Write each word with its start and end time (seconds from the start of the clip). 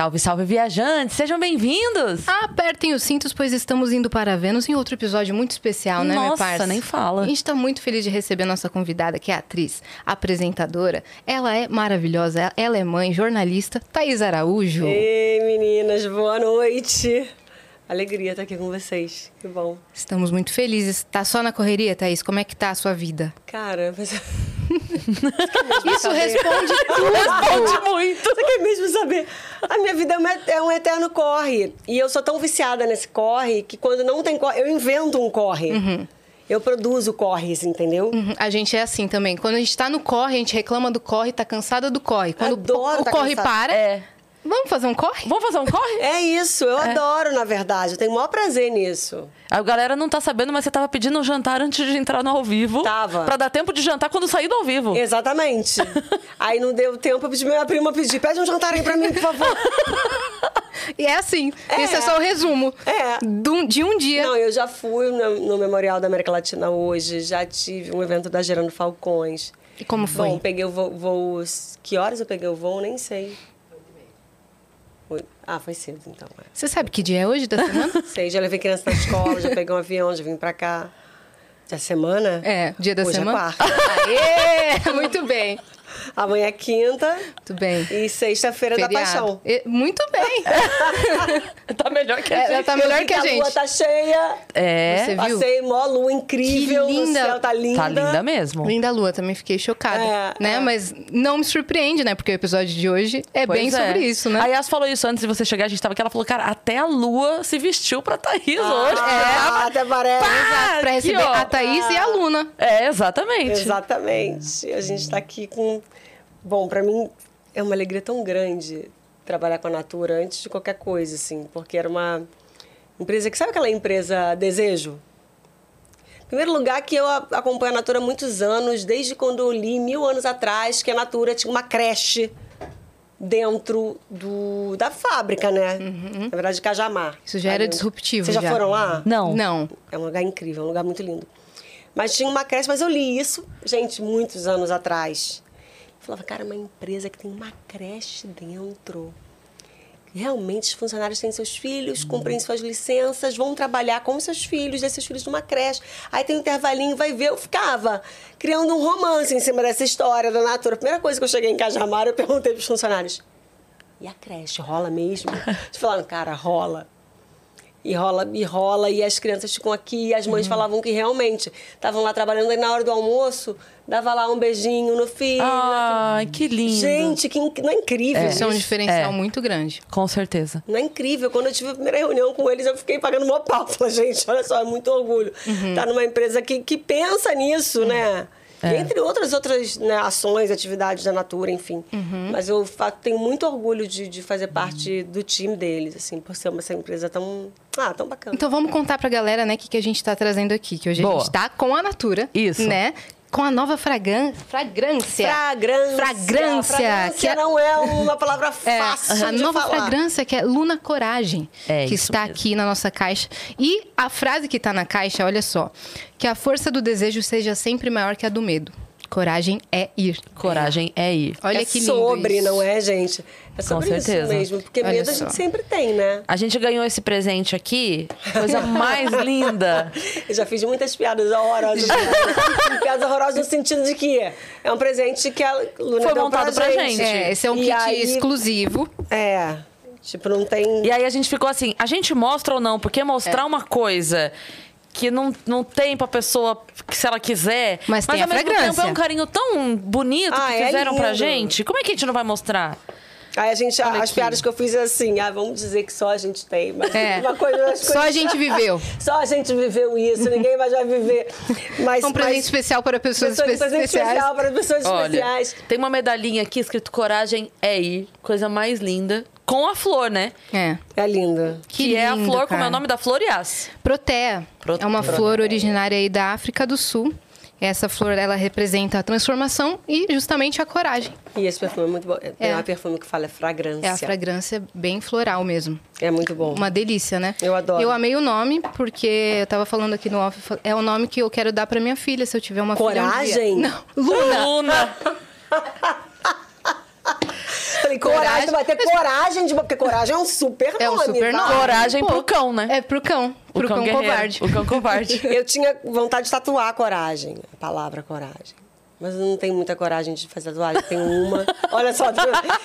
Salve, 0.00 0.18
salve, 0.18 0.44
viajantes! 0.44 1.14
Sejam 1.14 1.38
bem-vindos! 1.38 2.26
Apertem 2.26 2.94
os 2.94 3.02
cintos, 3.02 3.34
pois 3.34 3.52
estamos 3.52 3.92
indo 3.92 4.08
para 4.08 4.34
Vênus 4.34 4.66
em 4.66 4.74
outro 4.74 4.94
episódio 4.94 5.34
muito 5.34 5.50
especial, 5.50 6.04
né, 6.04 6.14
minha 6.14 6.30
Nossa, 6.30 6.42
parça? 6.42 6.66
nem 6.66 6.80
fala. 6.80 7.20
A 7.20 7.26
gente 7.26 7.44
tá 7.44 7.54
muito 7.54 7.82
feliz 7.82 8.02
de 8.02 8.08
receber 8.08 8.44
a 8.44 8.46
nossa 8.46 8.70
convidada, 8.70 9.18
que 9.18 9.30
é 9.30 9.34
atriz, 9.34 9.82
apresentadora. 10.06 11.04
Ela 11.26 11.54
é 11.54 11.68
maravilhosa, 11.68 12.50
ela 12.56 12.78
é 12.78 12.82
mãe, 12.82 13.12
jornalista, 13.12 13.78
Thaís 13.92 14.22
Araújo. 14.22 14.86
Ei, 14.86 15.38
meninas, 15.44 16.06
boa 16.06 16.38
noite. 16.38 17.28
Alegria 17.90 18.30
estar 18.30 18.42
aqui 18.44 18.56
com 18.56 18.66
vocês. 18.70 19.32
Que 19.40 19.48
bom. 19.48 19.76
Estamos 19.92 20.30
muito 20.30 20.52
felizes. 20.52 21.04
Tá 21.10 21.24
só 21.24 21.42
na 21.42 21.50
correria, 21.52 21.96
Thaís? 21.96 22.22
Como 22.22 22.38
é 22.38 22.44
que 22.44 22.54
tá 22.54 22.70
a 22.70 22.74
sua 22.76 22.94
vida? 22.94 23.34
Cara, 23.46 23.92
mas 23.98 24.12
Isso 25.84 26.10
responde 26.10 26.72
tudo. 26.86 27.12
Responde 27.12 27.90
muito! 27.90 28.22
você 28.22 28.44
quer 28.44 28.58
mesmo 28.62 28.88
saber? 28.90 29.26
A 29.68 29.78
minha 29.78 29.92
vida 29.94 30.14
é 30.14 30.18
um 30.18 30.26
é 30.28 30.62
um 30.62 30.70
eterno 30.70 31.10
corre. 31.10 31.74
E 31.88 31.98
eu 31.98 32.08
sou 32.08 32.22
tão 32.22 32.38
viciada 32.38 32.86
nesse 32.86 33.08
corre 33.08 33.62
que 33.64 33.76
quando 33.76 34.04
não 34.04 34.22
tem 34.22 34.38
corre, 34.38 34.60
eu 34.60 34.68
invento 34.68 35.20
um 35.20 35.28
corre. 35.28 36.06
Eu 36.48 36.60
produzo 36.60 37.12
corres, 37.12 37.64
entendeu? 37.64 38.10
Uhum, 38.14 38.34
A 38.36 38.50
gente 38.50 38.76
é 38.76 38.82
assim 38.82 39.06
também. 39.08 39.36
Quando 39.36 39.54
a 39.56 39.58
gente 39.58 39.76
tá 39.76 39.88
no 39.88 39.98
corre, 40.00 40.34
a 40.36 40.38
gente 40.38 40.54
reclama 40.54 40.90
do 40.92 41.00
corre, 41.00 41.32
tá 41.32 41.44
cansada 41.44 41.90
do 41.90 42.00
corre. 42.00 42.32
Quando 42.34 42.52
Adoro 42.54 43.02
o 43.02 43.04
tá 43.04 43.10
corre 43.10 43.36
cansada. 43.36 43.48
para, 43.48 43.72
É. 43.74 44.02
vamos 44.44 44.68
fazer 44.70 44.86
um 44.86 44.94
corre? 44.94 45.28
Vamos 45.28 45.44
fazer 45.44 45.58
um 45.58 45.66
corre? 45.66 45.98
É 46.00 46.20
isso, 46.20 46.64
eu 46.64 46.78
adoro, 46.78 47.32
na 47.34 47.44
verdade. 47.44 47.92
Eu 47.94 47.98
tenho 47.98 48.10
o 48.10 48.14
maior 48.14 48.28
prazer 48.28 48.70
nisso. 48.70 49.28
A 49.50 49.60
galera 49.62 49.94
não 49.96 50.08
tá 50.08 50.20
sabendo, 50.20 50.52
mas 50.52 50.64
você 50.64 50.70
tava 50.70 50.88
pedindo 50.88 51.18
um 51.18 51.24
jantar 51.24 51.60
antes 51.60 51.84
de 51.86 51.96
entrar 51.96 52.22
no 52.22 52.30
ao 52.30 52.44
vivo. 52.44 52.82
Tava. 52.82 53.24
Pra 53.24 53.36
dar 53.36 53.50
tempo 53.50 53.72
de 53.72 53.82
jantar 53.82 54.08
quando 54.10 54.26
sair 54.28 54.48
do 54.48 54.54
ao 54.54 54.64
vivo. 54.64 54.96
Exatamente. 54.96 55.80
aí 56.38 56.58
não 56.60 56.72
deu 56.72 56.96
tempo, 56.96 57.24
eu 57.26 57.30
pedi 57.30 57.44
minha 57.44 57.64
prima 57.66 57.92
pedir. 57.92 58.20
Pede 58.20 58.40
um 58.40 58.46
jantar 58.46 58.74
aí 58.74 58.82
pra 58.82 58.96
mim, 58.96 59.12
por 59.12 59.22
favor. 59.22 59.48
E 60.98 61.04
é 61.06 61.16
assim. 61.16 61.52
É. 61.68 61.82
Esse 61.82 61.94
é 61.96 62.00
só 62.00 62.16
o 62.16 62.20
resumo 62.20 62.72
É. 62.86 63.18
do- 63.24 63.66
de 63.66 63.84
um 63.84 63.98
dia. 63.98 64.22
Não, 64.22 64.34
eu 64.36 64.50
já 64.50 64.66
fui 64.66 65.10
no, 65.10 65.38
no 65.40 65.58
Memorial 65.58 66.00
da 66.00 66.06
América 66.06 66.32
Latina 66.32 66.70
hoje, 66.70 67.20
já 67.20 67.44
tive 67.44 67.94
um 67.94 68.02
evento 68.02 68.30
da 68.30 68.42
Gerando 68.42 68.70
Falcões. 68.72 69.52
E 69.78 69.84
como 69.84 70.06
foi? 70.06 70.28
Bom, 70.30 70.38
peguei 70.38 70.64
o 70.64 70.70
voo, 70.70 70.90
voo- 70.90 71.44
Que 71.82 71.96
horas 71.98 72.18
eu 72.20 72.26
peguei 72.26 72.48
o 72.48 72.54
voo? 72.56 72.80
Nem 72.80 72.96
sei. 72.98 73.36
Ah, 75.52 75.58
foi 75.58 75.74
cedo 75.74 76.00
então. 76.06 76.28
é. 76.38 76.44
Você 76.54 76.68
sabe 76.68 76.92
que 76.92 77.02
dia 77.02 77.22
é 77.22 77.26
hoje 77.26 77.48
da 77.48 77.56
semana? 77.56 77.92
Sei, 78.06 78.30
já 78.30 78.38
levei 78.38 78.56
criança 78.56 78.84
na 78.86 78.92
escola, 78.92 79.40
já 79.40 79.48
peguei 79.48 79.74
um 79.74 79.78
avião, 79.78 80.14
já 80.14 80.22
vim 80.22 80.36
pra 80.36 80.52
cá. 80.52 80.88
Já 81.68 81.74
é 81.74 81.78
semana? 81.80 82.40
É, 82.44 82.72
dia 82.78 82.94
da 82.94 83.02
Hoje 83.02 83.14
semana. 83.18 83.36
É 83.38 83.40
quarta. 83.40 83.64
Aê! 84.86 84.92
Muito 84.94 85.26
bem. 85.26 85.58
Amanhã 86.16 86.46
é 86.46 86.52
quinta 86.52 87.14
Muito 87.14 87.54
bem. 87.54 87.86
e 87.90 88.08
sexta-feira 88.08 88.76
da 88.76 88.86
Feriado. 88.88 89.06
paixão. 89.12 89.40
E- 89.44 89.62
Muito 89.66 90.04
bem. 90.12 90.44
Tá 91.76 91.88
melhor 91.88 92.20
que 92.22 92.34
a 92.34 92.36
É, 92.36 92.40
gente. 92.42 92.52
ela 92.54 92.62
tá 92.64 92.76
melhor 92.76 93.04
que 93.04 93.14
a 93.14 93.18
A 93.18 93.22
lua 93.22 93.44
gente. 93.44 93.54
tá 93.54 93.66
cheia. 93.66 94.34
É. 94.54 94.96
Você 95.04 95.14
viu? 95.14 95.38
Passei 95.38 95.62
mó 95.62 95.86
lua 95.86 96.12
incrível. 96.12 96.86
Que 96.86 96.92
linda. 96.92 97.20
O 97.22 97.26
céu 97.26 97.40
tá 97.40 97.52
linda. 97.52 97.78
Tá 97.82 97.88
linda 97.88 98.22
mesmo. 98.22 98.66
Linda 98.66 98.90
Lua, 98.90 99.12
também 99.12 99.34
fiquei 99.34 99.58
chocada. 99.58 100.02
É, 100.02 100.34
né? 100.40 100.54
é. 100.54 100.60
Mas 100.60 100.92
não 101.12 101.38
me 101.38 101.44
surpreende, 101.44 102.02
né? 102.04 102.14
Porque 102.14 102.32
o 102.32 102.34
episódio 102.34 102.74
de 102.74 102.88
hoje 102.90 103.22
é 103.32 103.46
Pois 103.46 103.58
bem 103.58 103.68
é. 103.68 103.70
sobre 103.70 103.98
isso, 104.00 104.28
né? 104.28 104.40
A 104.40 104.46
Yas 104.46 104.68
falou 104.68 104.86
isso 104.88 105.06
antes 105.06 105.20
de 105.22 105.26
você 105.26 105.44
chegar, 105.44 105.66
a 105.66 105.68
gente 105.68 105.80
tava 105.80 105.92
aqui, 105.92 106.02
ela 106.02 106.10
falou, 106.10 106.26
cara, 106.26 106.44
até 106.44 106.76
a 106.78 106.86
lua 106.86 107.44
se 107.44 107.58
vestiu 107.58 108.02
pra 108.02 108.18
Thaís 108.18 108.46
hoje. 108.60 109.00
Ah, 109.00 109.66
até 109.66 109.84
parece. 109.84 110.24
Pá, 110.24 110.76
pra 110.80 110.90
receber 110.90 111.22
ó. 111.22 111.32
a 111.32 111.44
Thaís 111.44 111.88
e 111.90 111.96
a 111.96 112.06
Luna. 112.06 112.48
É, 112.58 112.88
exatamente. 112.88 113.52
Exatamente. 113.52 114.72
A 114.72 114.80
gente 114.80 115.00
está 115.02 115.16
aqui 115.18 115.46
com. 115.46 115.80
Bom, 116.42 116.68
para 116.68 116.82
mim 116.82 117.10
é 117.54 117.62
uma 117.62 117.74
alegria 117.74 118.00
tão 118.00 118.22
grande 118.24 118.90
trabalhar 119.24 119.58
com 119.58 119.68
a 119.68 119.70
Natura 119.70 120.22
antes 120.22 120.42
de 120.42 120.48
qualquer 120.48 120.74
coisa, 120.74 121.14
assim, 121.14 121.48
porque 121.52 121.76
era 121.76 121.88
uma 121.88 122.22
empresa 122.98 123.30
que 123.30 123.38
sabe 123.38 123.50
aquela 123.50 123.68
empresa 123.68 124.34
Desejo? 124.34 124.98
Primeiro 126.26 126.52
lugar, 126.52 126.80
que 126.82 126.94
eu 126.94 127.06
acompanho 127.08 127.72
a 127.72 127.76
Natura 127.76 127.98
há 127.98 128.00
muitos 128.00 128.40
anos, 128.40 128.84
desde 128.84 129.14
quando 129.16 129.40
eu 129.40 129.50
li 129.50 129.80
mil 129.80 130.06
anos 130.06 130.24
atrás 130.24 130.82
que 130.82 130.90
a 130.90 130.94
Natura 130.94 131.34
tinha 131.34 131.50
uma 131.50 131.62
creche 131.62 132.32
dentro 133.18 133.98
do, 134.08 134.76
da 134.76 134.90
fábrica, 134.90 135.50
né? 135.50 135.78
Na 135.78 136.28
verdade, 136.28 136.62
Cajamar. 136.62 137.18
Isso 137.24 137.38
já 137.38 137.52
era 137.52 137.66
disruptivo, 137.68 138.26
Vocês 138.26 138.34
já, 138.36 138.40
já. 138.40 138.50
foram 138.50 138.70
lá? 138.70 139.02
Não. 139.04 139.34
Não. 139.34 139.68
É 139.90 139.98
um 139.98 140.04
lugar 140.04 140.22
incrível, 140.22 140.62
é 140.62 140.64
um 140.64 140.68
lugar 140.68 140.84
muito 140.84 141.02
lindo. 141.02 141.26
Mas 141.94 142.16
tinha 142.16 142.28
uma 142.28 142.44
creche, 142.44 142.68
mas 142.68 142.80
eu 142.80 142.88
li 142.88 143.18
isso, 143.18 143.44
gente, 143.64 144.00
muitos 144.00 144.46
anos 144.46 144.70
atrás. 144.70 145.42
Eu 146.00 146.06
falava, 146.06 146.24
cara, 146.24 146.44
uma 146.44 146.54
empresa 146.54 147.10
que 147.10 147.18
tem 147.18 147.30
uma 147.30 147.52
creche 147.68 148.26
dentro. 148.26 149.12
Realmente 150.14 150.64
os 150.64 150.72
funcionários 150.72 151.20
têm 151.20 151.30
seus 151.30 151.56
filhos, 151.56 152.02
cumprem 152.02 152.40
suas 152.40 152.60
licenças, 152.60 153.36
vão 153.36 153.54
trabalhar 153.54 154.02
com 154.02 154.18
seus 154.18 154.44
filhos, 154.44 154.80
desses 154.80 155.06
filhos 155.06 155.24
numa 155.24 155.40
creche. 155.40 155.80
Aí 156.10 156.24
tem 156.24 156.36
um 156.36 156.40
intervalinho, 156.40 156.96
vai 156.96 157.12
ver. 157.12 157.28
Eu 157.28 157.36
ficava 157.36 158.02
criando 158.38 158.74
um 158.74 158.82
romance 158.82 159.32
em 159.32 159.38
cima 159.38 159.62
dessa 159.62 159.84
história 159.84 160.32
da 160.32 160.42
Natura. 160.42 160.74
A 160.74 160.78
primeira 160.78 161.00
coisa 161.00 161.20
que 161.20 161.24
eu 161.24 161.28
cheguei 161.28 161.50
em 161.50 161.56
Cajamar, 161.56 162.08
eu 162.08 162.14
perguntei 162.14 162.52
para 162.52 162.58
os 162.58 162.66
funcionários: 162.66 163.22
e 164.00 164.08
a 164.08 164.14
creche, 164.14 164.62
rola 164.62 164.90
mesmo? 164.90 165.30
Eles 165.46 165.76
falaram, 165.76 166.02
cara, 166.04 166.32
rola. 166.32 166.88
E 167.82 167.94
rola, 167.94 168.28
e 168.34 168.42
rola, 168.44 168.90
e 168.90 169.02
as 169.02 169.18
crianças 169.18 169.54
ficam 169.54 169.72
aqui, 169.72 170.08
e 170.08 170.14
as 170.14 170.26
mães 170.26 170.44
Uhum. 170.44 170.50
falavam 170.50 170.80
que 170.82 170.90
realmente 170.90 171.50
estavam 171.74 172.02
lá 172.02 172.12
trabalhando, 172.12 172.52
e 172.52 172.56
na 172.58 172.70
hora 172.72 172.84
do 172.84 172.90
almoço, 172.90 173.56
dava 173.88 174.12
lá 174.12 174.30
um 174.30 174.38
beijinho 174.38 174.94
no 174.96 175.06
filho. 175.06 175.40
Ai, 175.42 176.26
que 176.26 176.46
lindo. 176.46 176.72
Gente, 176.78 177.26
que 177.28 177.38
inc- 177.38 177.58
não 177.60 177.70
é 177.70 177.74
incrível 177.74 178.28
Isso 178.28 178.44
é 178.44 178.46
um 178.46 178.50
diferencial 178.50 179.10
É. 179.10 179.14
muito 179.14 179.40
grande. 179.40 179.80
Com 179.90 180.06
certeza. 180.06 180.62
Não 180.68 180.76
é 180.76 180.80
incrível. 180.82 181.30
Quando 181.30 181.46
eu 181.46 181.52
tive 181.52 181.70
a 181.70 181.74
primeira 181.74 181.96
reunião 181.96 182.34
com 182.34 182.50
eles, 182.50 182.66
eu 182.66 182.76
fiquei 182.76 182.98
pagando 182.98 183.24
uma 183.24 183.40
pau. 183.40 183.66
Falei, 183.66 183.92
gente, 183.94 184.24
olha 184.30 184.44
só, 184.44 184.60
é 184.60 184.64
muito 184.64 184.90
orgulho. 184.90 185.32
Uhum. 185.46 185.74
Tá 185.74 185.86
numa 185.86 186.04
empresa 186.04 186.42
que, 186.42 186.60
que 186.60 186.76
pensa 186.76 187.34
nisso, 187.34 187.86
né? 187.86 188.28
É. 188.62 188.78
Entre 188.78 189.00
outras 189.00 189.32
outras 189.32 189.78
né, 189.78 189.96
ações, 189.96 190.50
atividades 190.50 191.04
da 191.04 191.12
Natura, 191.12 191.50
enfim. 191.50 191.82
Uhum. 191.92 192.30
Mas 192.32 192.48
eu 192.48 192.66
tenho 193.02 193.18
muito 193.18 193.46
orgulho 193.46 193.86
de, 193.86 194.08
de 194.08 194.22
fazer 194.22 194.48
parte 194.48 195.02
do 195.04 195.22
time 195.22 195.56
deles, 195.56 195.96
assim, 195.96 196.20
por 196.20 196.36
ser 196.36 196.48
uma 196.48 196.60
essa 196.60 196.74
empresa 196.74 197.08
tão, 197.08 197.50
ah, 197.78 197.92
tão 197.94 198.06
bacana. 198.06 198.34
Então 198.34 198.50
vamos 198.50 198.70
contar 198.70 198.98
pra 198.98 199.08
galera, 199.08 199.44
né, 199.46 199.54
o 199.54 199.58
que, 199.58 199.68
que 199.68 199.76
a 199.76 199.82
gente 199.82 200.02
tá 200.04 200.14
trazendo 200.14 200.52
aqui. 200.52 200.78
Que 200.78 200.90
hoje 200.90 201.02
a 201.02 201.06
Boa. 201.06 201.20
gente 201.20 201.30
tá 201.30 201.48
com 201.48 201.74
a 201.74 201.82
Natura. 201.82 202.28
Isso. 202.34 202.66
Né? 202.66 202.94
Com 203.30 203.42
a 203.44 203.50
nova 203.50 203.76
fragan... 203.76 204.32
fragrância. 204.48 205.28
Fragrância. 205.28 205.96
Fragrância. 205.96 206.76
Fragrância 206.76 207.12
que 207.20 207.26
é- 207.28 207.34
não 207.36 207.56
é 207.58 207.76
uma 207.78 208.16
palavra 208.16 208.52
É, 208.66 208.78
fácil 208.80 209.26
a 209.26 209.30
de 209.30 209.38
nova 209.38 209.60
falar. 209.62 209.76
fragrância 209.76 210.24
que 210.24 210.34
é 210.34 210.42
Luna 210.42 210.76
Coragem, 210.76 211.48
É, 211.68 211.86
que 211.86 211.94
está 211.94 212.20
mesmo. 212.22 212.32
aqui 212.34 212.54
na 212.56 212.64
nossa 212.66 212.90
caixa. 212.90 213.28
E 213.58 213.84
a 213.96 214.08
frase 214.08 214.48
que 214.48 214.56
está 214.56 214.72
na 214.72 214.84
caixa, 214.84 215.24
olha 215.24 215.42
só, 215.42 215.70
que 216.18 216.26
a 216.26 216.34
força 216.34 216.70
do 216.72 216.82
desejo 216.82 217.22
seja 217.22 217.54
sempre 217.54 217.88
maior 217.88 218.16
que 218.16 218.26
a 218.26 218.28
do 218.28 218.42
medo. 218.42 218.72
Coragem 219.10 219.60
é 219.72 219.88
ir. 219.96 220.18
Coragem 220.36 220.92
é 220.94 221.12
ir. 221.12 221.36
Olha 221.42 221.58
é 221.60 221.64
que 221.64 221.80
lindo 221.80 221.92
sobre, 221.92 222.34
isso. 222.36 222.44
não 222.44 222.62
é, 222.62 222.80
gente? 222.80 223.24
É 223.58 223.62
sobre 223.62 223.88
certeza. 223.88 224.22
isso 224.22 224.32
mesmo. 224.32 224.62
Porque 224.62 224.80
Olha 224.80 224.92
medo 224.92 225.10
a 225.10 225.12
só. 225.12 225.24
gente 225.24 225.34
sempre 225.34 225.62
tem, 225.64 225.92
né? 225.94 226.22
A 226.28 226.36
gente 226.36 226.56
ganhou 226.60 226.84
esse 226.84 227.00
presente 227.00 227.56
aqui, 227.56 228.06
coisa 228.32 228.60
mais 228.62 229.10
linda. 229.10 229.92
Eu 230.28 230.34
já 230.34 230.46
fiz 230.46 230.62
muitas 230.62 230.94
piadas 230.94 231.30
horrorosas. 231.32 231.88
piadas 232.80 233.02
horrorosas 233.04 233.34
no 233.34 233.44
sentido 233.44 233.82
de 233.82 233.94
que 233.96 234.18
é 234.20 234.72
um 234.72 234.78
presente 234.78 235.30
que 235.32 235.42
a 235.42 235.52
Luna 235.78 236.02
Foi 236.02 236.14
deu 236.14 236.22
montado 236.22 236.54
pra 236.54 236.70
gente. 236.70 237.02
É, 237.02 237.32
esse 237.32 237.46
é 237.46 237.50
um 237.50 237.56
E 237.56 237.62
kit 237.62 237.72
aí- 237.72 238.02
exclusivo. 238.02 238.88
É. 239.10 239.56
Tipo, 240.02 240.28
não 240.30 240.44
tem. 240.46 240.86
E 240.86 240.90
aí 240.90 241.04
a 241.04 241.10
gente 241.10 241.28
ficou 241.28 241.48
assim, 241.48 241.74
a 241.78 241.84
gente 241.84 242.14
mostra 242.14 242.54
ou 242.54 242.60
não? 242.60 242.78
Porque 242.80 243.04
mostrar 243.04 243.44
uma 243.44 243.62
coisa 243.62 244.32
que 244.92 245.10
não, 245.10 245.32
não 245.46 245.62
tem 245.64 245.96
pra 245.96 246.06
pessoa, 246.06 246.60
que 246.86 246.96
se 246.96 247.06
ela 247.06 247.20
quiser. 247.20 247.80
Mas 247.86 248.06
tem 248.06 248.20
ao 248.22 248.24
a 248.24 248.26
mesmo 248.26 248.42
fragrância. 248.48 248.70
tempo 248.74 248.80
é 248.88 248.90
um 248.90 248.94
carinho 248.94 249.26
tão 249.26 249.76
bonito 249.76 250.34
Ah, 250.34 250.48
que 250.48 250.54
é 250.54 250.66
fizeram 250.66 250.94
pra 250.96 251.06
lindo. 251.08 251.18
gente. 251.18 251.64
Como 251.64 251.78
é 251.78 251.82
que 251.82 251.88
a 251.92 251.94
gente 251.94 252.06
não 252.06 252.14
vai 252.14 252.24
mostrar? 252.24 252.76
Aí 253.36 253.48
a 253.50 253.54
gente, 253.54 253.80
Olha 253.80 253.92
as 254.02 254.10
aqui. 254.10 254.14
piadas 254.14 254.42
que 254.42 254.48
eu 254.48 254.52
fiz 254.52 254.74
é 254.74 254.82
assim, 254.82 255.20
ah, 255.20 255.30
vamos 255.30 255.60
dizer 255.60 255.84
que 255.84 255.92
só 255.92 256.08
a 256.08 256.16
gente 256.16 256.44
tem. 256.44 256.72
Mas 256.72 256.92
É. 256.92 257.20
uma 257.20 257.36
coisa, 257.36 257.64
as 257.70 257.78
Só 257.78 257.92
coisas- 257.92 258.08
a 258.08 258.10
gente 258.10 258.36
viveu. 258.36 258.82
Só 258.98 259.20
a 259.20 259.24
gente 259.24 259.54
viveu 259.54 259.96
isso, 259.96 260.28
ninguém 260.28 260.56
mais 260.56 260.72
vai 260.72 260.84
viver. 260.84 261.28
Mas, 261.78 262.02
Um 262.02 262.12
presente 262.12 262.34
mas, 262.34 262.44
especial 262.46 262.82
para 262.82 262.98
pessoas 262.98 263.30
pessoas- 263.36 263.50
espe- 263.52 263.58
presente 263.60 263.84
especiais. 263.84 264.08
especial 264.08 264.34
para 264.34 264.50
pessoas 264.50 264.84
Olha, 264.84 265.04
especiais. 265.06 265.56
tem 265.68 265.78
uma 265.78 265.88
medalhinha 265.88 266.42
aqui 266.42 266.58
escrito 266.58 266.90
Coragem 266.90 267.52
é 267.62 267.80
ir. 267.80 268.08
Coisa 268.20 268.48
mais 268.48 268.80
linda. 268.80 269.24
Com 269.50 269.68
a 269.68 269.74
flor, 269.74 270.08
né? 270.10 270.32
É. 270.52 270.78
É 270.96 271.06
linda. 271.08 271.60
Que 271.66 271.96
é 271.96 272.06
a 272.08 272.14
lindo, 272.14 272.26
flor, 272.26 272.46
como 272.46 272.54
é 272.54 272.58
cara. 272.58 272.68
o 272.68 272.70
nome 272.70 272.86
da 272.86 272.96
flor, 272.96 273.20
Yas? 273.20 273.68
Protea. 273.82 274.46
Protea. 274.60 274.84
É 274.84 274.88
uma 274.88 275.02
flor 275.02 275.40
originária 275.40 275.98
aí 275.98 276.08
da 276.08 276.26
África 276.26 276.64
do 276.64 276.76
Sul. 276.76 277.12
Essa 277.60 277.88
flor, 277.90 278.12
ela 278.12 278.36
representa 278.36 279.00
a 279.00 279.02
transformação 279.02 279.80
e 279.88 280.06
justamente 280.10 280.62
a 280.62 280.64
coragem. 280.66 281.12
E 281.36 281.44
esse 281.46 281.58
perfume 281.58 281.88
é 281.88 281.90
muito 281.90 282.06
bom. 282.06 282.16
Tem 282.16 282.32
É. 282.48 282.54
uma 282.54 282.62
perfume 282.62 282.98
que 282.98 283.04
fala 283.04 283.24
é 283.26 283.28
fragrância. 283.28 283.86
É 283.86 283.90
a 283.90 283.98
fragrância 283.98 284.62
bem 284.72 285.00
floral 285.00 285.42
mesmo. 285.44 285.78
É 286.00 286.10
muito 286.12 286.32
bom. 286.34 286.54
Uma 286.54 286.70
delícia, 286.70 287.18
né? 287.20 287.34
Eu 287.42 287.54
adoro. 287.54 287.82
Eu 287.82 287.90
amei 287.90 288.14
o 288.16 288.20
nome, 288.20 288.62
porque 288.76 289.36
eu 289.40 289.46
tava 289.48 289.66
falando 289.66 289.92
aqui 289.92 290.08
no 290.08 290.18
off, 290.18 290.38
é 290.64 290.74
o 290.74 290.80
nome 290.80 291.06
que 291.08 291.20
eu 291.20 291.28
quero 291.28 291.52
dar 291.52 291.66
pra 291.66 291.80
minha 291.80 291.96
filha, 291.96 292.24
se 292.24 292.34
eu 292.36 292.40
tiver 292.40 292.62
uma 292.62 292.76
filha 292.76 292.88
um. 292.88 293.10
Coragem? 293.10 293.56
Não, 293.56 293.82
Luna! 293.96 294.44
Luna! 294.46 294.96
falei, 297.98 298.20
coragem, 298.20 298.46
tu 298.46 298.52
vai 298.52 298.64
ter 298.64 298.76
coragem 298.76 299.46
de. 299.46 299.54
Porque 299.54 299.76
coragem 299.76 300.14
é 300.14 300.18
um 300.18 300.24
super 300.24 300.74
É 300.78 300.88
um 300.90 300.94
nome. 300.96 301.06
super 301.06 301.32
tá? 301.32 301.38
nome. 301.38 301.54
Coragem 301.60 302.00
Pô, 302.00 302.06
pro 302.06 302.22
cão, 302.22 302.52
né? 302.52 302.68
É 302.70 302.80
pro 302.80 303.00
cão. 303.00 303.34
O 303.50 303.52
Pro 303.58 303.68
cão, 303.68 303.78
guerreiro, 303.82 303.98
covarde. 304.06 304.44
O 304.44 304.52
cão 304.52 304.66
covarde. 304.66 305.20
Eu 305.26 305.44
tinha 305.44 305.76
vontade 305.84 306.24
de 306.26 306.30
tatuar 306.30 306.72
coragem, 306.74 307.36
a 307.52 307.56
palavra 307.56 308.02
coragem. 308.02 308.54
Mas 309.00 309.14
eu 309.14 309.20
não 309.20 309.36
tenho 309.38 309.54
muita 309.54 309.74
coragem 309.74 310.12
de 310.12 310.28
fazer 310.28 310.50
tatuagem. 310.50 310.82
Eu 310.82 310.88
tenho 310.88 311.02
uma. 311.02 311.46
Olha 311.72 311.94
só, 311.94 312.12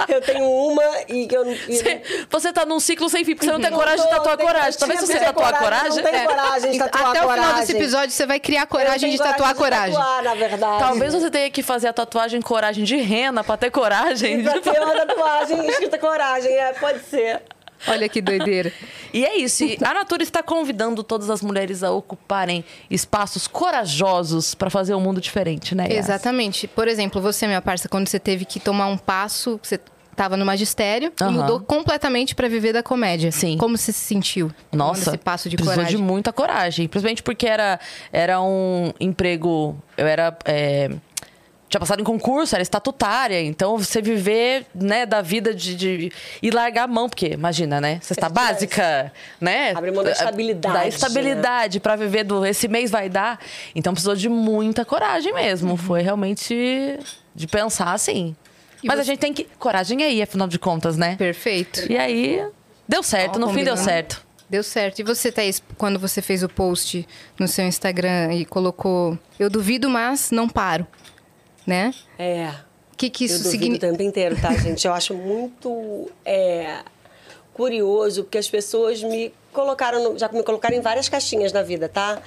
eu 0.09 0.21
tenho 0.21 0.43
uma 0.43 0.83
e 1.07 1.25
que 1.27 1.35
eu 1.37 1.45
não. 1.45 1.53
e- 1.53 1.77
Você, 1.77 2.01
você 2.29 2.51
tá 2.51 2.65
num 2.65 2.77
ciclo 2.79 3.07
sem 3.09 3.23
fim, 3.23 3.33
porque 3.35 3.45
você 3.45 3.53
não 3.53 3.61
tem 3.61 3.71
Não 3.71 3.77
coragem 3.77 4.03
de 4.05 4.11
tatuar 4.11 4.37
coragem. 4.37 4.77
Talvez 4.79 4.99
se 4.99 5.07
você 5.07 5.19
tatuar 5.19 5.57
coragem, 5.57 5.63
coragem. 5.63 5.89
não 6.03 6.11
tenho 6.11 6.23
é, 6.23 6.25
coragem 6.27 6.71
de 6.71 6.77
tatuar 6.79 7.03
Até 7.11 7.19
o 7.19 7.21
final 7.21 7.37
coragem. 7.37 7.59
desse 7.61 7.71
episódio, 7.77 8.11
você 8.11 8.25
vai 8.25 8.39
criar 8.41 8.65
coragem 8.67 9.11
de 9.11 9.17
tenho 9.17 9.29
tatuar 9.31 9.53
de 9.53 9.59
coragem. 9.59 9.95
Tatuar, 9.95 10.23
na 10.23 10.35
verdade. 10.35 10.79
Talvez 10.83 11.13
você 11.13 11.31
tenha 11.31 11.49
que 11.49 11.63
fazer 11.63 11.87
a 11.87 11.93
tatuagem 11.93 12.41
coragem 12.41 12.83
de 12.83 12.97
rena 12.97 13.41
pra 13.41 13.55
ter 13.55 13.71
coragem. 13.71 14.43
Pra 14.43 14.59
ter 14.59 14.79
uma 14.81 14.93
tatuagem 15.05 15.65
escrita 15.69 15.97
coragem, 15.97 16.51
é, 16.53 16.73
pode 16.73 16.99
ser. 17.05 17.41
Olha 17.87 18.09
que 18.09 18.21
doideira. 18.21 18.71
E 19.13 19.25
é 19.25 19.37
isso. 19.37 19.63
E 19.63 19.77
a 19.83 19.93
Natura 19.93 20.23
está 20.23 20.43
convidando 20.43 21.03
todas 21.03 21.29
as 21.29 21.41
mulheres 21.41 21.83
a 21.83 21.91
ocuparem 21.91 22.63
espaços 22.89 23.47
corajosos 23.47 24.55
pra 24.55 24.69
fazer 24.69 24.93
um 24.95 24.99
mundo 24.99 25.21
diferente, 25.21 25.73
né? 25.75 25.87
Yas? 25.87 26.05
Exatamente. 26.05 26.67
Por 26.67 26.87
exemplo, 26.87 27.21
você, 27.21 27.47
minha 27.47 27.61
parça, 27.61 27.87
quando 27.87 28.07
você 28.07 28.19
teve 28.19 28.45
que 28.45 28.59
tomar 28.59 28.87
um 28.87 28.97
passo, 28.97 29.59
você 29.61 29.79
tava 30.15 30.37
no 30.37 30.45
magistério 30.45 31.11
Aham. 31.21 31.31
e 31.31 31.33
mudou 31.33 31.59
completamente 31.59 32.33
pra 32.33 32.47
viver 32.47 32.73
da 32.73 32.81
comédia. 32.81 33.31
Sim. 33.31 33.57
Como 33.57 33.77
você 33.77 33.91
se 33.91 33.99
sentiu? 33.99 34.49
Nossa, 34.71 35.11
esse 35.11 35.17
passo 35.17 35.49
de 35.49 35.57
precisou 35.57 35.75
coragem. 35.75 35.97
de 35.97 36.03
muita 36.03 36.31
coragem. 36.31 36.87
Principalmente 36.87 37.21
porque 37.21 37.45
era, 37.45 37.79
era 38.11 38.41
um 38.41 38.93
emprego... 38.99 39.77
Eu 39.97 40.07
era... 40.07 40.37
é, 40.45 40.89
tinha 41.67 41.79
passado 41.79 41.99
em 41.99 42.03
concurso, 42.03 42.55
era 42.55 42.61
estatutária. 42.61 43.41
Então, 43.41 43.77
você 43.77 44.01
viver, 44.01 44.65
né, 44.73 45.05
da 45.05 45.21
vida 45.21 45.53
de... 45.53 45.75
de 45.75 46.11
e 46.41 46.49
largar 46.51 46.83
a 46.83 46.87
mão. 46.87 47.09
Porque, 47.09 47.27
imagina, 47.27 47.81
né? 47.81 47.99
Cesta 48.01 48.29
básica, 48.29 49.11
né? 49.41 49.71
Abre 49.75 49.91
mão 49.91 50.03
da 50.03 50.11
estabilidade, 50.11 50.73
Da 50.73 50.81
né? 50.81 50.87
estabilidade 50.87 51.79
pra 51.79 51.95
viver 51.95 52.23
do... 52.23 52.45
Esse 52.45 52.67
mês 52.67 52.91
vai 52.91 53.09
dar. 53.09 53.39
Então, 53.73 53.93
precisou 53.93 54.15
de 54.15 54.29
muita 54.29 54.85
coragem 54.85 55.33
mesmo. 55.33 55.71
Uhum. 55.71 55.77
Foi 55.77 56.01
realmente 56.01 56.99
de 57.33 57.47
pensar 57.47 57.93
assim. 57.93 58.35
Mas 58.83 58.99
a 58.99 59.03
gente 59.03 59.19
tem 59.19 59.33
que... 59.33 59.45
Coragem 59.57 60.03
aí, 60.03 60.21
afinal 60.21 60.47
de 60.47 60.59
contas, 60.59 60.97
né? 60.97 61.15
Perfeito. 61.15 61.91
E 61.91 61.97
aí... 61.97 62.45
Deu 62.87 63.01
certo. 63.01 63.37
Ó, 63.37 63.39
no 63.39 63.49
fim 63.49 63.63
deu 63.63 63.75
certo. 63.75 64.23
Deu 64.47 64.61
certo. 64.61 64.99
E 64.99 65.03
você, 65.03 65.31
Thaís, 65.31 65.61
quando 65.75 65.97
você 65.97 66.21
fez 66.21 66.43
o 66.43 66.49
post 66.49 67.07
no 67.39 67.47
seu 67.47 67.65
Instagram 67.65 68.33
e 68.33 68.45
colocou 68.45 69.17
Eu 69.39 69.49
duvido, 69.49 69.89
mas 69.89 70.29
não 70.29 70.47
paro, 70.47 70.85
né? 71.65 71.93
É. 72.17 72.49
O 72.93 72.97
que, 72.97 73.09
que 73.09 73.23
Eu 73.23 73.27
isso 73.27 73.43
duvido 73.43 73.47
o 73.49 73.51
significa? 73.51 73.87
tempo 73.91 74.01
inteiro, 74.03 74.39
tá, 74.41 74.53
gente? 74.53 74.87
Eu 74.87 74.93
acho 74.93 75.13
muito 75.13 76.09
é, 76.23 76.79
curioso, 77.53 78.23
porque 78.23 78.37
as 78.37 78.49
pessoas 78.49 79.03
me 79.03 79.33
colocaram, 79.51 80.01
no- 80.03 80.17
já 80.17 80.27
me 80.29 80.43
colocaram 80.43 80.75
em 80.75 80.81
várias 80.81 81.09
caixinhas 81.09 81.51
na 81.51 81.61
vida, 81.61 81.89
tá? 81.89 82.21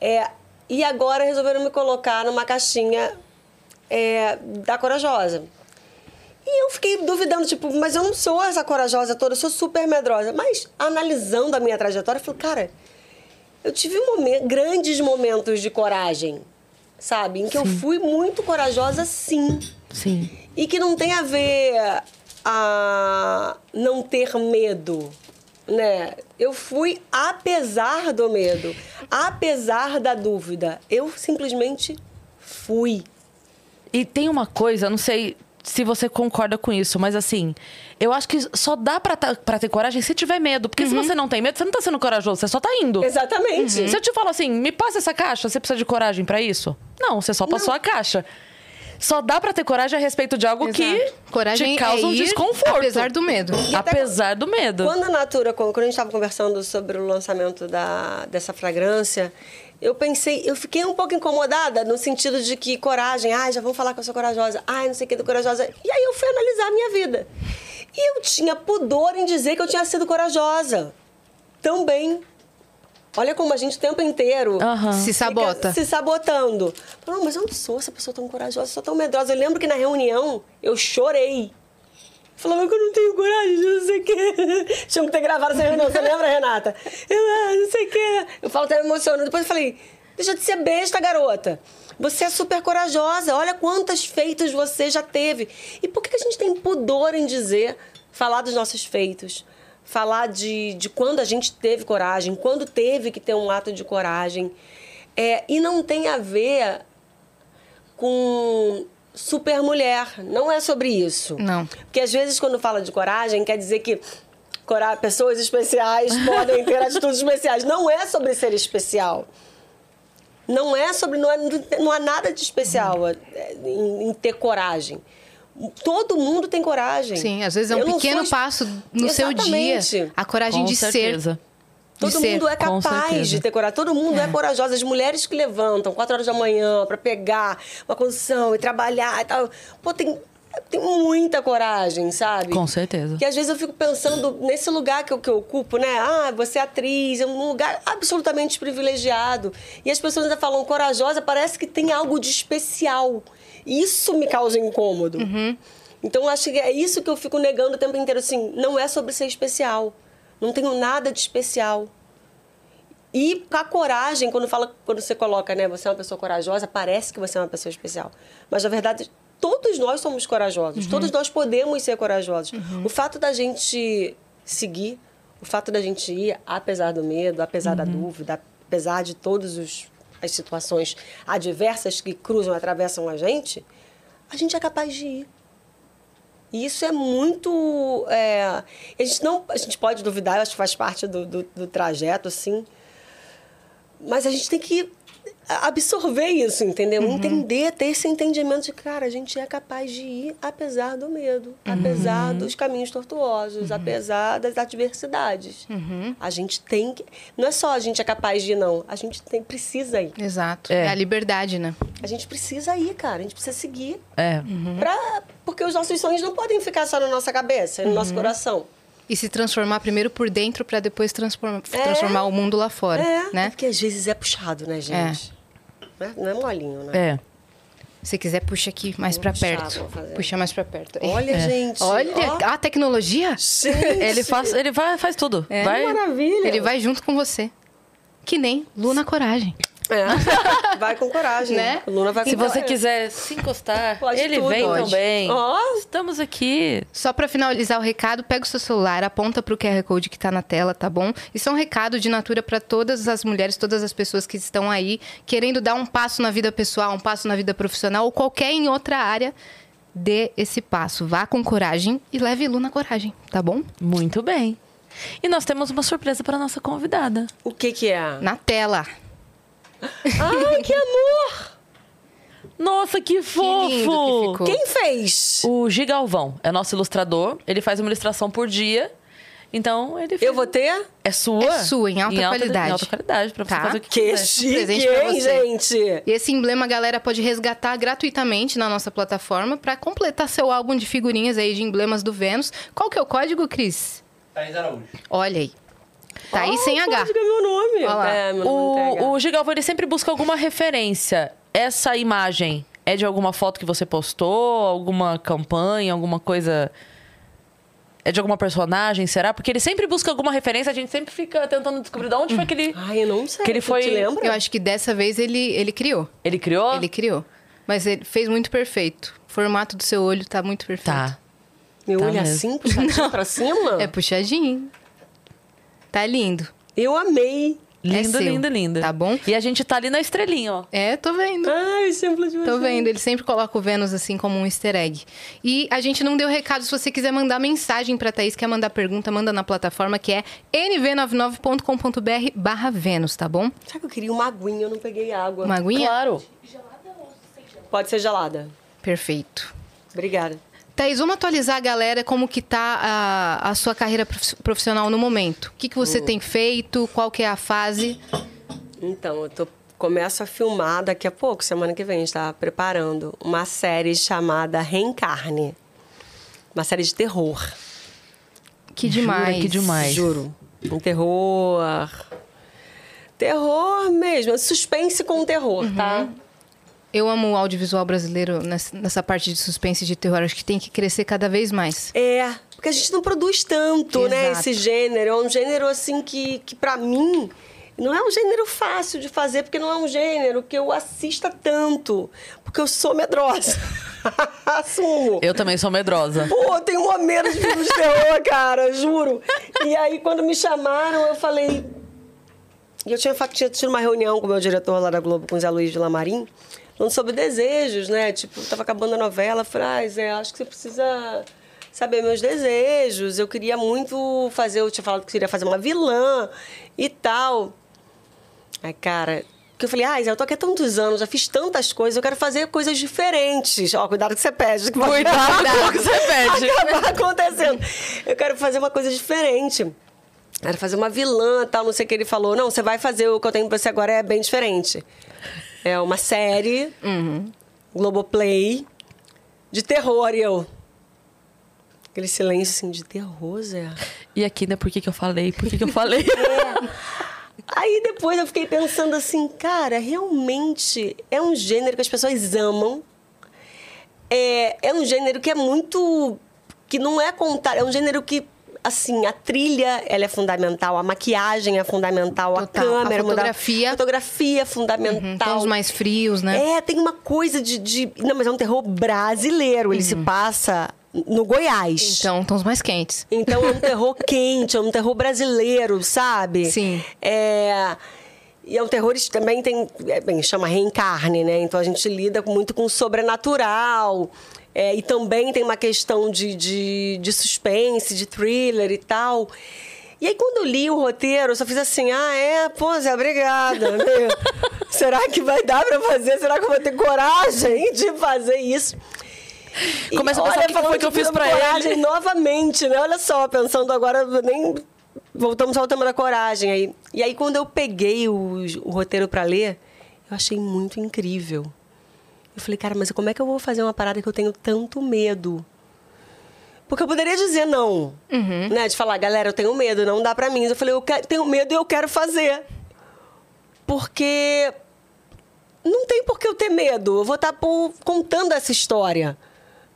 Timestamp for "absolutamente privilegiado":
147.86-149.52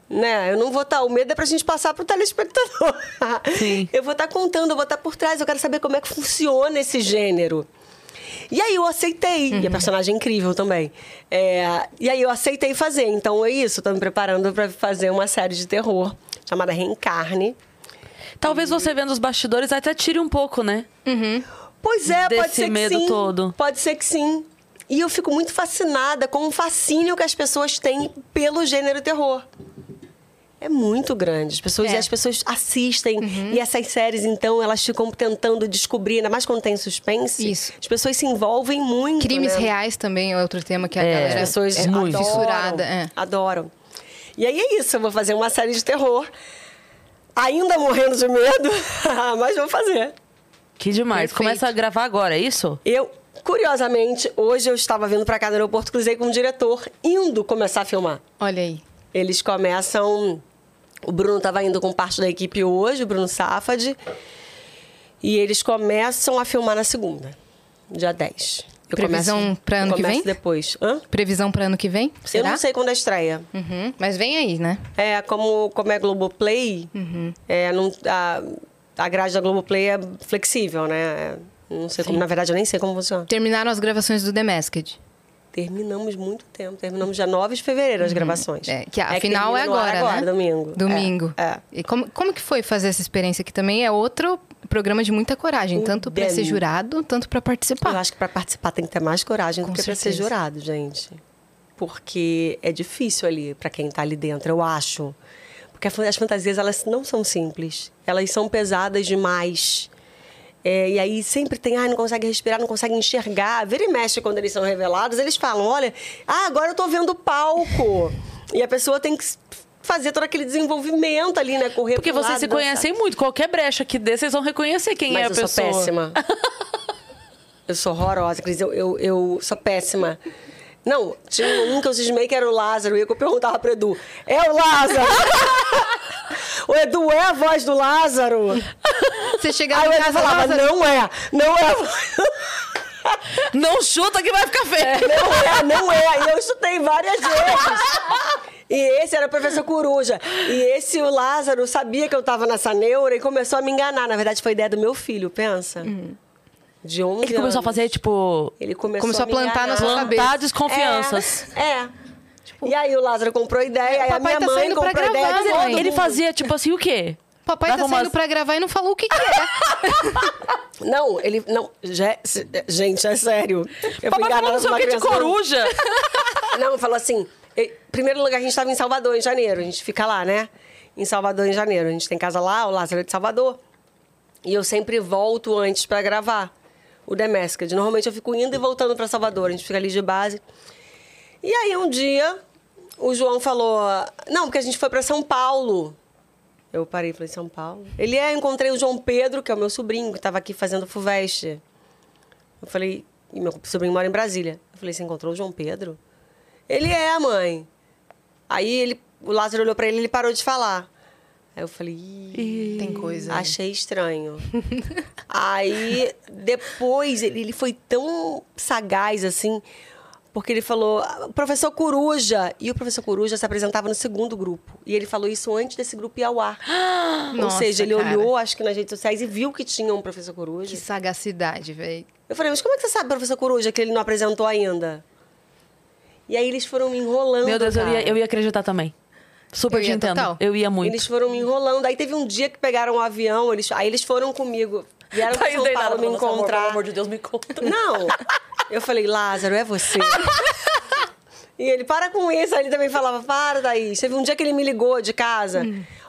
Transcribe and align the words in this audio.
Né? 0.08 0.52
Eu 0.52 0.58
não 0.58 0.72
vou 0.72 0.82
estar. 0.82 1.02
O 1.02 1.08
medo 1.08 1.30
é 1.30 1.34
pra 1.34 1.44
gente 1.44 1.64
passar 1.64 1.94
pro 1.94 2.04
telespectador. 2.04 2.94
Sim. 3.56 3.88
Eu 3.92 4.02
vou 4.02 4.12
estar 4.12 4.26
contando, 4.28 4.70
eu 4.70 4.74
vou 4.76 4.82
estar 4.82 4.96
por 4.96 5.14
trás, 5.14 5.40
eu 5.40 5.46
quero 5.46 5.58
saber 5.60 5.78
como 5.78 5.94
é 5.96 6.00
que 6.00 6.08
funciona 6.08 6.80
esse 6.80 7.00
gênero. 7.00 7.64
E 8.50 8.60
aí 8.60 8.74
eu 8.74 8.84
aceitei. 8.84 9.50
E 9.60 9.66
a 9.66 9.70
personagem 9.70 10.14
é 10.14 10.16
incrível 10.16 10.54
também. 10.54 10.90
É, 11.30 11.88
e 11.98 12.10
aí 12.10 12.20
eu 12.20 12.30
aceitei 12.30 12.74
fazer. 12.74 13.06
Então 13.06 13.44
é 13.44 13.50
isso, 13.50 13.80
tô 13.80 13.92
me 13.92 14.00
preparando 14.00 14.52
para 14.52 14.68
fazer 14.68 15.10
uma 15.10 15.26
série 15.26 15.54
de 15.54 15.66
terror 15.66 16.14
chamada 16.48 16.72
Reencarne. 16.72 17.56
Talvez 18.40 18.70
você 18.70 18.92
vendo 18.94 19.10
os 19.12 19.18
bastidores 19.18 19.72
até 19.72 19.94
tire 19.94 20.18
um 20.18 20.28
pouco, 20.28 20.62
né? 20.62 20.86
Pois 21.82 22.10
é, 22.10 22.22
pode 22.28 22.42
Desse 22.42 22.54
ser 22.56 22.64
que 22.64 22.70
medo 22.70 22.98
sim. 22.98 23.06
todo. 23.06 23.54
Pode 23.56 23.78
ser 23.78 23.94
que 23.94 24.04
sim. 24.04 24.44
E 24.88 24.98
eu 24.98 25.08
fico 25.08 25.30
muito 25.32 25.52
fascinada 25.52 26.26
com 26.26 26.48
o 26.48 26.50
fascínio 26.50 27.14
que 27.14 27.22
as 27.22 27.34
pessoas 27.34 27.78
têm 27.78 28.10
pelo 28.34 28.66
gênero 28.66 29.00
terror. 29.00 29.42
É 30.60 30.68
muito 30.68 31.14
grande. 31.14 31.54
As 31.54 31.60
pessoas, 31.60 31.90
É. 31.92 31.96
as 31.96 32.06
pessoas 32.06 32.42
assistem. 32.44 33.18
E 33.54 33.58
essas 33.58 33.86
séries, 33.86 34.24
então, 34.26 34.62
elas 34.62 34.84
ficam 34.84 35.10
tentando 35.10 35.66
descobrir, 35.66 36.16
ainda 36.18 36.28
mais 36.28 36.44
quando 36.44 36.60
tem 36.60 36.76
suspense. 36.76 37.50
Isso. 37.50 37.72
As 37.80 37.88
pessoas 37.88 38.16
se 38.16 38.26
envolvem 38.26 38.78
muito. 38.80 39.22
Crimes 39.22 39.54
né? 39.54 39.58
reais 39.60 39.96
também 39.96 40.32
é 40.32 40.42
outro 40.42 40.62
tema 40.62 40.86
que 40.86 40.98
a 40.98 41.02
É, 41.02 41.12
galera 41.14 41.34
As 41.42 41.48
pessoas 41.48 41.78
é 41.78 41.88
adoram, 41.88 42.18
fissurada. 42.24 42.82
É. 42.84 43.08
adoram. 43.16 43.70
E 44.36 44.44
aí 44.44 44.58
é 44.60 44.78
isso, 44.78 44.96
eu 44.96 45.00
vou 45.00 45.10
fazer 45.10 45.32
uma 45.34 45.48
série 45.48 45.72
de 45.72 45.82
terror. 45.82 46.26
Ainda 47.34 47.78
morrendo 47.78 48.16
de 48.16 48.28
medo, 48.28 48.70
mas 49.38 49.56
vou 49.56 49.68
fazer. 49.68 50.12
Que 50.78 50.90
demais. 50.92 51.30
Perfeito. 51.30 51.36
Começa 51.38 51.68
a 51.68 51.72
gravar 51.72 52.04
agora, 52.04 52.36
é 52.36 52.38
isso? 52.38 52.78
Eu, 52.84 53.10
curiosamente, 53.44 54.30
hoje 54.36 54.68
eu 54.68 54.74
estava 54.74 55.08
vindo 55.08 55.24
para 55.24 55.38
cá 55.38 55.48
no 55.48 55.54
aeroporto, 55.54 55.90
cruzei 55.90 56.16
com 56.16 56.26
um 56.26 56.30
diretor 56.30 56.86
indo 57.02 57.42
começar 57.44 57.80
a 57.82 57.84
filmar. 57.86 58.20
Olha 58.38 58.62
aí. 58.62 58.82
Eles 59.14 59.40
começam. 59.42 60.42
O 61.06 61.12
Bruno 61.12 61.38
estava 61.38 61.62
indo 61.62 61.80
com 61.80 61.92
parte 61.92 62.20
da 62.20 62.28
equipe 62.28 62.62
hoje, 62.62 63.02
o 63.02 63.06
Bruno 63.06 63.26
Safad. 63.28 63.96
E 65.22 65.36
eles 65.36 65.62
começam 65.62 66.38
a 66.38 66.44
filmar 66.44 66.74
na 66.76 66.84
segunda, 66.84 67.30
dia 67.90 68.12
10. 68.12 68.64
Eu 68.90 68.96
Previsão 68.96 69.56
pra 69.64 69.82
ano 69.82 69.92
eu 69.92 69.96
que 69.96 70.02
vem? 70.02 70.22
depois. 70.22 70.76
Hã? 70.82 71.00
Previsão 71.10 71.52
para 71.52 71.66
ano 71.66 71.76
que 71.76 71.88
vem? 71.88 72.06
Eu 72.22 72.28
Será? 72.28 72.50
não 72.50 72.56
sei 72.56 72.72
quando 72.72 72.88
é 72.88 72.90
a 72.90 72.92
estreia. 72.94 73.40
Uhum. 73.54 73.94
Mas 73.98 74.16
vem 74.16 74.36
aí, 74.36 74.58
né? 74.58 74.78
É, 74.96 75.22
como, 75.22 75.70
como 75.70 75.92
é 75.92 75.98
Globoplay, 75.98 76.88
Uhum. 76.94 77.32
é, 77.48 77.70
não, 77.70 77.92
a, 78.06 78.42
a 78.98 79.08
grade 79.08 79.34
da 79.34 79.40
Globoplay 79.40 79.90
é 79.90 80.00
flexível, 80.20 80.86
né? 80.88 80.96
É, 80.96 81.36
Não 81.70 81.88
sei 81.88 82.04
como, 82.04 82.18
na 82.18 82.26
verdade, 82.26 82.50
eu 82.50 82.56
nem 82.56 82.64
sei 82.64 82.80
como 82.80 82.94
funciona. 82.94 83.24
Terminaram 83.26 83.70
as 83.70 83.78
gravações 83.78 84.24
do 84.24 84.32
The 84.32 84.42
Masked. 84.42 84.98
Terminamos 85.52 86.14
muito 86.14 86.44
tempo. 86.46 86.76
Terminamos 86.76 87.16
dia 87.16 87.26
9 87.26 87.56
de 87.56 87.62
fevereiro 87.62 88.04
as 88.04 88.12
gravações. 88.12 88.68
É, 88.68 88.84
que 88.84 89.00
a 89.00 89.14
que 89.14 89.20
final 89.20 89.56
é 89.56 89.62
ar 89.62 89.68
agora, 89.68 90.20
né? 90.20 90.26
domingo. 90.26 90.72
Domingo. 90.76 91.34
É. 91.36 91.42
é. 91.42 91.60
E 91.72 91.82
como, 91.82 92.08
como 92.10 92.32
que 92.32 92.40
foi 92.40 92.62
fazer 92.62 92.88
essa 92.88 93.02
experiência 93.02 93.42
que 93.42 93.52
também 93.52 93.84
é 93.84 93.90
outro 93.90 94.38
programa 94.68 95.02
de 95.02 95.10
muita 95.10 95.34
coragem, 95.34 95.78
O 95.78 95.82
tanto 95.82 96.10
para 96.10 96.30
ser 96.30 96.44
jurado, 96.44 97.02
tanto 97.02 97.28
para 97.28 97.38
Eu 97.38 97.42
participar. 97.42 97.96
acho 97.96 98.12
que 98.12 98.18
para 98.18 98.28
participar 98.28 98.70
tem 98.70 98.84
que 98.84 98.90
ter 98.92 99.00
mais 99.00 99.24
coragem 99.24 99.64
Com 99.64 99.72
do 99.72 99.76
que 99.76 99.82
para 99.82 99.94
ser 99.96 100.12
jurado, 100.12 100.60
gente. 100.60 101.10
Porque 101.76 102.58
é 102.62 102.70
difícil 102.70 103.26
ali 103.26 103.54
para 103.54 103.70
quem 103.70 103.88
tá 103.88 104.02
ali 104.02 104.14
dentro, 104.14 104.50
eu 104.50 104.62
acho. 104.62 105.14
Porque 105.72 105.88
as 105.88 106.16
fantasias 106.16 106.58
elas 106.58 106.84
não 106.84 107.02
são 107.02 107.24
simples. 107.24 107.90
Elas 108.06 108.30
são 108.30 108.48
pesadas 108.48 109.06
demais. 109.06 109.90
É, 110.62 110.90
e 110.90 110.98
aí 110.98 111.22
sempre 111.22 111.58
tem, 111.58 111.76
ah, 111.76 111.88
não 111.88 111.96
consegue 111.96 112.26
respirar, 112.26 112.60
não 112.60 112.66
consegue 112.66 112.94
enxergar. 112.94 113.66
Vira 113.66 113.84
e 113.84 113.88
mexe 113.88 114.20
quando 114.20 114.38
eles 114.38 114.52
são 114.52 114.62
revelados, 114.62 115.18
eles 115.18 115.36
falam, 115.36 115.64
olha, 115.64 115.92
ah, 116.26 116.46
agora 116.46 116.70
eu 116.70 116.74
tô 116.74 116.86
vendo 116.88 117.10
o 117.10 117.14
palco. 117.14 118.12
e 118.52 118.62
a 118.62 118.68
pessoa 118.68 119.00
tem 119.00 119.16
que 119.16 119.24
fazer 119.82 120.12
todo 120.12 120.24
aquele 120.24 120.44
desenvolvimento 120.44 121.38
ali, 121.38 121.56
né? 121.56 121.70
Correr 121.70 121.94
Porque 121.94 122.12
vocês 122.12 122.28
lado, 122.32 122.40
se 122.40 122.46
dançar. 122.46 122.62
conhecem 122.62 122.92
muito. 122.92 123.16
Qualquer 123.16 123.48
brecha 123.48 123.84
que 123.84 123.98
dê, 123.98 124.16
vocês 124.16 124.32
vão 124.32 124.42
reconhecer 124.42 124.94
quem 124.94 125.12
Mas 125.12 125.22
é 125.22 125.24
a 125.24 125.26
eu 125.26 125.30
pessoa. 125.30 125.48
sou 125.48 125.64
péssima. 125.64 126.12
eu 127.66 127.74
sou 127.74 127.92
horrorosa, 127.92 128.42
Cris. 128.42 128.60
Eu, 128.60 128.72
eu, 128.72 128.98
eu 128.98 129.38
sou 129.40 129.56
péssima. 129.56 130.18
Não, 130.84 131.14
tinha 131.28 131.46
um 131.72 131.80
que 131.80 131.88
eu 131.88 131.94
cismei 131.94 132.26
que 132.26 132.34
era 132.34 132.48
o 132.48 132.52
Lázaro. 132.52 132.96
E 132.96 133.00
eu 133.00 133.06
perguntava 133.16 133.58
pro 133.58 133.72
Edu: 133.72 133.96
É 134.26 134.50
o 134.50 134.54
Lázaro? 134.56 135.06
o 136.68 136.74
Edu 136.74 137.10
é 137.12 137.20
a 137.20 137.32
voz 137.32 137.64
do 137.64 137.74
Lázaro? 137.74 138.48
Você 139.32 139.52
chegava 139.52 139.82
Aí 139.82 139.88
o 139.88 139.92
em 139.92 139.96
Edu 139.96 140.04
casa, 140.06 140.18
falava: 140.18 140.46
Lázaro, 140.46 140.66
Não 140.76 140.84
é, 140.84 141.10
não 141.32 141.56
é. 141.58 141.62
a 141.70 141.74
voz- 141.74 141.90
Não 143.54 143.80
chuta 143.82 144.22
que 144.22 144.30
vai 144.30 144.42
ficar 144.46 144.66
feio. 144.66 145.08
Não 145.08 145.34
é, 145.34 145.62
não 145.62 145.92
é. 145.92 146.18
E 146.26 146.30
eu 146.36 146.42
chutei 146.42 146.78
várias 146.80 147.18
vezes. 147.18 147.80
E 148.68 149.02
esse 149.02 149.16
era 149.16 149.26
o 149.26 149.28
professor 149.30 149.64
Coruja. 149.64 150.20
E 150.48 150.76
esse, 150.76 151.00
o 151.00 151.08
Lázaro, 151.10 151.66
sabia 151.66 152.08
que 152.08 152.14
eu 152.14 152.22
tava 152.22 152.46
nessa 152.46 152.74
neura 152.74 153.16
e 153.16 153.20
começou 153.20 153.58
a 153.58 153.62
me 153.62 153.70
enganar. 153.72 154.06
Na 154.06 154.16
verdade, 154.16 154.42
foi 154.42 154.52
ideia 154.52 154.68
do 154.68 154.78
meu 154.78 154.92
filho, 154.94 155.30
pensa. 155.30 155.82
De 156.82 157.02
11 157.04 157.24
Ele 157.24 157.34
começou 157.34 157.58
a 157.58 157.60
anos. 157.60 157.64
fazer, 157.64 157.88
tipo, 157.90 158.52
Ele 158.58 158.74
começou, 158.74 159.00
Começou 159.02 159.22
a 159.24 159.26
me 159.26 159.32
plantar 159.32 159.66
na 159.68 159.74
enganar. 159.74 159.76
sua 159.76 160.06
plantar 160.06 160.38
desconfianças. 160.38 161.46
É. 161.54 161.60
é. 161.62 161.88
e 162.62 162.74
aí 162.74 162.96
o 162.96 163.00
Lázaro 163.02 163.32
comprou 163.32 163.62
ideia, 163.62 164.02
aí 164.04 164.08
a 164.10 164.12
papai 164.14 164.20
minha 164.20 164.40
tá 164.40 164.46
mãe 164.46 164.54
saindo 164.56 164.74
pra 164.80 164.88
comprou 164.88 165.08
ideia. 165.10 165.26
gravar, 165.28 165.44
né, 165.44 165.50
mãe? 165.64 165.72
Ele 165.78 165.90
mundo. 165.90 165.96
fazia, 165.96 166.32
tipo 166.32 166.54
assim, 166.54 166.72
o 166.72 166.78
quê? 166.78 167.16
Papai 167.44 167.70
Dava 167.70 167.82
tá 167.82 167.88
saindo 167.88 168.02
umas- 168.04 168.12
pra 168.12 168.26
gravar 168.26 168.54
e 168.56 168.60
não 168.60 168.68
falou 168.68 168.92
o 168.92 168.96
que, 168.96 169.08
que 169.08 169.14
é. 169.16 170.80
Não, 170.80 171.20
ele. 171.20 171.44
Não, 171.48 171.70
já- 171.82 172.16
gente, 172.68 173.06
é 173.06 173.16
sério. 173.16 173.66
Eu 174.02 174.10
Papai 174.10 174.30
falou 174.30 174.52
não 174.52 174.60
sei 174.60 174.68
o 174.70 174.72
uma 174.72 174.80
que 174.80 174.86
de 174.86 174.98
coruja. 175.00 175.64
Não, 176.58 176.78
falou 176.78 176.96
assim. 176.96 177.26
em 177.56 177.72
Primeiro 177.92 178.20
lugar, 178.22 178.36
a 178.36 178.40
gente 178.40 178.50
estava 178.50 178.70
em 178.70 178.74
Salvador, 178.74 179.14
em 179.16 179.20
janeiro. 179.20 179.60
A 179.60 179.64
gente 179.64 179.82
fica 179.84 180.06
lá, 180.06 180.24
né? 180.24 180.48
Em 180.96 181.04
Salvador, 181.04 181.46
em 181.46 181.52
janeiro. 181.52 181.88
A 181.88 181.92
gente 181.92 182.08
tem 182.08 182.16
casa 182.16 182.40
lá, 182.40 182.66
o 182.66 182.70
Lázaro 182.70 183.00
é 183.00 183.04
de 183.04 183.10
Salvador. 183.10 183.58
E 184.44 184.54
eu 184.54 184.64
sempre 184.64 184.98
volto 185.00 185.58
antes 185.58 185.84
para 185.86 186.00
gravar 186.00 186.50
o 187.10 187.16
The 187.16 187.26
Masked. 187.26 187.74
Normalmente 187.74 188.06
eu 188.06 188.12
fico 188.12 188.32
indo 188.36 188.54
e 188.54 188.58
voltando 188.58 188.94
para 188.94 189.08
Salvador. 189.08 189.48
A 189.48 189.50
gente 189.50 189.64
fica 189.64 189.76
ali 189.76 189.88
de 189.88 190.00
base. 190.00 190.40
E 191.42 191.52
aí, 191.52 191.76
um 191.76 191.90
dia, 191.90 192.38
o 192.96 193.12
João 193.12 193.40
falou: 193.40 193.80
Não, 194.28 194.44
porque 194.44 194.58
a 194.58 194.62
gente 194.62 194.78
foi 194.78 194.88
para 194.88 195.02
São 195.02 195.20
Paulo. 195.20 195.94
Eu 196.72 196.86
parei 196.86 197.10
e 197.10 197.12
falei: 197.12 197.26
São 197.26 197.48
Paulo? 197.48 197.84
Ele 197.98 198.16
é, 198.16 198.32
encontrei 198.32 198.70
o 198.70 198.78
João 198.78 198.96
Pedro, 198.96 199.42
que 199.42 199.50
é 199.50 199.54
o 199.54 199.58
meu 199.58 199.68
sobrinho, 199.68 200.12
que 200.12 200.18
estava 200.18 200.38
aqui 200.38 200.54
fazendo 200.54 200.86
FUVEST. 200.86 201.60
Eu 202.62 202.68
falei: 202.68 203.04
E 203.32 203.40
meu 203.40 203.52
sobrinho 203.64 203.92
mora 203.92 204.06
em 204.06 204.10
Brasília. 204.10 204.60
Eu 204.72 204.78
falei: 204.78 204.94
Você 204.94 205.02
encontrou 205.02 205.32
o 205.32 205.36
João 205.36 205.50
Pedro? 205.50 205.98
Ele 206.68 206.92
é, 206.92 207.18
mãe. 207.18 207.66
Aí 208.48 208.72
ele, 208.72 209.00
o 209.20 209.32
Lázaro 209.32 209.64
olhou 209.64 209.74
pra 209.74 209.88
ele 209.88 209.96
e 209.96 210.00
ele 210.00 210.08
parou 210.08 210.32
de 210.32 210.44
falar. 210.44 210.88
Aí 211.60 211.64
eu 211.64 211.68
falei, 211.68 211.94
Ih, 211.94 212.76
Tem 212.78 212.90
coisa. 212.94 213.34
aí. 213.34 213.38
achei 213.40 213.70
estranho. 213.70 214.38
Aí 215.28 216.10
depois 216.32 217.22
ele, 217.22 217.40
ele 217.40 217.52
foi 217.52 217.76
tão 217.86 218.42
sagaz 218.56 219.24
assim, 219.26 219.60
porque 220.32 220.52
ele 220.52 220.62
falou, 220.62 221.02
professor 221.34 221.70
Coruja. 221.70 222.54
E 222.58 222.70
o 222.70 222.74
professor 222.74 223.02
Coruja 223.02 223.36
se 223.36 223.44
apresentava 223.44 223.88
no 223.88 223.94
segundo 223.94 224.34
grupo. 224.38 224.78
E 224.86 224.94
ele 224.94 225.04
falou 225.04 225.28
isso 225.28 225.54
antes 225.54 225.76
desse 225.76 225.94
grupo 225.96 226.18
ir 226.18 226.24
ao 226.24 226.40
ar. 226.40 226.58
Ou 227.32 227.42
Nossa, 227.42 227.58
seja, 227.58 227.82
ele 227.82 227.94
cara. 227.94 228.08
olhou, 228.18 228.36
acho 228.36 228.56
que 228.56 228.62
nas 228.64 228.74
redes 228.74 228.90
sociais, 228.90 229.20
e 229.20 229.26
viu 229.26 229.52
que 229.52 229.62
tinha 229.64 229.94
um 229.94 230.00
professor 230.00 230.32
Coruja. 230.32 230.70
Que 230.70 230.76
sagacidade, 230.78 231.74
velho. 231.74 232.06
Eu 232.26 232.34
falei, 232.34 232.48
mas 232.50 232.62
como 232.62 232.72
é 232.74 232.78
que 232.78 232.82
você 232.84 232.88
sabe, 232.88 233.08
professor 233.10 233.36
Coruja, 233.36 233.70
que 233.70 233.82
ele 233.82 233.92
não 233.92 234.00
apresentou 234.00 234.46
ainda? 234.46 235.04
E 236.26 236.36
aí 236.36 236.48
eles 236.48 236.64
foram 236.64 236.88
me 236.88 236.96
enrolando. 236.98 237.44
Meu 237.44 237.58
Deus, 237.58 237.76
eu 237.76 237.86
ia, 237.88 238.08
eu 238.08 238.16
ia 238.16 238.24
acreditar 238.24 238.62
também. 238.62 238.94
Super 239.52 239.78
Eu 239.78 239.82
te 239.82 239.88
ia 239.88 239.94
entendo. 239.94 240.16
total. 240.16 240.36
Eu 240.40 240.54
ia 240.54 240.70
muito. 240.70 240.92
Eles 240.92 241.06
foram 241.06 241.30
me 241.30 241.38
enrolando. 241.38 241.84
Aí 241.86 241.96
teve 241.96 242.14
um 242.14 242.26
dia 242.26 242.48
que 242.48 242.58
pegaram 242.58 242.96
um 242.96 243.00
avião, 243.00 243.52
eles, 243.52 243.70
aí 243.72 243.86
eles 243.86 244.02
foram 244.02 244.32
comigo. 244.32 244.84
Vieram 245.10 245.36
pra 245.36 245.50
São 245.50 245.64
Paulo 245.72 245.98
me 245.98 246.06
encontrar. 246.06 246.58
Pelo 246.58 246.70
amor 246.70 246.84
de 246.84 246.92
Deus, 246.92 247.08
me 247.08 247.18
conta. 247.18 247.60
Não. 247.62 248.06
Eu 248.70 248.80
falei, 248.80 249.06
Lázaro, 249.08 249.54
é 249.56 249.64
você. 249.64 249.98
e 251.58 251.64
ele, 251.68 251.82
para 251.84 252.08
com 252.10 252.30
isso. 252.30 252.54
Aí 252.54 252.62
ele 252.62 252.70
também 252.70 252.88
falava, 252.88 253.22
para, 253.24 253.60
Thaís. 253.60 253.98
Teve 253.98 254.14
um 254.14 254.22
dia 254.22 254.36
que 254.36 254.42
ele 254.42 254.52
me 254.52 254.62
ligou 254.62 255.02
de 255.02 255.12
casa. 255.12 255.62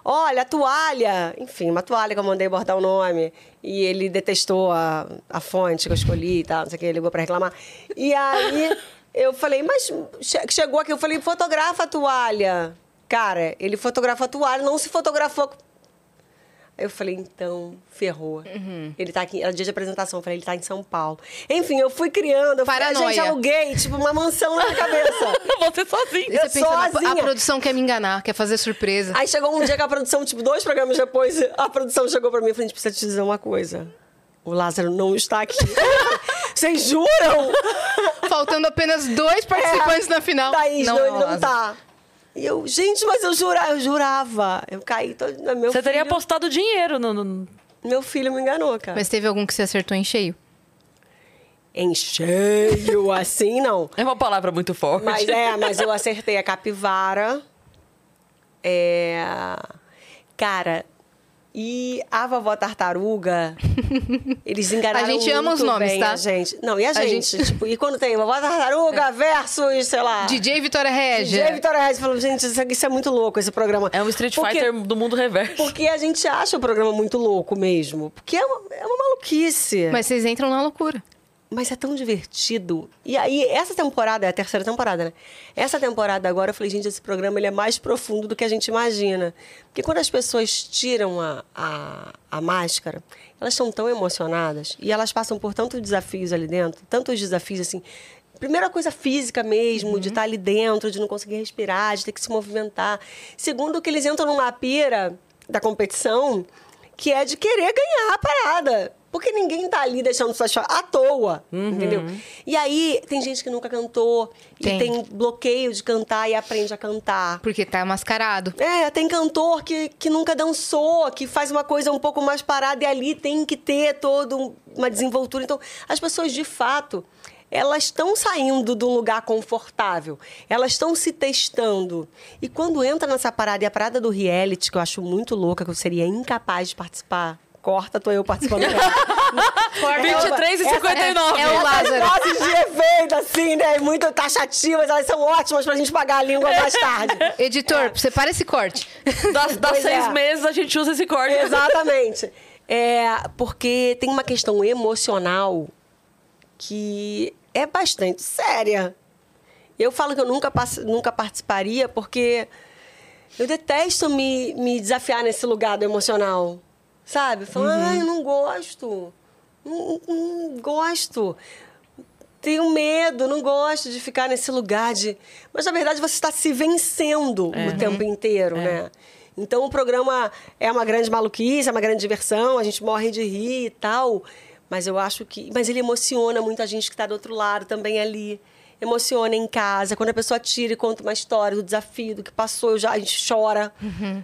Olha, 0.05 0.43
a 0.43 0.45
toalha. 0.45 1.33
Enfim, 1.37 1.69
uma 1.71 1.81
toalha 1.81 2.13
que 2.13 2.19
eu 2.19 2.23
mandei 2.23 2.47
bordar 2.47 2.77
o 2.77 2.81
nome. 2.81 3.33
E 3.63 3.81
ele 3.83 4.07
detestou 4.07 4.71
a, 4.71 5.07
a 5.29 5.39
fonte 5.39 5.87
que 5.87 5.91
eu 5.91 5.95
escolhi 5.95 6.39
e 6.39 6.43
tal, 6.43 6.61
não 6.61 6.69
sei 6.69 6.77
o 6.77 6.79
que, 6.79 6.85
ele 6.85 6.93
ligou 6.93 7.11
pra 7.11 7.21
reclamar. 7.21 7.53
E 7.97 8.13
aí 8.13 8.77
eu 9.13 9.33
falei, 9.33 9.61
mas 9.61 9.91
che- 10.21 10.45
chegou 10.49 10.79
aqui, 10.79 10.91
eu 10.93 10.97
falei, 10.97 11.19
fotografa 11.21 11.83
a 11.83 11.87
toalha. 11.87 12.73
Cara, 13.11 13.57
ele 13.59 13.75
fotografou 13.75 14.23
a 14.23 14.27
toalha, 14.29 14.63
não 14.63 14.77
se 14.77 14.87
fotografou. 14.87 15.51
Aí 16.77 16.85
eu 16.85 16.89
falei, 16.89 17.13
então, 17.15 17.75
ferrou. 17.89 18.41
Ele 18.97 19.11
tá 19.11 19.21
aqui, 19.21 19.43
era 19.43 19.51
dia 19.51 19.65
de 19.65 19.69
apresentação, 19.69 20.19
eu 20.19 20.23
falei, 20.23 20.37
ele 20.37 20.45
tá 20.45 20.55
em 20.55 20.61
São 20.61 20.81
Paulo. 20.81 21.19
Enfim, 21.49 21.77
eu 21.77 21.89
fui 21.89 22.09
criando, 22.09 22.59
eu 22.59 22.65
falei, 22.65 22.87
Paranoia. 22.87 23.13
gente, 23.13 23.19
aluguei, 23.19 23.75
tipo, 23.75 23.97
uma 23.97 24.13
mansão 24.13 24.55
na 24.55 24.63
minha 24.63 24.77
cabeça. 24.77 25.25
Você 25.59 25.85
sozinho. 25.85 26.31
Eu 26.31 26.49
Você 26.49 26.59
pensa, 26.61 26.73
a 26.73 26.89
sozinha. 26.89 27.15
produção 27.17 27.59
quer 27.59 27.73
me 27.73 27.81
enganar, 27.81 28.23
quer 28.23 28.33
fazer 28.33 28.57
surpresa. 28.57 29.11
Aí 29.17 29.27
chegou 29.27 29.53
um 29.53 29.65
dia 29.65 29.75
que 29.75 29.81
a 29.81 29.89
produção, 29.89 30.23
tipo, 30.23 30.41
dois 30.41 30.63
programas 30.63 30.97
depois, 30.97 31.43
a 31.57 31.67
produção 31.67 32.07
chegou 32.07 32.31
pra 32.31 32.39
mim 32.39 32.51
e 32.51 32.53
falou: 32.53 32.63
a 32.63 32.67
gente 32.69 32.73
precisa 32.73 32.95
te 32.95 33.05
dizer 33.05 33.21
uma 33.21 33.37
coisa. 33.37 33.93
O 34.45 34.53
Lázaro 34.53 34.89
não 34.89 35.13
está 35.17 35.41
aqui. 35.41 35.57
Vocês 36.55 36.83
juram? 36.85 37.51
Faltando 38.29 38.67
apenas 38.67 39.05
dois 39.09 39.43
participantes 39.43 40.07
na 40.07 40.21
final. 40.21 40.53
Thaís, 40.53 40.87
não, 40.87 40.97
é 40.97 41.01
ele 41.01 41.11
não 41.11 41.19
Lázaro. 41.19 41.41
tá. 41.41 41.75
E 42.35 42.45
eu, 42.45 42.65
gente, 42.65 43.05
mas 43.05 43.23
eu 43.23 43.33
jurava, 43.33 43.71
eu 43.73 43.79
jurava. 43.79 44.63
Eu 44.69 44.81
caí 44.81 45.13
todo. 45.13 45.37
Meu 45.57 45.71
Você 45.71 45.81
teria 45.81 46.01
filho, 46.01 46.11
apostado 46.11 46.49
dinheiro 46.49 46.97
no. 46.97 47.13
no- 47.13 47.47
Meu 47.83 48.01
filho 48.01 48.31
me 48.33 48.41
enganou, 48.41 48.79
cara. 48.79 48.95
Mas 48.97 49.09
teve 49.09 49.27
algum 49.27 49.45
que 49.45 49.53
você 49.53 49.63
acertou 49.63 49.95
em 49.97 50.03
cheio? 50.03 50.33
Em 51.73 51.93
cheio, 51.95 53.11
assim, 53.13 53.59
não. 53.61 53.89
É 53.97 54.03
uma 54.03 54.15
palavra 54.15 54.51
muito 54.51 54.73
forte. 54.73 55.03
Mas 55.03 55.27
é, 55.27 55.57
mas 55.57 55.79
eu 55.79 55.91
acertei 55.91 56.37
a 56.37 56.43
capivara. 56.43 57.41
É. 58.63 59.23
Cara, 60.37 60.85
e 61.53 62.01
a 62.09 62.27
vovó 62.27 62.55
tartaruga, 62.55 63.55
eles 64.45 64.71
enganaram 64.71 65.05
A 65.05 65.11
gente 65.11 65.29
ama 65.31 65.53
os 65.53 65.61
nomes, 65.61 65.91
bem 65.91 65.99
tá? 65.99 66.11
A 66.11 66.15
gente. 66.15 66.57
Não, 66.63 66.79
e 66.79 66.85
a, 66.85 66.91
A 66.91 66.93
gente? 66.93 67.37
gente- 67.37 67.45
Tipo, 67.51 67.67
e 67.67 67.75
quando 67.77 67.97
tem 67.99 68.15
vovó 68.15 68.33
tartaruga 68.39 69.11
versus, 69.11 69.87
sei 69.87 70.01
lá. 70.01 70.25
DJ 70.25 70.61
Vitória 70.61 70.89
Régia. 70.91 71.43
DJ 71.43 71.53
Vitória 71.55 71.81
Reis 71.83 71.99
falou, 71.99 72.19
gente, 72.19 72.45
isso, 72.45 72.61
isso 72.69 72.85
é 72.85 72.89
muito 72.89 73.09
louco, 73.09 73.39
esse 73.39 73.51
programa. 73.51 73.89
É 73.93 74.01
um 74.01 74.09
Street 74.09 74.33
Porque- 74.35 74.53
Fighter 74.59 74.73
do 74.73 74.95
mundo 74.95 75.15
reverso. 75.15 75.55
Porque 75.57 75.87
a 75.87 75.97
gente 75.97 76.27
acha 76.27 76.57
o 76.57 76.59
programa 76.59 76.91
muito 76.93 77.17
louco 77.17 77.57
mesmo. 77.57 78.09
Porque 78.11 78.37
é 78.37 78.45
uma, 78.45 78.61
é 78.71 78.85
uma 78.85 78.97
maluquice. 78.97 79.89
Mas 79.91 80.05
vocês 80.05 80.25
entram 80.25 80.49
na 80.49 80.61
loucura. 80.61 81.03
Mas 81.53 81.69
é 81.69 81.75
tão 81.75 81.93
divertido. 81.93 82.89
E 83.03 83.17
aí, 83.17 83.43
essa 83.43 83.75
temporada, 83.75 84.25
é 84.25 84.29
a 84.29 84.33
terceira 84.33 84.63
temporada, 84.63 85.03
né? 85.05 85.13
Essa 85.53 85.77
temporada 85.77 86.29
agora, 86.29 86.51
eu 86.51 86.53
falei, 86.53 86.69
gente, 86.69 86.87
esse 86.87 87.01
programa 87.01 87.37
ele 87.37 87.47
é 87.47 87.51
mais 87.51 87.77
profundo 87.77 88.25
do 88.25 88.37
que 88.37 88.45
a 88.45 88.47
gente 88.47 88.69
imagina. 88.69 89.35
Porque 89.65 89.83
quando 89.83 89.97
as 89.97 90.09
pessoas 90.09 90.63
tiram 90.63 91.19
a, 91.19 91.43
a, 91.53 92.13
a 92.31 92.39
máscara, 92.39 93.03
elas 93.39 93.53
estão 93.53 93.69
tão 93.69 93.89
emocionadas 93.89 94.77
e 94.79 94.93
elas 94.93 95.11
passam 95.11 95.37
por 95.37 95.53
tantos 95.53 95.81
desafios 95.81 96.31
ali 96.31 96.47
dentro, 96.47 96.81
tantos 96.89 97.19
desafios 97.19 97.59
assim. 97.59 97.83
Primeira 98.39 98.69
coisa 98.69 98.89
física 98.89 99.43
mesmo, 99.43 99.99
de 99.99 100.07
estar 100.07 100.21
ali 100.21 100.37
dentro, 100.37 100.89
de 100.89 101.01
não 101.01 101.07
conseguir 101.07 101.35
respirar, 101.35 101.97
de 101.97 102.05
ter 102.05 102.13
que 102.13 102.21
se 102.21 102.29
movimentar. 102.29 102.97
Segundo, 103.35 103.81
que 103.81 103.89
eles 103.89 104.05
entram 104.05 104.25
numa 104.25 104.51
pira 104.53 105.19
da 105.49 105.59
competição 105.59 106.45
que 106.95 107.11
é 107.11 107.25
de 107.25 107.35
querer 107.35 107.73
ganhar 107.73 108.13
a 108.13 108.17
parada. 108.17 109.00
Porque 109.11 109.31
ninguém 109.31 109.69
tá 109.69 109.81
ali 109.81 110.01
deixando 110.01 110.33
suas 110.33 110.51
cho- 110.51 110.61
à 110.61 110.81
toa, 110.83 111.43
entendeu? 111.51 112.01
E 112.47 112.55
aí, 112.55 113.01
tem 113.09 113.21
gente 113.21 113.43
que 113.43 113.49
nunca 113.49 113.67
cantou 113.67 114.31
Tem. 114.61 114.75
e 114.75 114.79
tem 114.79 115.03
bloqueio 115.11 115.73
de 115.73 115.83
cantar 115.83 116.29
e 116.29 116.33
aprende 116.35 116.73
a 116.73 116.77
cantar. 116.77 117.39
Porque 117.41 117.65
tá 117.65 117.83
mascarado. 117.83 118.53
É, 118.57 118.89
tem 118.89 119.07
cantor 119.09 119.63
que, 119.63 119.89
que 119.89 120.09
nunca 120.09 120.33
dançou, 120.35 121.11
que 121.11 121.27
faz 121.27 121.51
uma 121.51 121.63
coisa 121.63 121.91
um 121.91 121.99
pouco 121.99 122.21
mais 122.21 122.41
parada 122.41 122.83
e 122.83 122.87
ali 122.87 123.13
tem 123.13 123.45
que 123.45 123.57
ter 123.57 123.95
toda 123.95 124.37
um- 124.37 124.55
uma 124.75 124.89
desenvoltura. 124.89 125.43
Então, 125.43 125.59
as 125.89 125.99
pessoas, 125.99 126.31
de 126.31 126.45
fato, 126.45 127.03
elas 127.51 127.83
estão 127.83 128.15
saindo 128.15 128.73
de 128.77 128.85
um 128.85 128.93
lugar 128.95 129.23
confortável, 129.23 130.17
elas 130.49 130.71
estão 130.71 130.95
se 130.95 131.11
testando. 131.11 132.07
E 132.41 132.47
quando 132.47 132.81
entra 132.81 133.09
nessa 133.11 133.29
parada, 133.29 133.65
e 133.65 133.67
a 133.67 133.71
parada 133.71 133.99
do 133.99 134.09
reality, 134.09 134.71
que 134.71 134.77
eu 134.77 134.81
acho 134.81 135.01
muito 135.01 135.35
louca, 135.35 135.65
que 135.65 135.69
eu 135.71 135.75
seria 135.75 136.05
incapaz 136.07 136.69
de 136.69 136.75
participar. 136.77 137.37
Corta, 137.61 137.99
tô 137.99 138.11
eu 138.11 138.23
participando. 138.23 138.63
Corta, 139.79 140.01
23 140.01 140.59
e 140.61 140.63
essa- 140.63 140.75
59. 140.75 141.39
é 141.41 141.47
o 141.47 141.63
Lázaro. 141.63 142.05
Vozes 142.07 142.37
de 142.39 142.49
efeito, 142.51 143.15
assim, 143.15 143.55
né? 143.55 143.77
Muito 143.79 144.11
taxativas, 144.11 144.89
elas 144.89 145.05
são 145.05 145.21
ótimas 145.21 145.63
pra 145.65 145.75
gente 145.75 145.91
pagar 145.91 146.17
a 146.17 146.23
língua 146.23 146.49
mais 146.49 146.73
tarde. 146.73 147.13
Editor, 147.37 147.91
separa 147.95 148.31
esse 148.31 148.43
corte. 148.43 148.87
Das, 149.31 149.57
das 149.57 149.71
Pois 149.71 149.81
seis 149.83 150.05
é. 150.05 150.09
meses 150.09 150.43
a 150.45 150.51
gente 150.51 150.77
usa 150.79 150.93
esse 150.93 151.05
corte. 151.05 151.35
Exatamente. 151.35 152.31
É, 152.67 153.05
porque 153.37 153.95
tem 153.99 154.09
uma 154.09 154.23
questão 154.23 154.63
emocional 154.63 155.67
que 156.57 157.33
é 157.53 157.65
bastante 157.67 158.21
séria. 158.23 158.95
Eu 159.77 159.91
falo 159.91 160.15
que 160.15 160.21
eu 160.21 160.25
nunca, 160.25 160.51
nunca 160.85 161.11
participaria 161.11 161.87
porque 161.89 162.47
eu 163.37 163.45
detesto 163.45 164.09
me, 164.09 164.53
me 164.55 164.79
desafiar 164.79 165.23
nesse 165.23 165.45
lugar 165.45 165.77
do 165.77 165.83
emocional. 165.85 166.59
Sabe? 167.11 167.45
Falar, 167.45 167.77
Uhum. 167.77 167.83
ai, 167.85 167.97
não 167.99 168.23
gosto. 168.23 169.13
Não, 169.65 170.01
não 170.07 170.57
gosto. 170.61 171.35
Tenho 172.39 172.69
medo, 172.71 173.27
não 173.27 173.41
gosto 173.41 173.89
de 173.91 173.99
ficar 173.99 174.29
nesse 174.29 174.49
lugar 174.49 174.93
de. 174.93 175.17
Mas 175.53 175.65
na 175.65 175.71
verdade 175.71 175.99
você 175.99 176.13
está 176.15 176.31
se 176.31 176.51
vencendo 176.53 177.51
É. 177.53 177.67
o 177.67 177.77
tempo 177.77 178.01
inteiro, 178.01 178.55
né? 178.55 178.89
Então 179.37 179.63
o 179.65 179.69
programa 179.69 180.31
é 180.59 180.71
uma 180.71 180.83
grande 180.85 181.09
maluquice, 181.11 181.67
é 181.67 181.71
uma 181.71 181.81
grande 181.81 181.99
diversão, 181.99 182.57
a 182.57 182.63
gente 182.63 182.83
morre 182.83 183.11
de 183.11 183.23
rir 183.23 183.65
e 183.65 183.69
tal. 183.69 184.23
Mas 184.69 184.87
eu 184.87 184.97
acho 184.97 185.25
que. 185.25 185.51
Mas 185.53 185.67
ele 185.69 185.79
emociona 185.79 186.41
muito 186.41 186.61
a 186.61 186.65
gente 186.65 186.89
que 186.89 186.93
está 186.93 187.05
do 187.05 187.11
outro 187.13 187.35
lado 187.35 187.65
também 187.65 187.99
ali. 187.99 188.39
Emociona 188.81 189.35
em 189.35 189.47
casa, 189.47 189.95
quando 189.95 190.09
a 190.09 190.13
pessoa 190.13 190.39
tira 190.39 190.73
e 190.73 190.75
conta 190.75 191.03
uma 191.03 191.13
história 191.13 191.55
do 191.55 191.61
desafio, 191.61 192.15
do 192.15 192.23
que 192.23 192.31
passou, 192.31 192.71
eu 192.71 192.79
já, 192.79 192.91
a 192.91 192.99
gente 192.99 193.25
chora. 193.27 193.71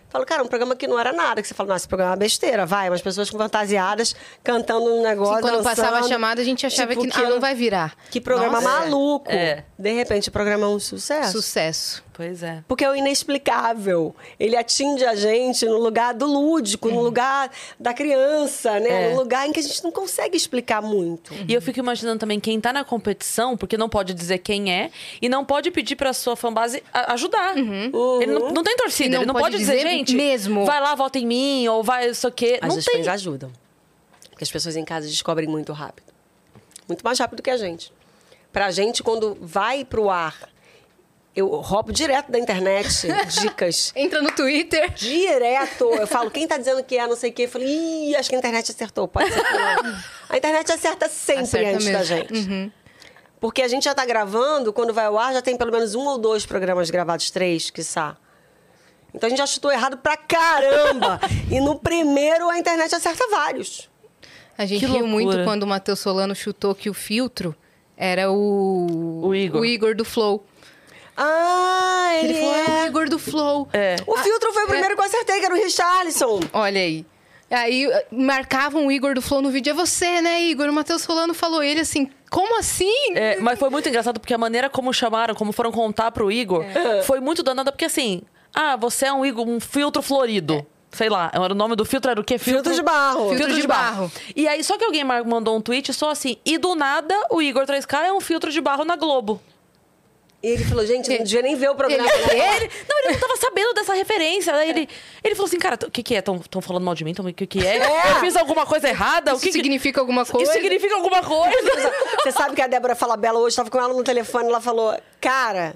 Falo, 0.10 0.26
cara, 0.26 0.42
um 0.44 0.48
programa 0.48 0.76
que 0.76 0.88
não 0.88 1.00
era 1.00 1.14
nada, 1.14 1.42
que 1.42 1.48
você 1.48 1.54
fala, 1.54 1.70
nossa, 1.70 1.82
esse 1.84 1.88
programa 1.88 2.12
é 2.12 2.14
uma 2.14 2.18
besteira, 2.18 2.66
vai, 2.66 2.90
umas 2.90 3.02
pessoas 3.02 3.30
com 3.30 3.38
fantasiadas 3.38 4.16
cantando 4.44 4.86
um 4.94 5.04
negócio. 5.04 5.36
Que 5.36 5.42
quando 5.42 5.64
passava 5.64 5.90
a 5.90 5.92
dançando. 5.92 6.10
chamada, 6.10 6.42
a 6.42 6.44
gente 6.44 6.66
achava 6.66 6.96
Tipo, 6.96 7.08
que, 7.08 7.22
ah, 7.22 7.30
não 7.30 7.40
vai 7.40 7.54
virar. 7.54 7.96
Que 8.10 8.20
programa 8.20 8.60
Nossa, 8.60 8.80
maluco. 8.80 9.30
É. 9.32 9.64
De 9.78 9.92
repente, 9.94 10.30
o 10.30 10.32
programa 10.32 10.66
é 10.66 10.70
um 10.70 10.80
sucesso. 10.80 11.34
Sucesso. 11.34 12.04
Pois 12.18 12.42
é. 12.42 12.64
Porque 12.68 12.84
é 12.84 12.90
o 12.90 12.96
inexplicável. 12.96 14.16
Ele 14.40 14.58
atinge 14.58 15.06
a 15.06 15.14
gente 15.14 15.64
no 15.68 15.78
lugar 15.78 16.16
do 16.16 16.26
lúdico, 16.26 16.90
no 16.90 17.00
lugar 17.00 17.52
da 17.80 17.94
criança, 17.94 18.80
né? 18.80 18.90
Uhum. 18.90 18.96
É. 18.96 19.10
No 19.12 19.18
lugar 19.18 19.48
em 19.48 19.54
que 19.54 19.60
a 19.60 19.62
gente 19.64 19.84
não 19.84 19.92
consegue 19.92 20.36
explicar 20.36 20.82
muito. 20.82 21.32
E 21.48 21.54
eu 21.54 21.62
fico 21.62 21.78
imaginando 21.78 22.20
também 22.20 22.40
quem 22.40 22.60
tá 22.60 22.74
na 22.74 22.84
competição, 22.84 23.56
porque 23.56 23.78
não 23.78 23.88
pode 23.88 24.16
dizer 24.16 24.40
quem 24.40 24.74
é, 24.74 24.90
e 25.22 25.30
não 25.30 25.46
pode 25.46 25.70
pedir 25.70 25.96
pra 25.96 26.12
sua 26.12 26.36
fanbase 26.36 26.82
ajudar. 26.92 27.56
Uhum. 27.56 28.20
Ele 28.20 28.32
não, 28.32 28.50
não 28.50 28.64
tem 28.64 28.76
torcida, 28.76 29.10
não 29.10 29.18
ele 29.20 29.26
não 29.28 29.36
pode 29.36 29.46
pode, 29.46 29.58
dizer, 29.60 29.76
dizer 29.76 29.88
gente, 29.88 30.16
mesmo. 30.16 30.66
vai 30.66 30.82
lá, 30.82 30.96
vota 30.96 31.20
em 31.20 31.26
mim, 31.28 31.68
ou 31.68 31.84
vai 31.84 32.10
isso 32.10 32.26
aqui. 32.26 32.58
Mas 32.60 32.72
não 32.72 32.80
os 32.80 32.86
tem. 32.86 33.08
ajudam. 33.08 33.52
Porque 34.32 34.44
as 34.44 34.50
pessoas 34.50 34.76
em 34.76 34.84
casa 34.84 35.08
descobrem 35.08 35.48
muito 35.48 35.72
rápido. 35.72 36.12
Muito 36.88 37.04
mais 37.04 37.20
rápido 37.20 37.44
que 37.44 37.52
a 37.52 37.58
gente. 37.58 37.94
Pra 38.52 38.72
gente, 38.72 39.04
quando 39.04 39.38
vai 39.40 39.86
pro 39.86 40.10
ar, 40.10 40.50
eu 41.38 41.48
roubo 41.62 41.94
direto 41.94 42.32
da 42.32 42.40
internet 42.40 43.08
dicas. 43.42 43.94
Entra 43.96 44.22
no 44.22 44.32
Twitter. 44.32 44.92
Direto. 44.94 45.86
Eu 45.86 46.08
falo, 46.08 46.32
quem 46.32 46.48
tá 46.48 46.58
dizendo 46.58 46.84
que 46.84 46.98
é 46.98 47.06
não 47.06 47.16
sei 47.16 47.30
o 47.30 47.34
quê? 47.34 47.44
Eu 47.44 47.50
falei, 47.50 47.68
ih, 47.68 48.16
acho 48.16 48.28
que 48.28 48.36
a 48.36 48.40
internet 48.40 48.72
acertou. 48.72 49.08
Pode 49.08 49.32
ser 49.32 49.44
que 49.44 49.54
não. 49.54 49.96
A 50.30 50.38
internet 50.38 50.72
acerta 50.72 51.08
sempre 51.08 51.44
Acerta 51.44 51.70
antes 51.76 51.86
da 51.86 52.00
mesmo. 52.00 52.16
Uhum. 52.36 52.38
gente. 52.64 52.74
Porque 53.40 53.62
a 53.62 53.68
gente 53.68 53.84
já 53.84 53.94
tá 53.94 54.04
gravando, 54.04 54.74
quando 54.74 54.94
vai 54.94 55.06
ao 55.06 55.18
ar, 55.18 55.32
já 55.34 55.42
tem 55.42 55.56
pelo 55.56 55.72
menos 55.72 55.94
um 55.96 56.06
ou 56.06 56.18
dois 56.18 56.46
programas 56.46 56.90
gravados, 56.90 57.30
três, 57.30 57.70
quiçá. 57.70 58.18
Então 59.14 59.28
a 59.28 59.30
gente 59.30 59.38
já 59.38 59.46
chutou 59.48 59.72
errado 59.72 59.98
pra 59.98 60.18
caramba. 60.18 61.20
e 61.50 61.60
no 61.60 61.78
primeiro 61.80 62.50
a 62.50 62.58
internet 62.58 62.94
acerta 62.94 63.26
vários. 63.30 63.90
A 64.58 64.66
gente 64.66 64.80
Que 64.80 64.86
riu 64.88 65.06
loucura. 65.06 65.12
muito 65.12 65.44
quando 65.44 65.64
o 65.64 65.68
Matheus 65.68 66.00
Solano 66.00 66.36
chutou 66.36 66.74
que 66.74 66.90
o 66.90 66.94
filtro 66.94 67.56
era 67.96 68.32
o... 68.32 69.22
O 69.24 69.36
Igor. 69.36 69.62
O 69.62 69.66
Igor 69.66 69.96
do 69.96 70.04
Flow. 70.04 70.44
Ah, 71.18 72.10
Ele 72.20 72.34
ele 72.34 72.40
falou, 72.40 72.56
é 72.56 72.66
o 72.66 72.84
é. 72.84 72.88
Igor 72.88 73.10
do 73.10 73.18
Flow. 73.20 73.68
É. 73.74 73.96
O 74.06 74.16
filtro 74.18 74.54
foi 74.54 74.64
o 74.66 74.68
primeiro 74.68 74.96
que 74.96 75.02
eu 75.02 75.06
acertei, 75.06 75.40
que 75.40 75.46
era 75.46 75.54
o 75.54 75.58
Richarlison. 75.58 76.40
Olha 76.54 76.80
aí. 76.80 77.06
Aí 77.50 77.86
eh, 77.86 78.06
marcavam 78.12 78.86
o 78.88 78.92
Igor 78.92 79.16
do 79.16 79.22
Flow 79.22 79.42
no 79.42 79.50
vídeo. 79.50 79.72
É 79.72 79.74
você, 79.74 80.22
né, 80.22 80.42
Igor? 80.44 80.68
O 80.70 80.74
Matheus 80.74 81.02
Solano 81.02 81.34
falou 81.34 81.64
ele 81.64 81.80
assim, 81.80 82.10
como 82.30 82.60
assim? 82.60 83.14
É, 83.16 83.40
mas 83.40 83.58
foi 83.58 83.70
muito 83.70 83.88
engraçado 83.90 84.20
porque 84.20 84.34
a 84.34 84.38
maneira 84.38 84.70
como 84.70 84.94
chamaram, 84.94 85.34
como 85.34 85.52
foram 85.52 85.72
contar 85.72 86.12
pro 86.12 86.32
Igor, 86.32 86.64
É. 86.64 87.02
foi 87.04 87.20
muito 87.20 87.42
danada, 87.42 87.72
porque 87.72 87.86
assim, 87.86 88.22
ah, 88.54 88.76
você 88.76 89.06
é 89.06 89.14
um 89.14 89.26
Igor, 89.26 89.48
um 89.48 89.60
filtro 89.60 90.02
florido. 90.02 90.66
Sei 90.92 91.10
lá, 91.10 91.30
era 91.34 91.52
o 91.54 91.56
nome 91.56 91.76
do 91.76 91.84
filtro 91.86 92.10
era 92.10 92.20
o 92.20 92.24
quê? 92.24 92.38
Filtro 92.38 92.74
de 92.74 92.82
barro. 92.82 93.30
Filtro 93.36 93.54
de 93.54 93.68
barro. 93.68 94.12
E 94.36 94.48
aí, 94.48 94.64
só 94.64 94.78
que 94.78 94.86
alguém 94.86 95.04
mandou 95.04 95.56
um 95.58 95.62
tweet 95.62 95.94
só 95.94 96.10
assim, 96.12 96.38
e 96.46 96.58
do 96.58 96.76
nada 96.76 97.14
o 97.30 97.42
Igor 97.42 97.66
3K 97.66 98.06
é 98.06 98.14
um 98.14 98.22
filtro 98.22 98.52
de 98.52 98.60
barro 98.62 98.84
na 98.86 98.96
Globo. 98.96 99.42
E 100.44 100.50
ele 100.50 100.64
falou, 100.66 100.86
gente, 100.86 101.12
eu 101.12 101.18
não 101.18 101.24
devia 101.26 101.42
nem 101.42 101.56
ver 101.56 101.70
o 101.70 101.76
programa. 101.76 102.08
Ele- 102.08 102.36
né? 102.40 102.58
Ele, 102.58 102.72
não, 102.88 103.00
ele 103.00 103.14
não 103.14 103.20
tava 103.20 103.36
sabendo 103.38 103.74
dessa 103.74 103.94
referência. 103.96 104.54
Aí 104.54 104.70
ele, 104.70 104.90
ele 105.24 105.34
falou 105.36 105.48
assim, 105.48 105.58
cara, 105.58 105.78
o 105.88 105.90
que, 105.92 106.04
que 106.04 106.14
é? 106.16 106.20
Estão 106.20 106.62
falando 106.62 106.84
mal 106.84 106.94
de 106.94 107.04
mim? 107.04 107.14
O 107.18 107.34
que, 107.34 107.48
que 107.48 107.66
é? 107.66 107.78
É. 107.80 108.12
Eu 108.12 108.20
fiz 108.20 108.36
alguma 108.36 108.64
coisa 108.66 108.88
errada? 108.88 109.32
Isso 109.32 109.40
o 109.40 109.42
que 109.42 109.48
que- 109.48 109.54
significa 109.54 110.00
alguma 110.00 110.24
coisa? 110.26 110.44
Isso 110.52 110.62
significa 110.62 110.96
alguma 110.96 111.24
coisa? 111.24 111.92
Você 112.24 112.32
sabe 112.32 112.56
que 112.56 112.62
a 112.62 112.68
Débora 112.68 112.96
Falabella 112.96 113.40
hoje, 113.40 113.50
estava 113.54 113.70
com 113.72 113.80
ela 113.80 113.94
no 113.94 114.04
telefone, 114.04 114.48
ela 114.48 114.62
falou, 114.62 114.96
cara, 115.20 115.76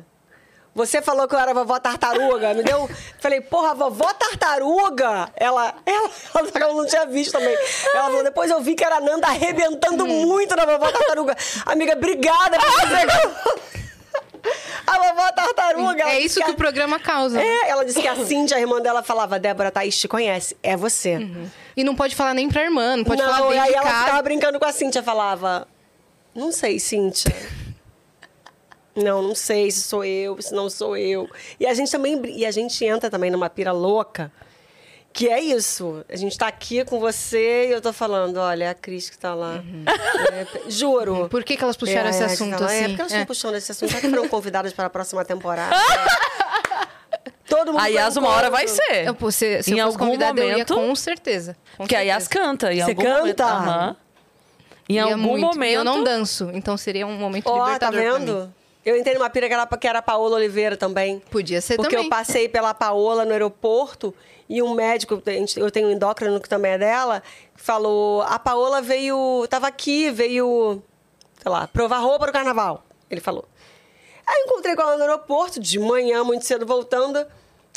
você 0.76 1.02
falou 1.02 1.28
que 1.28 1.34
eu 1.36 1.40
era 1.40 1.54
vovó 1.56 1.80
tartaruga, 1.80 2.54
me 2.54 2.62
deu... 2.64 2.88
Falei, 3.20 3.42
porra, 3.42 3.74
vovó 3.74 4.14
tartaruga? 4.14 5.30
Ela, 5.36 5.74
ela, 5.86 6.10
ela, 6.36 6.50
ela 6.54 6.74
não 6.76 6.86
tinha 6.86 7.06
visto 7.08 7.32
também. 7.32 7.58
Ela 7.96 8.04
falou, 8.04 8.24
depois 8.24 8.50
eu 8.52 8.62
vi 8.62 8.76
que 8.76 8.84
era 8.84 8.98
a 8.98 9.02
Nanda 9.02 9.26
arrebentando 9.28 10.06
muito 10.06 10.56
na 10.56 10.66
vovó 10.66 10.92
tartaruga. 10.92 11.36
Amiga, 11.66 11.94
obrigada 11.94 12.58
por 12.60 12.82
dizer 12.86 13.81
A 14.88 14.98
vovó 14.98 15.32
tartaruga. 15.32 16.04
É 16.04 16.20
isso 16.20 16.40
que 16.40 16.50
a- 16.50 16.52
o 16.52 16.56
programa 16.56 17.00
causa. 17.00 17.42
É, 17.42 17.70
ela 17.70 17.84
disse 17.86 18.02
que 18.02 18.08
a 18.08 18.16
Cindy, 18.16 18.54
a 18.54 18.60
irmã 18.60 18.82
dela, 18.82 19.04
falava, 19.04 19.38
Débora, 19.40 19.72
Thaís 19.72 19.98
te 20.00 20.08
conhece, 20.08 20.56
é 20.64 20.76
você. 20.76 21.20
E 21.78 21.84
não 21.84 21.96
pode 21.96 22.16
falar 22.16 22.34
nem 22.34 22.50
pra 22.50 22.64
irmã, 22.64 22.98
não 22.98 23.04
pode 23.04 23.22
não, 23.22 23.30
falar 23.30 23.48
e 23.48 23.50
dentro 23.54 23.64
aí 23.68 23.74
ela 23.74 24.00
ficava 24.04 24.22
brincando 24.22 24.60
com 24.60 24.66
a 24.66 24.72
Cíntia, 24.72 25.02
falava, 25.04 25.68
não 26.36 26.52
sei, 26.52 26.80
Cíntia. 26.80 27.34
Não, 28.96 29.22
não 29.22 29.34
sei 29.36 29.72
se 29.72 29.82
sou 29.84 30.04
eu, 30.04 30.42
se 30.42 30.54
não 30.54 30.70
sou 30.70 30.98
eu. 30.98 31.30
E 31.60 31.66
a 31.66 31.74
gente 31.74 31.90
também 31.90 32.22
e 32.26 32.46
a 32.46 32.52
gente 32.52 32.84
entra 32.84 33.10
também 33.10 33.32
numa 33.32 33.50
pira 33.50 33.72
louca, 33.72 34.32
que 35.14 35.28
é 35.30 35.40
isso. 35.42 36.04
A 36.10 36.16
gente 36.16 36.38
tá 36.38 36.48
aqui 36.48 36.84
com 36.86 37.00
você 37.00 37.68
e 37.68 37.72
eu 37.72 37.82
tô 37.82 37.92
falando, 37.92 38.38
olha, 38.38 38.66
é 38.66 38.70
a 38.70 38.74
Cris 38.74 39.10
que 39.10 39.18
tá 39.18 39.34
lá. 39.36 39.62
É, 40.34 40.46
pe- 40.46 40.70
juro. 40.70 41.28
Por 41.30 41.44
que, 41.44 41.56
que 41.58 41.64
elas 41.64 41.76
puxaram 41.78 42.08
É, 42.08 42.10
esse 42.12 42.22
é, 42.24 42.26
assunto 42.26 42.58
tá 42.58 42.66
lá. 42.66 42.74
É, 42.74 42.78
assim? 42.80 42.88
porque 42.90 43.02
elas 43.02 43.12
É. 43.12 43.16
estão 43.16 43.26
puxando 43.28 43.56
esse 43.56 43.72
assunto, 43.72 43.92
já 43.92 44.00
que 44.00 44.10
foram 44.10 44.28
convidadas 44.28 44.74
para 44.74 44.86
a 44.86 44.90
próxima 44.90 45.24
temporada. 45.26 45.76
Todo 47.48 47.74
mundo 47.74 47.82
A 47.82 47.88
Yas, 47.88 48.16
um 48.16 48.22
uma 48.22 48.30
hora 48.30 48.50
vai 48.50 48.66
ser. 48.68 49.06
Eu, 49.08 49.14
pô, 49.14 49.30
se 49.30 49.62
se 49.62 49.74
Em 49.74 49.80
eu 49.80 49.88
algum 49.88 50.14
eu 50.14 50.20
ia 50.20 50.28
momento- 50.34 50.74
com 50.74 50.96
certeza. 50.96 51.56
Com 51.76 51.84
Porque 51.84 51.96
a 51.96 52.00
Yas 52.02 52.28
canta. 52.28 52.72
Em 52.74 52.78
Você 52.82 52.92
algum 52.92 53.04
momento. 53.04 53.26
canta? 53.38 53.46
Aham. 53.46 53.96
Em 54.88 54.94
Ia 54.96 55.04
algum 55.04 55.18
muito. 55.18 55.46
momento. 55.46 55.70
E 55.72 55.74
Eu 55.74 55.84
não 55.84 56.04
danço, 56.04 56.50
então 56.54 56.78
seria 56.78 57.06
um 57.06 57.18
momento 57.18 57.44
tá 57.46 57.52
libertador 57.66 58.02
pra 58.02 58.20
mim. 58.20 58.26
vendo? 58.26 58.54
Eu 58.86 58.98
entrei 58.98 59.14
numa 59.16 59.30
pira 59.30 59.48
que 59.48 59.54
era, 59.54 59.68
que 59.68 59.88
era 59.88 60.00
a 60.00 60.02
Paola 60.02 60.38
Oliveira 60.38 60.76
também. 60.78 61.20
Podia 61.30 61.62
ser 61.62 61.76
Porque 61.76 61.92
também. 61.96 62.06
eu 62.06 62.10
passei 62.10 62.48
pela 62.50 62.74
Paola 62.74 63.26
no 63.26 63.32
aeroporto 63.32 64.14
e 64.54 64.62
um 64.62 64.74
médico, 64.74 65.22
eu 65.58 65.72
tenho 65.72 65.88
um 65.88 65.92
endócrino 65.92 66.40
que 66.42 66.50
também 66.50 66.74
é 66.74 66.78
dela, 66.78 67.24
falou: 67.56 68.22
a 68.24 68.38
Paola 68.38 68.82
veio, 68.82 69.46
tava 69.50 69.68
aqui, 69.68 70.10
veio, 70.12 70.84
sei 71.42 71.52
lá, 71.52 71.68
provar 71.68 72.00
roupa 72.00 72.28
no 72.28 72.34
carnaval. 72.34 72.84
Ele 73.10 73.22
falou. 73.22 73.46
Aí 74.28 74.42
eu 74.42 74.46
encontrei 74.48 74.76
com 74.76 74.82
ela 74.82 74.96
no 74.98 75.04
aeroporto, 75.04 75.60
de 75.60 75.80
manhã, 75.80 76.24
muito 76.24 76.46
cedo, 76.46 76.66
voltando. 76.66 77.26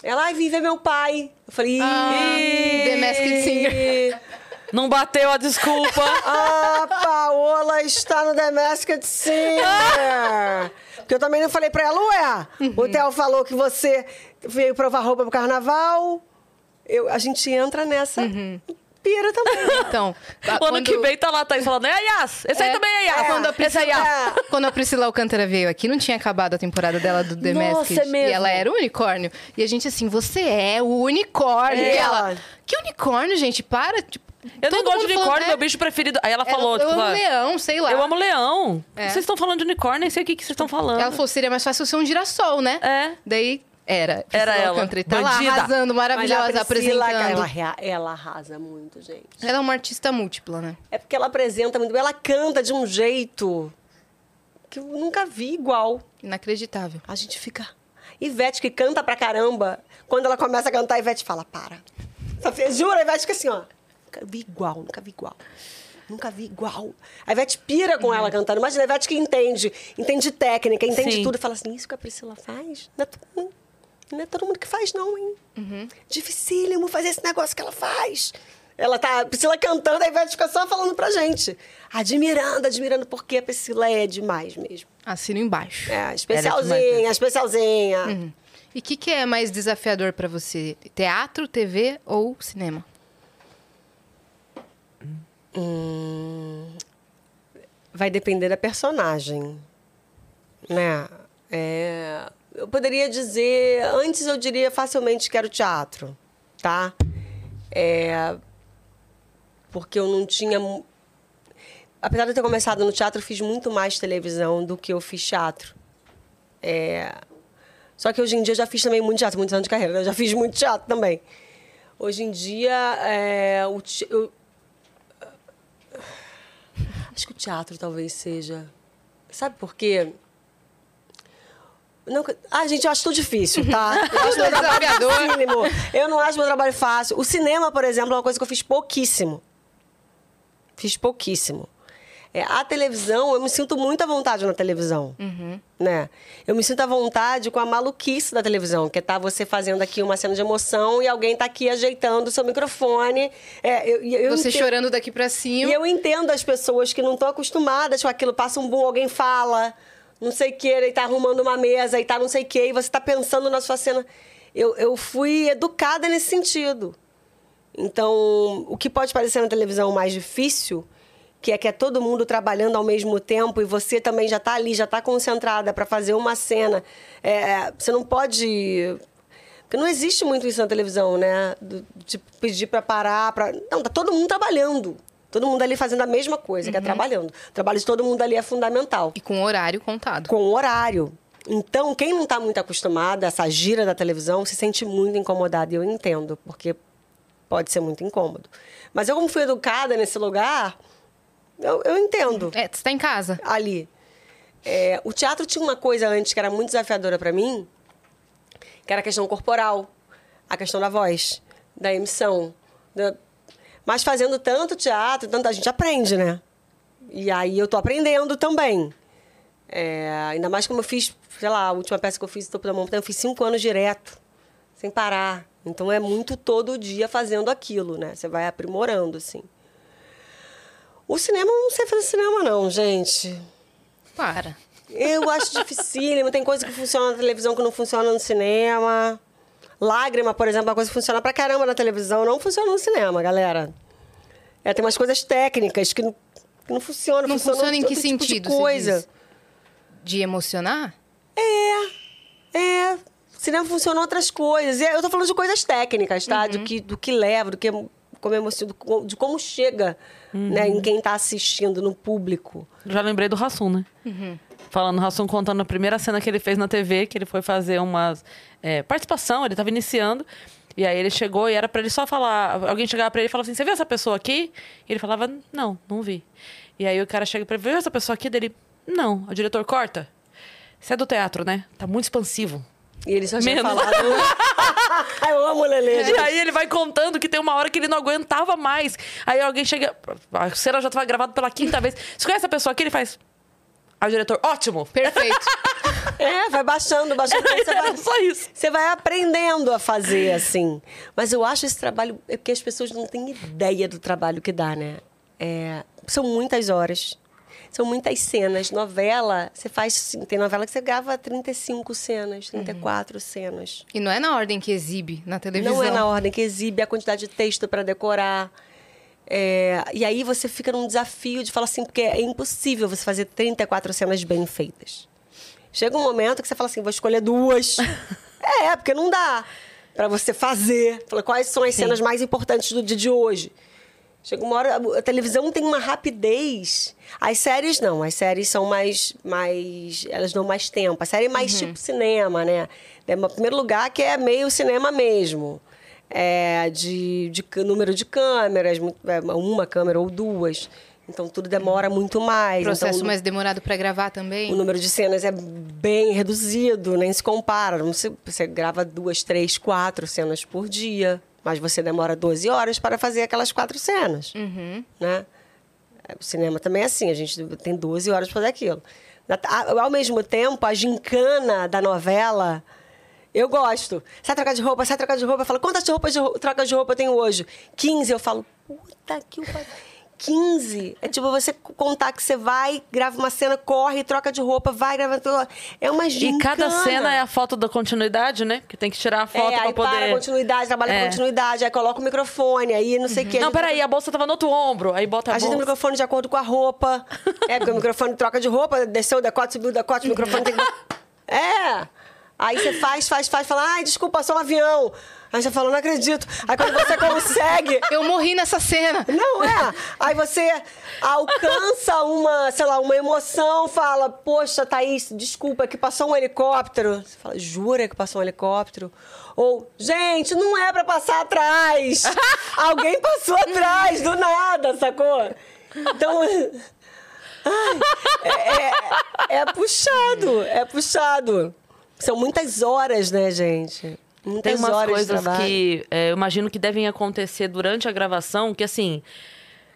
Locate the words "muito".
48.58-49.00, 51.78-51.92, 113.40-113.70, 119.00-119.18, 120.32-120.56, 143.76-144.02, 180.24-180.46, 192.38-192.56, 194.84-195.18, 197.80-198.04, 206.48-206.66, 225.98-226.36, 281.86-282.06, 351.90-352.20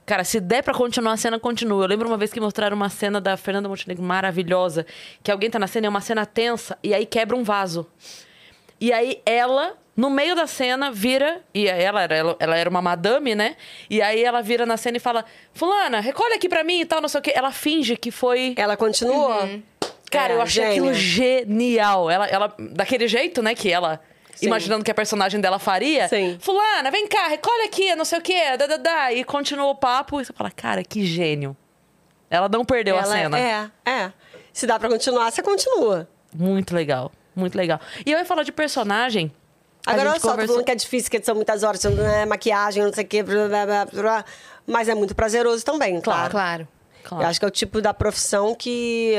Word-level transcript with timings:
Cara, 0.07 0.25
se 0.25 0.41
der 0.41 0.63
pra 0.63 0.73
continuar 0.73 1.13
a 1.13 1.17
cena, 1.19 1.39
continua. 1.39 1.85
Eu 1.85 1.89
lembro 1.89 2.09
uma 2.09 2.17
vez 2.17 2.33
que 2.33 2.41
mostraram 2.41 2.75
uma 2.75 2.89
cena 2.89 3.21
da 3.21 3.37
Fernanda 3.37 3.69
Montenegro 3.69 4.03
maravilhosa, 4.03 4.87
que 5.23 5.31
alguém 5.31 5.51
tá 5.51 5.59
na 5.59 5.67
cena, 5.67 5.87
é 5.87 5.91
uma 5.91 6.01
cena 6.01 6.25
tensa, 6.25 6.79
e 6.83 6.95
aí 6.95 7.05
quebra 7.05 7.37
um 7.37 7.45
vaso. 7.45 7.87
E 8.81 8.91
aí 8.91 9.21
ela, 9.27 9.77
no 9.95 10.09
meio 10.09 10.35
da 10.35 10.47
cena, 10.47 10.91
vira. 10.91 11.43
E 11.53 11.67
ela 11.69 12.01
era, 12.03 12.17
ela, 12.17 12.37
ela 12.39 12.57
era 12.57 12.71
uma 12.71 12.81
madame, 12.81 13.35
né? 13.35 13.57
E 13.91 14.01
aí 14.01 14.25
ela 14.25 14.41
vira 14.41 14.65
na 14.65 14.79
cena 14.79 14.97
e 14.97 15.01
fala: 15.01 15.27
Fulana, 15.53 16.01
recolhe 16.01 16.33
aqui 16.35 16.49
pra 16.49 16.65
mim 16.65 16.81
e 16.81 16.87
tal, 16.87 17.03
não 17.03 17.09
sei 17.09 17.19
o 17.21 17.23
quê. 17.23 17.33
Ela 17.35 17.53
finge 17.53 17.95
que 17.95 18.11
foi. 18.11 18.55
Ela 18.57 18.79
continuou. 18.79 19.47
Cara, 20.11 20.33
É, 20.33 20.37
eu 20.37 20.43
achei 20.43 20.63
gênia. 20.65 20.71
aquilo 20.91 20.95
genial. 20.95 22.11
Ela, 22.11 22.27
ela, 22.27 22.55
daquele 22.59 23.07
jeito, 23.09 23.43
né, 23.43 23.55
que 23.55 23.71
ela. 23.71 24.01
Sim. 24.35 24.47
Imaginando 24.47 24.85
que 24.85 24.91
a 24.91 24.95
personagem 24.95 25.41
dela 25.41 25.59
faria. 25.59 26.07
Sim. 26.09 26.39
Fulana, 26.41 26.91
vem 26.91 27.09
cá, 27.09 27.27
recolhe 27.29 27.63
aqui, 27.65 27.95
não 27.97 28.05
sei 28.05 28.19
o 28.19 28.23
quê, 28.23 28.57
da, 28.57 28.67
da, 28.67 28.77
da. 28.77 29.13
E 29.13 29.25
continua 29.25 29.67
o 29.67 29.75
papo. 29.75 30.21
E 30.21 30.25
você 30.25 30.33
fala, 30.33 30.51
cara, 30.51 30.83
que 30.85 31.05
gênio. 31.05 31.57
Ela 32.31 32.49
não 32.49 32.65
perdeu 32.65 32.97
a 32.97 33.01
Ela- 33.03 33.13
cena. 33.13 33.39
É, 33.39 33.71
é. 33.85 34.13
Se 34.53 34.67
dá 34.67 34.79
pra 34.79 34.89
continuar, 34.89 35.31
você 35.33 35.43
continua. 35.43 36.09
Muito 36.35 36.75
legal, 36.75 37.11
muito 37.35 37.57
legal. 37.57 37.81
E 38.07 38.13
eu 38.13 38.19
ia 38.19 38.25
falar 38.25 38.43
de 38.45 38.53
personagem. 38.53 39.33
a 39.87 39.93
Agora, 39.93 40.11
olha 40.11 40.21
só, 40.21 40.27
tô 40.29 40.31
conversou- 40.33 40.55
falando 40.57 40.67
que 40.67 40.73
é 40.73 40.75
difícil, 40.75 41.11
que 41.11 41.23
são 41.23 41.35
muitas 41.35 41.63
horas, 41.63 41.83
não 41.85 42.07
é 42.07 42.27
maquiagem, 42.27 42.83
não 42.85 42.93
sei 42.93 43.05
o 43.05 43.07
quê, 43.09 43.23
blá, 43.23 43.49
blá, 43.49 43.67
blá, 43.67 43.87
blá, 43.87 44.25
mas 44.67 44.89
é 44.89 44.95
muito 44.95 45.15
prazeroso 45.15 45.65
também, 45.65 46.01
claro. 46.01 46.31
Claro. 46.31 46.69
Claro. 47.03 47.25
Eu 47.25 47.29
acho 47.29 47.39
que 47.41 47.45
é 47.47 47.49
o 47.49 47.51
tipo 47.51 47.81
da 47.81 47.95
profissão 47.95 48.55
que 48.55 49.15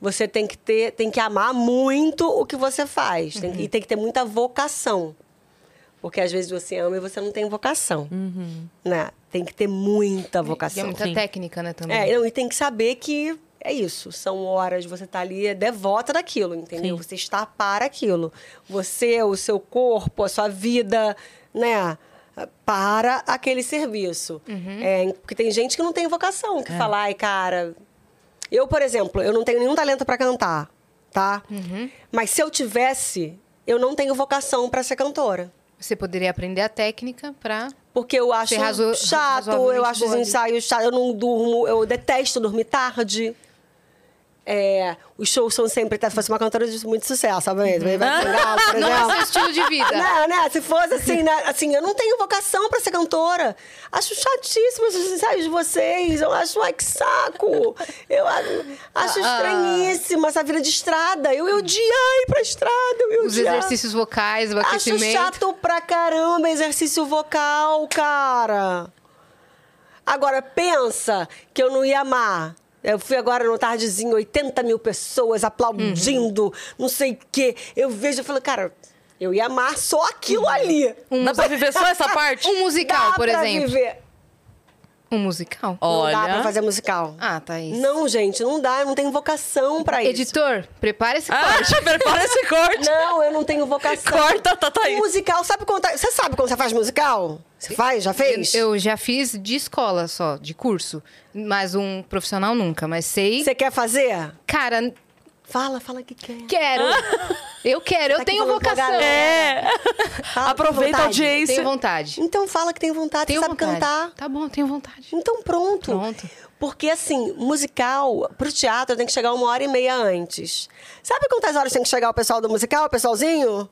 você 0.00 0.28
tem 0.28 0.46
que 0.46 0.56
ter, 0.56 0.92
tem 0.92 1.10
que 1.10 1.18
amar 1.20 1.52
muito 1.52 2.26
o 2.28 2.44
que 2.46 2.56
você 2.56 2.86
faz. 2.86 3.34
Tem 3.34 3.52
que- 3.52 3.62
e 3.62 3.68
tem 3.68 3.80
que 3.80 3.88
ter 3.88 3.96
muita 3.96 4.24
vocação. 4.24 5.14
Porque 6.00 6.20
às 6.20 6.30
vezes 6.30 6.50
você 6.50 6.76
ama 6.78 6.96
e 6.96 7.00
você 7.00 7.20
não 7.20 7.32
tem 7.32 7.48
vocação. 7.48 8.08
Né? 8.84 9.10
Tem 9.30 9.44
que 9.44 9.52
ter 9.52 9.66
muita 9.66 10.38
E 10.38 10.40
é 10.40 10.42
vocação. 10.44 10.84
muita 10.86 11.04
Sim. 11.04 11.14
técnica, 11.14 11.62
né, 11.62 11.72
também. 11.72 11.96
É, 11.96 12.14
não, 12.16 12.24
e 12.24 12.30
tem 12.30 12.48
que 12.48 12.54
saber 12.54 12.94
que 12.94 13.36
é 13.60 13.72
isso. 13.72 14.12
São 14.12 14.44
horas, 14.44 14.84
você 14.84 15.06
tá 15.06 15.18
ali 15.18 15.52
devota 15.56 16.12
daquilo, 16.12 16.54
entendeu? 16.54 16.96
Sim. 16.96 17.02
Você 17.02 17.14
está 17.16 17.44
para 17.44 17.84
aquilo. 17.84 18.32
Você, 18.68 19.20
o 19.24 19.34
seu 19.36 19.58
corpo, 19.58 20.22
a 20.22 20.28
sua 20.28 20.48
vida, 20.48 21.16
né? 21.52 21.98
Para 22.64 23.24
aquele 23.26 23.64
serviço. 23.64 24.40
É, 24.80 25.12
porque 25.14 25.34
tem 25.34 25.50
gente 25.50 25.76
que 25.76 25.82
não 25.82 25.92
tem 25.92 26.06
vocação, 26.06 26.62
que 26.62 26.70
fala, 26.78 26.98
ai, 26.98 27.14
cara. 27.14 27.74
Eu, 28.50 28.66
por 28.66 28.82
exemplo, 28.82 29.22
eu 29.22 29.32
não 29.32 29.44
tenho 29.44 29.58
nenhum 29.60 29.74
talento 29.74 30.04
para 30.04 30.16
cantar, 30.18 30.70
tá? 31.12 31.42
Mas 32.10 32.30
se 32.30 32.42
eu 32.42 32.50
tivesse, 32.50 33.38
eu 33.66 33.78
não 33.78 33.94
tenho 33.94 34.14
vocação 34.14 34.68
para 34.70 34.82
ser 34.82 34.96
cantora. 34.96 35.52
Você 35.78 35.94
poderia 35.94 36.30
aprender 36.30 36.60
a 36.60 36.68
técnica 36.68 37.34
pra. 37.38 37.68
Porque 37.94 38.18
eu 38.18 38.32
acho 38.32 38.54
chato, 38.96 39.50
eu 39.50 39.84
acho 39.84 40.04
os 40.04 40.12
ali. 40.12 40.22
ensaios 40.22 40.64
chatos, 40.64 40.86
eu 40.86 40.90
não 40.90 41.12
durmo, 41.12 41.68
eu 41.68 41.86
detesto 41.86 42.40
dormir 42.40 42.64
tarde. 42.64 43.34
É, 44.50 44.96
os 45.18 45.28
shows 45.28 45.52
são 45.52 45.68
sempre. 45.68 45.98
Se 46.02 46.10
fosse 46.10 46.30
uma 46.30 46.38
cantora 46.38 46.66
de 46.66 46.86
muito 46.86 47.04
sucesso, 47.06 47.42
sabe? 47.42 47.78
Vai 47.78 47.98
por 47.98 48.78
Não 48.80 48.88
é 48.88 48.92
exemplo. 48.94 49.12
seu 49.12 49.22
estilo 49.22 49.52
de 49.52 49.62
vida. 49.68 49.92
Não, 49.92 50.26
né? 50.26 50.48
Se 50.50 50.62
fosse 50.62 50.94
assim, 50.94 51.22
né? 51.22 51.42
assim, 51.44 51.74
eu 51.74 51.82
não 51.82 51.94
tenho 51.94 52.16
vocação 52.16 52.66
pra 52.70 52.80
ser 52.80 52.90
cantora. 52.90 53.54
Acho 53.92 54.14
chatíssimo 54.14 54.86
os 54.86 54.94
ensaios 54.94 55.42
de 55.44 55.50
vocês. 55.50 56.22
Eu 56.22 56.32
acho, 56.32 56.62
ai, 56.62 56.72
que 56.72 56.82
saco. 56.82 57.76
Eu 58.08 58.26
acho 58.26 58.64
Ah. 58.94 59.04
estranhíssima 59.36 60.28
essa 60.28 60.42
vida 60.42 60.62
de 60.62 60.70
estrada. 60.70 61.34
Eu, 61.34 61.46
eu 61.46 61.58
odiar 61.58 61.82
ir 62.22 62.26
pra 62.28 62.40
estrada. 62.40 62.72
Eu 63.10 63.26
Os 63.26 63.36
exercícios 63.36 63.92
vocais, 63.92 64.50
o 64.54 64.58
Acho 64.58 64.68
aquecimento. 64.70 65.12
chato 65.12 65.52
pra 65.60 65.82
caramba 65.82 66.48
exercício 66.48 67.04
vocal, 67.04 67.86
cara. 67.88 68.86
Agora, 70.06 70.40
pensa 70.40 71.28
que 71.52 71.62
eu 71.62 71.70
não 71.70 71.84
ia 71.84 72.00
amar. 72.00 72.54
Eu 72.82 72.98
fui 72.98 73.16
agora 73.16 73.44
no 73.44 73.58
tardezinho, 73.58 74.14
80 74.14 74.62
mil 74.62 74.78
pessoas 74.78 75.42
aplaudindo, 75.44 76.44
Uhum. 76.44 76.52
não 76.78 76.88
sei 76.88 77.12
o 77.12 77.18
quê. 77.32 77.56
Eu 77.76 77.90
vejo 77.90 78.20
e 78.20 78.24
falo, 78.24 78.40
cara, 78.40 78.72
eu 79.20 79.34
ia 79.34 79.46
amar 79.46 79.76
só 79.76 80.02
aquilo 80.04 80.48
ali. 80.48 80.94
Dá 81.24 81.34
pra 81.34 81.48
viver 81.48 81.72
só 81.72 81.86
essa 81.86 82.08
parte? 82.14 82.48
Um 82.48 82.60
musical, 82.60 83.10
Dá 83.10 83.16
por 83.16 83.28
pra 83.28 83.44
exemplo. 83.48 83.68
Viver. 83.68 83.98
Um 85.10 85.18
musical? 85.18 85.78
Olha. 85.80 86.16
Não 86.16 86.26
dá 86.26 86.32
pra 86.34 86.42
fazer 86.42 86.60
musical. 86.60 87.14
Ah, 87.18 87.40
Thaís. 87.40 87.78
Não, 87.78 88.06
gente, 88.06 88.42
não 88.42 88.60
dá. 88.60 88.80
Eu 88.80 88.86
não 88.86 88.94
tenho 88.94 89.10
vocação 89.10 89.82
pra 89.82 90.02
isso. 90.02 90.10
Editor, 90.10 90.64
prepara 90.80 91.16
esse 91.16 91.32
Ah, 91.32 91.54
corte. 91.54 91.74
prepara 91.82 92.24
esse 92.24 92.46
corte. 92.46 92.86
Não, 92.86 93.22
eu 93.22 93.32
não 93.32 93.42
tenho 93.44 93.64
vocação. 93.66 94.12
Corta, 94.12 94.54
tá, 94.56 94.70
tá 94.70 94.82
aí. 94.84 94.96
Musical, 94.96 95.42
sabe 95.44 95.64
contar? 95.64 95.96
Você 95.96 96.10
sabe 96.10 96.36
quando 96.36 96.48
você 96.48 96.56
faz 96.56 96.72
musical? 96.72 97.40
Você 97.58 97.74
faz? 97.74 98.04
Já 98.04 98.12
fez? 98.12 98.54
Eu 98.54 98.78
já 98.78 98.96
fiz 98.96 99.32
de 99.40 99.56
escola 99.56 100.06
só, 100.08 100.36
de 100.36 100.52
curso. 100.54 101.02
Mas 101.34 101.74
um 101.74 102.02
profissional 102.02 102.54
nunca. 102.54 102.86
Mas 102.86 103.06
sei. 103.06 103.42
Você 103.42 103.54
quer 103.54 103.72
fazer? 103.72 104.32
Cara, 104.46 104.92
Fala, 105.48 105.80
fala 105.80 106.02
que 106.02 106.14
quer. 106.14 106.36
quero. 106.46 106.84
Eu 107.64 107.80
quero, 107.80 108.12
eu 108.12 108.16
Tá 108.18 108.22
aqui 108.22 108.32
tenho 108.32 108.46
vocação. 108.46 108.84
É. 108.94 109.62
Fala, 110.34 110.50
Aproveita 110.50 110.78
tem 110.84 110.88
a 110.88 110.96
vontade. 110.98 111.04
audiência. 111.22 111.54
Tenho 111.56 111.68
vontade. 111.68 112.20
Então 112.20 112.46
fala 112.46 112.72
que 112.72 112.78
tem 112.80 112.92
vontade, 112.92 113.26
Tenho 113.26 113.40
sabe 113.40 113.52
vontade. 113.54 113.72
cantar. 113.72 114.10
Tá 114.14 114.28
bom, 114.28 114.48
tenho 114.48 114.66
vontade. 114.66 115.08
Então 115.12 115.42
pronto. 115.42 115.90
Pronto. 115.90 116.30
Porque 116.58 116.90
assim, 116.90 117.32
musical, 117.32 118.28
pro 118.36 118.52
teatro 118.52 118.96
tem 118.96 119.06
que 119.06 119.12
chegar 119.12 119.32
uma 119.32 119.46
hora 119.48 119.62
e 119.64 119.68
meia 119.68 119.94
antes. 119.94 120.68
Sabe 121.02 121.26
quantas 121.28 121.56
horas 121.56 121.72
tem 121.72 121.82
que 121.82 121.88
chegar 121.88 122.10
o 122.10 122.14
pessoal 122.14 122.40
do 122.40 122.48
musical, 122.48 122.84
o 122.86 122.90
pessoalzinho? 122.90 123.68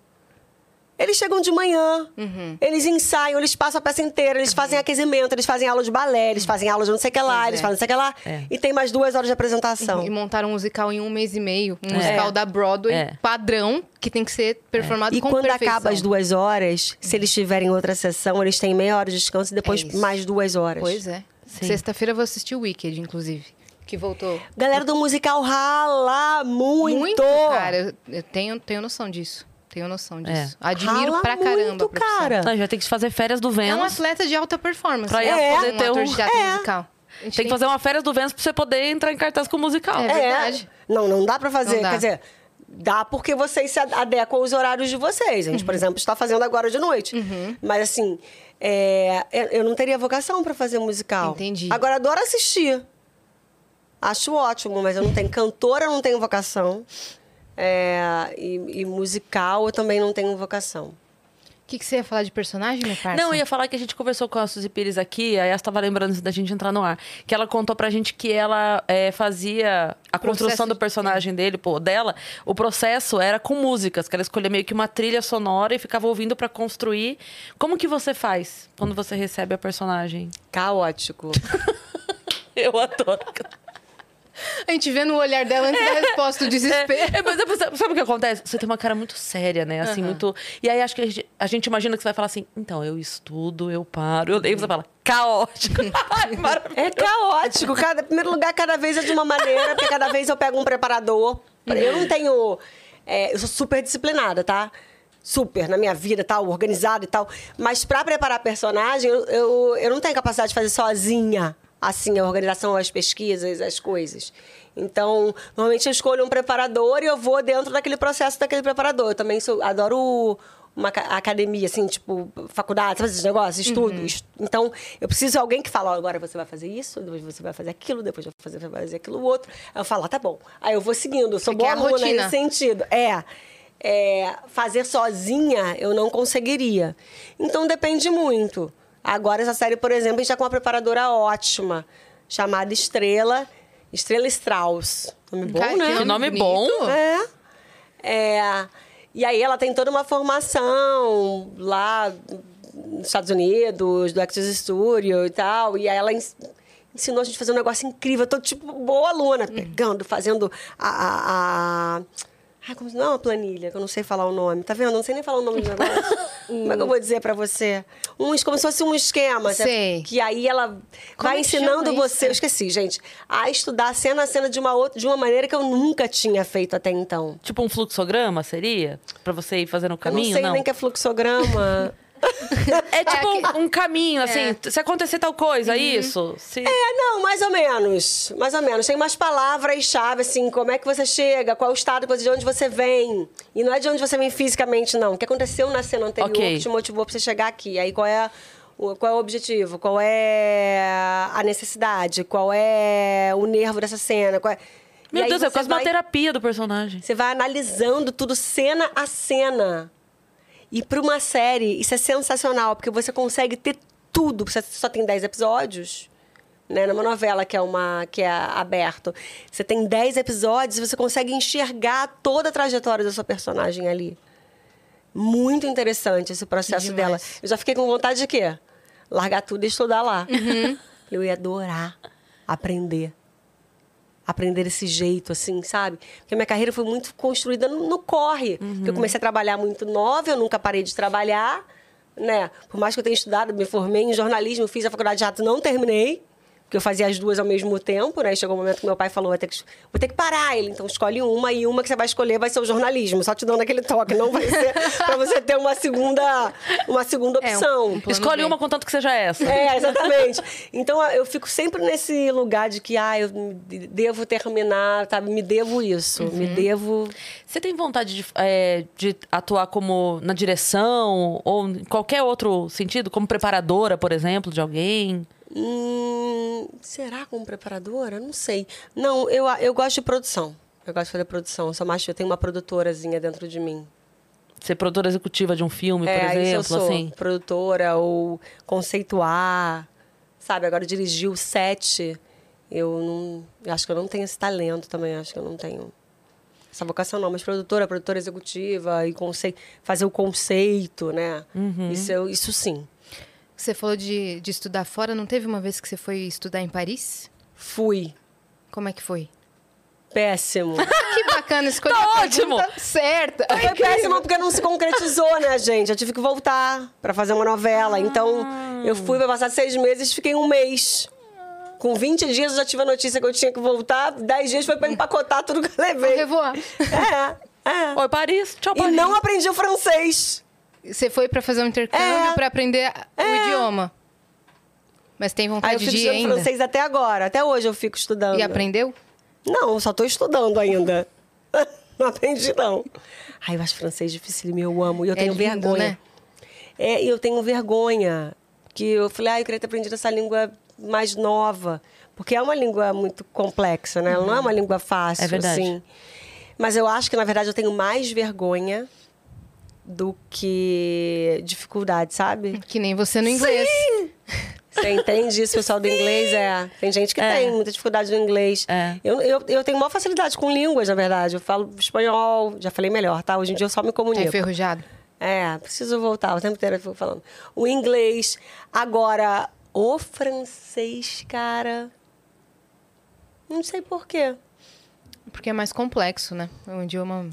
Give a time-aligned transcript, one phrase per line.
[0.99, 2.57] Eles chegam de manhã, Uhum.
[2.61, 6.31] eles ensaiam, eles passam a peça inteira, eles fazem aquecimento, eles fazem aula de balé,
[6.31, 7.63] eles fazem aula de não sei o que lá, Pois eles é.
[7.63, 8.15] fazem não sei o que lá.
[8.25, 8.43] É.
[8.51, 10.03] E tem mais duas horas de apresentação.
[10.05, 11.79] E montaram um musical em um mês e meio.
[11.87, 13.13] Um musical da Broadway, É.
[13.21, 15.75] padrão, que tem que ser performado E com quando perfeição.
[15.77, 19.53] acaba as duas horas, se eles tiverem outra sessão, eles têm meia hora de descanso
[19.53, 20.81] e depois É mais duas horas.
[20.83, 21.23] Pois é.
[21.47, 23.45] Sexta-feira eu vou assistir o Wicked, inclusive.
[23.87, 24.41] Que voltou.
[24.57, 27.23] Galera do musical rala muito.
[27.51, 27.77] cara.
[27.77, 29.47] Eu, eu tenho, tenho noção disso.
[29.77, 30.57] Tenho noção disso.
[30.59, 31.69] Admiro Rala pra caramba.
[31.69, 32.41] muito, cara.
[32.43, 33.93] Não, já tem que fazer férias do É um Vênus.
[33.93, 35.13] atleta de alta performance.
[35.13, 36.53] Pra ir poder um ter um- de teatro é.
[36.55, 36.87] musical.
[37.21, 39.61] Tem que fazer uma férias do Vênus pra você poder entrar em cartaz com o
[39.61, 40.01] musical.
[40.01, 40.09] É.
[40.09, 40.67] verdade.
[40.89, 41.83] Não, não dá pra fazer.
[41.83, 41.91] Dá.
[41.91, 42.21] Quer dizer,
[42.67, 45.47] dá porque vocês se adequam aos horários de vocês.
[45.47, 45.77] A gente, por Uhum.
[45.77, 47.15] exemplo, está fazendo agora de noite.
[47.61, 48.19] Mas assim,
[48.59, 51.33] é, eu não teria vocação pra fazer musical.
[51.33, 51.69] Entendi.
[51.71, 52.83] Agora, adoro assistir.
[54.01, 56.83] Acho ótimo, mas eu não tenho cantora, eu não tenho vocação.
[57.57, 60.87] É, e, e musical eu também não tenho vocação.
[60.89, 63.21] O que, que você ia falar de personagem, minha parça?
[63.21, 65.57] Não, eu ia falar que a gente conversou com a Suzy Pires aqui, aí ela
[65.57, 66.97] estava lembrando da gente entrar no ar,
[67.27, 71.59] que ela contou pra gente que ela é, fazia a construção do de- personagem dele,
[71.59, 75.75] pô, dela, o processo era com músicas, que ela escolhia meio que uma trilha sonora
[75.75, 77.19] e ficava ouvindo pra construir.
[77.59, 80.31] Como que você faz quando você recebe a personagem?
[80.53, 81.33] Caótico.
[82.55, 83.21] Eu adoro.
[84.67, 86.93] A gente vê no olhar dela antes da resposta o desespero.
[86.93, 87.37] É, é, mas
[87.79, 88.43] sabe o que acontece?
[88.45, 89.81] Você tem uma cara muito séria, né?
[89.81, 90.35] Assim, muito.
[90.63, 92.85] E aí acho que a gente, a gente imagina que você vai falar assim, então,
[92.85, 94.35] eu estudo, eu paro.
[94.35, 94.41] Eu...
[94.45, 95.83] Aí você fala, caótico.
[96.11, 96.31] Ai.
[96.77, 97.75] É caótico.
[97.75, 100.61] Cada, em primeiro lugar, cada vez é de uma maneira, porque cada vez eu pego
[100.61, 101.41] um preparador.
[101.67, 102.59] Eu não tenho.
[103.07, 104.71] é, eu sou super disciplinada, tá?
[105.23, 107.29] Super na minha vida, tal, organizada e tal.
[107.59, 112.25] Mas pra preparar personagem, eu, eu, eu não tenho capacidade de fazer sozinha, assim, a
[112.25, 114.33] organização, as pesquisas, as coisas.
[114.77, 119.11] Então, normalmente eu escolho um preparador e eu vou dentro daquele processo daquele preparador.
[119.11, 120.39] Eu também sou, adoro
[120.75, 123.67] uma aca- academia, assim, tipo, faculdade, sabe esses negócios?
[123.67, 124.05] Estudo.
[124.05, 124.71] est- Então,
[125.01, 127.55] eu preciso de alguém que fala, ó, agora você vai fazer isso, depois você vai
[127.55, 129.51] fazer aquilo, depois você vai fazer, fazer aquilo outro.
[129.75, 130.39] Aí eu falo, ah, tá bom.
[130.61, 132.85] Aí eu vou seguindo, eu sou Você boa quer a aluna nesse sentido.
[132.91, 133.25] É.
[133.79, 136.95] É, fazer sozinha eu não conseguiria.
[137.39, 138.71] Então depende muito.
[139.09, 141.87] Agora, essa série, por exemplo, a gente tá com uma preparadora ótima,
[142.29, 143.47] chamada Estrela,
[143.93, 145.15] Estrela Strauss.
[145.31, 145.97] Nome bom, Cara, né?
[145.99, 146.43] Que nome bonito.
[146.43, 146.91] bom.
[146.91, 147.27] É.
[148.03, 148.69] É.
[149.15, 152.13] E aí ela tem toda uma formação lá
[152.75, 155.79] nos Estados Unidos, do Access Studio e tal.
[155.79, 156.37] E aí ela ens-
[156.95, 158.25] ensinou a gente a fazer um negócio incrível.
[158.25, 160.89] Eu tô, tipo, boa aluna, pegando, fazendo a...
[160.89, 162.03] a, a...
[162.69, 164.65] Ai, como, não é uma planilha, que eu não sei falar o nome.
[164.65, 164.89] Tá vendo?
[164.89, 166.19] Eu não sei nem falar o nome do negócio.
[166.49, 167.85] como é que eu vou dizer pra você?
[168.19, 169.53] Um, como se fosse um esquema.
[169.55, 169.71] sabe?
[169.71, 170.03] Sei.
[170.03, 170.69] Que aí ela
[171.17, 172.15] Como vai é ensinando você...
[172.15, 172.25] isso?
[172.27, 173.01] Eu esqueci, gente.
[173.29, 176.45] A estudar cena a cena de uma, outra, de uma maneira que eu nunca tinha
[176.45, 177.39] feito até então.
[177.43, 178.99] Tipo um fluxograma, seria?
[179.23, 180.35] Pra você ir fazendo o Eu caminho?
[180.35, 181.95] não sei nem que é fluxograma.
[182.93, 184.57] É tipo aqui- um, um caminho, assim.
[184.71, 186.35] Se acontecer tal coisa, isso.
[186.39, 186.61] Se...
[186.61, 188.33] É, não, mais ou menos.
[188.37, 188.87] Mais ou menos.
[188.87, 192.45] Tem umas palavras-chave, assim, como é que você chega, qual é o estado de onde
[192.45, 193.29] você vem.
[193.55, 195.15] E não é de onde você vem fisicamente, não.
[195.15, 196.57] O que aconteceu na cena anterior Ok.
[196.57, 197.79] que te motivou pra você chegar aqui.
[197.79, 198.31] Aí qual é,
[198.79, 199.79] o, qual é o objetivo?
[199.79, 202.25] Qual é a necessidade?
[202.25, 204.41] Qual é o nervo dessa cena?
[204.41, 204.59] Qual é...
[205.13, 207.01] Meu Deus, é quase uma vai- terapia do personagem.
[207.01, 209.91] Você vai analisando tudo cena a cena.
[210.71, 213.77] E para uma série, isso é sensacional, porque você consegue ter
[214.13, 214.45] tudo.
[214.45, 216.11] Você só tem 10 episódios.
[216.69, 216.87] Né?
[216.87, 219.15] Numa novela que é uma que é aberto.
[219.51, 224.19] Você tem 10 episódios e você consegue enxergar toda a trajetória da sua personagem ali.
[225.15, 227.19] Muito interessante esse processo dela.
[227.43, 228.59] Eu já fiquei com vontade de quê?
[229.11, 230.27] Largar tudo e estudar lá.
[231.11, 231.97] Eu ia adorar
[232.47, 233.13] aprender
[234.27, 235.99] aprender esse jeito, assim, sabe?
[236.21, 238.59] Porque minha carreira foi muito construída no, no corre.
[238.59, 241.65] Porque eu comecei a trabalhar muito nova, eu nunca parei de trabalhar,
[242.17, 242.51] né?
[242.69, 245.45] Por mais que eu tenha estudado, me formei em jornalismo, fiz a faculdade de teatro,
[245.45, 246.23] não terminei.
[246.67, 248.33] Porque eu fazia as duas ao mesmo tempo, né?
[248.33, 249.57] E chegou um momento que meu pai falou, vou ter que,
[249.93, 250.59] vou ter que parar.
[250.59, 253.23] Ele, então, escolhe uma e uma que você vai escolher vai ser o jornalismo.
[253.23, 254.73] Só te dando aquele toque, não vai ser
[255.07, 256.53] pra você ter uma segunda,
[256.89, 257.87] uma segunda É, um- opção.
[257.87, 259.45] um plano Escolhe uma contanto que seja essa.
[259.45, 260.43] É, exatamente.
[260.73, 263.31] Então eu fico sempre nesse lugar de que, ah, eu
[263.69, 265.31] devo terminar, sabe?
[265.31, 266.25] Me devo isso.
[266.33, 267.09] Me devo.
[267.47, 273.09] Você tem vontade de, é, de atuar como na direção ou em qualquer outro sentido?
[273.09, 275.25] Como preparadora, por exemplo, de alguém?
[275.55, 278.19] Hum, será como preparadora?
[278.19, 278.67] Não sei.
[278.95, 280.57] Não, eu, eu gosto de produção.
[280.87, 281.69] Eu gosto de fazer produção.
[281.69, 283.87] Eu sou mais, eu tenho uma produtorazinha dentro de mim.
[284.61, 286.85] Ser produtora executiva de um filme, é, por isso eu exemplo, sou.
[286.85, 287.13] assim.
[287.17, 289.89] Produtora ou conceituar.
[290.39, 292.19] Sabe, agora dirigir o set.
[292.71, 293.47] Eu não.
[293.65, 295.15] eu acho que eu não tenho esse talento também.
[295.17, 295.93] Acho que eu não tenho
[296.73, 297.31] essa vocação, não.
[297.31, 299.15] Mas produtora, produtora executiva e
[299.83, 301.45] fazer o conceito, né?
[301.55, 301.91] Uhum.
[301.91, 302.87] Isso, eu, isso sim.
[303.57, 305.15] Você falou de, de estudar fora.
[305.15, 307.31] Não teve uma vez que você foi estudar em Paris?
[307.55, 308.15] Fui.
[308.71, 309.29] Como é que foi?
[310.13, 310.77] Péssimo.
[311.17, 312.59] Que bacana, escolhi Tá ótimo.
[312.77, 313.47] certa.
[313.59, 315.89] Foi péssimo porque não se concretizou, né, gente?
[315.91, 317.99] Eu tive que voltar pra fazer uma novela.
[317.99, 318.47] Então,
[318.85, 321.09] eu fui pra passar seis meses fiquei um mês.
[321.79, 324.11] Com 20 dias eu já tive a notícia que eu tinha que voltar.
[324.13, 326.17] 10 dias foi pra empacotar tudo que eu levei.
[326.17, 326.55] Revoar.
[327.65, 327.95] É, é.
[327.99, 328.57] Oi, Paris.
[328.61, 328.95] Tchau, E Paris.
[328.95, 330.45] não aprendi o francês.
[330.93, 332.35] Você foi pra fazer um intercâmbio É.
[332.35, 333.47] pra aprender o É.
[333.47, 333.91] idioma.
[335.19, 336.35] Mas tem eu vontade de ir ainda?
[336.35, 337.27] francês até agora.
[337.27, 338.39] Até hoje eu fico estudando.
[338.39, 338.93] E aprendeu?
[339.47, 341.07] Não, só tô estudando ainda.
[341.99, 342.85] não aprendi, não.
[343.47, 345.05] Ai, eu acho francês difícil, eu amo.
[345.05, 345.79] E eu É tenho lindo, vergonha.
[345.79, 345.99] né?
[346.79, 348.35] É, e eu tenho vergonha.
[348.75, 351.81] Que eu falei, ah, eu queria ter aprendido essa língua mais nova.
[352.15, 354.13] Porque é uma língua muito complexa, né?
[354.13, 355.61] Ela não é uma língua fácil, É verdade.
[355.63, 355.83] assim.
[356.59, 358.87] Mas eu acho que, na verdade, eu tenho mais vergonha
[359.87, 362.59] do que dificuldade, sabe?
[362.67, 363.69] Que nem você no inglês.
[364.71, 366.33] Você entende isso, pessoal do inglês?
[366.35, 366.71] É.
[366.81, 367.37] Tem gente que É.
[367.37, 368.67] tem muita dificuldade no inglês.
[368.69, 368.97] É.
[369.03, 371.37] Eu, eu, eu tenho maior facilidade com línguas, na verdade.
[371.37, 373.39] Eu falo espanhol, já falei melhor, tá?
[373.39, 374.27] Hoje em dia eu só me Tá comunico.
[374.27, 374.85] enferrujado.
[375.19, 377.23] É, preciso voltar, o tempo inteiro eu fico falando.
[377.55, 378.39] O inglês.
[378.71, 381.91] Agora, o francês, cara.
[383.49, 384.35] Não sei porquê.
[385.33, 386.51] Porque é mais complexo, né?
[386.67, 387.31] É um idioma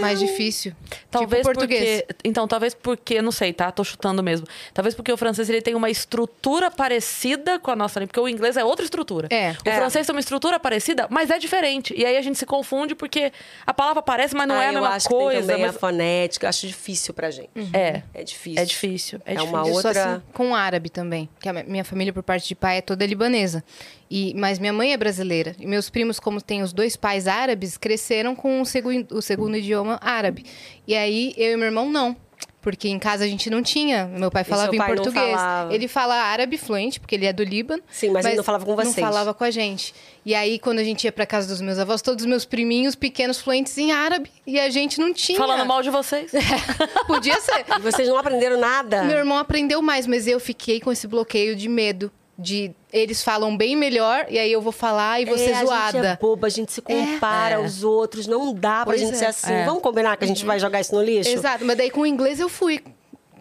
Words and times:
mais 0.00 0.18
difícil. 0.20 0.72
Talvez 1.10 1.42
tipo 1.42 1.54
português. 1.54 2.02
porque. 2.02 2.16
Então, 2.28 2.46
talvez 2.48 2.74
porque, 2.74 3.20
não 3.22 3.32
sei, 3.32 3.52
tá? 3.52 3.70
Tô 3.70 3.82
chutando 3.84 4.22
mesmo. 4.22 4.46
Talvez 4.74 4.94
porque 4.94 5.12
o 5.12 5.16
francês 5.16 5.48
ele 5.48 5.60
tem 5.62 5.74
uma 5.74 5.90
estrutura 5.90 6.70
parecida 6.70 7.58
com 7.58 7.70
a 7.70 7.76
nossa 7.76 7.98
língua, 8.00 8.08
porque 8.08 8.20
o 8.20 8.28
inglês 8.28 8.56
é 8.56 8.64
outra 8.64 8.84
estrutura. 8.84 9.28
É. 9.30 9.50
O 9.64 9.68
É. 9.68 9.76
francês 9.76 10.06
tem 10.06 10.14
uma 10.14 10.20
estrutura 10.20 10.58
parecida, 10.60 11.06
mas 11.10 11.30
é 11.30 11.38
diferente. 11.38 11.94
E 11.96 12.04
aí 12.04 12.16
a 12.16 12.22
gente 12.22 12.38
se 12.38 12.46
confunde 12.46 12.94
porque 12.94 13.32
a 13.66 13.72
palavra 13.74 14.02
parece, 14.02 14.34
mas 14.34 14.46
não 14.48 14.56
Ah, 14.56 14.62
é 14.64 14.66
a 14.66 14.68
eu 14.70 14.72
mesma 14.74 14.88
acho 14.90 15.08
que 15.08 15.14
coisa. 15.14 15.38
tem 15.40 15.46
também 15.48 15.66
mas- 15.66 15.76
a 15.76 15.78
fonética. 15.78 16.46
Eu 16.46 16.48
acho 16.50 16.66
difícil 16.66 17.14
pra 17.14 17.30
gente. 17.30 17.50
É. 17.72 18.02
É 18.14 18.22
difícil. 18.24 18.62
É 18.62 18.64
difícil. 18.64 19.20
É, 19.24 19.32
É 19.32 19.34
difícil. 19.36 19.54
uma 19.56 19.64
sou 19.64 19.74
outra- 19.74 19.90
assim 20.14 20.22
com 20.32 20.50
o 20.50 20.54
árabe 20.54 20.88
também. 20.90 21.28
Que 21.40 21.48
a 21.48 21.52
minha 21.52 21.84
família, 21.84 22.12
por 22.12 22.22
parte 22.22 22.46
de 22.48 22.54
pai, 22.54 22.78
é 22.78 22.80
toda 22.80 23.04
libanesa. 23.06 23.62
E, 24.10 24.32
mas 24.34 24.58
minha 24.58 24.72
mãe 24.72 24.94
é 24.94 24.96
brasileira. 24.96 25.54
E 25.58 25.66
meus 25.66 25.90
primos, 25.90 26.18
como 26.18 26.40
têm 26.40 26.62
os 26.62 26.72
dois 26.72 26.96
pais 26.96 27.28
árabes, 27.28 27.76
cresceram 27.76 28.34
com 28.34 28.62
o, 28.62 28.64
segu- 28.64 29.06
o 29.10 29.20
segundo 29.20 29.54
idioma 29.56 29.67
árabe. 30.00 30.44
E 30.86 30.94
aí, 30.94 31.34
eu 31.36 31.52
e 31.52 31.56
meu 31.56 31.66
irmão, 31.66 31.90
não. 31.90 32.16
Porque 32.60 32.88
em 32.88 32.98
casa 32.98 33.24
a 33.24 33.28
gente 33.28 33.48
não 33.48 33.62
tinha. 33.62 34.06
Meu 34.06 34.30
pai 34.30 34.42
falava 34.42 34.74
em 34.74 34.78
pai 34.78 34.88
não 34.88 34.96
português. 34.96 35.30
falava? 35.30 35.72
Ele 35.74 35.86
fala 35.88 36.14
árabe 36.16 36.58
fluente, 36.58 36.98
porque 36.98 37.14
ele 37.14 37.24
é 37.24 37.32
do 37.32 37.44
Líbano. 37.44 37.82
Sim, 37.90 38.10
mas 38.10 38.26
ele 38.26 38.36
não 38.36 38.42
falava 38.44 38.64
com 38.64 38.74
Não 38.74 38.84
vocês. 38.84 38.96
falava 39.06 39.32
com 39.32 39.44
a 39.44 39.50
gente. 39.50 39.94
E 40.26 40.34
aí, 40.34 40.58
quando 40.58 40.80
a 40.80 40.84
gente 40.84 41.04
ia 41.04 41.12
pra 41.12 41.24
casa 41.24 41.46
dos 41.48 41.60
meus 41.60 41.78
avós, 41.78 42.02
todos 42.02 42.24
os 42.24 42.28
meus 42.28 42.44
priminhos 42.44 42.94
pequenos 42.96 43.40
fluentes 43.40 43.78
em 43.78 43.92
árabe. 43.92 44.30
E 44.46 44.58
a 44.58 44.68
gente 44.70 44.98
não 45.00 45.14
tinha. 45.14 45.38
Falando 45.38 45.64
mal 45.66 45.82
de 45.82 45.88
vocês. 45.88 46.32
Podia 47.06 47.40
ser. 47.40 47.64
E 47.78 47.80
vocês 47.80 48.08
não 48.08 48.18
aprenderam 48.18 48.58
nada? 48.58 49.04
Meu 49.04 49.16
irmão 49.16 49.38
aprendeu 49.38 49.80
mais, 49.80 50.06
mas 50.06 50.26
eu 50.26 50.40
fiquei 50.40 50.80
com 50.80 50.90
esse 50.90 51.06
bloqueio 51.06 51.54
de 51.54 51.68
medo. 51.68 52.10
De 52.40 52.70
eles 52.92 53.20
falam 53.22 53.56
bem 53.56 53.74
melhor 53.74 54.26
e 54.28 54.38
aí 54.38 54.52
eu 54.52 54.60
vou 54.62 54.70
falar 54.70 55.20
e 55.20 55.24
vou 55.24 55.36
ser 55.36 55.50
é, 55.50 55.54
A 55.54 55.58
gente 55.58 55.66
zoada. 55.66 56.06
é 56.10 56.16
boba, 56.16 56.46
a 56.46 56.50
gente 56.50 56.72
se 56.72 56.80
compara 56.80 57.56
É. 57.56 57.58
aos 57.58 57.82
outros. 57.82 58.28
Não 58.28 58.54
dá 58.54 58.84
pra 58.84 58.92
Pois 58.92 59.00
gente 59.00 59.14
é. 59.14 59.16
ser 59.16 59.24
assim. 59.26 59.52
É. 59.52 59.64
Vamos 59.64 59.82
combinar 59.82 60.16
que 60.16 60.24
a 60.24 60.26
gente 60.28 60.44
vai 60.44 60.58
jogar 60.60 60.80
isso 60.80 60.94
no 60.94 61.02
lixo? 61.02 61.28
Exato, 61.30 61.64
mas 61.64 61.76
daí 61.76 61.90
com 61.90 62.02
o 62.02 62.06
inglês 62.06 62.38
eu 62.38 62.48
fui. 62.48 62.80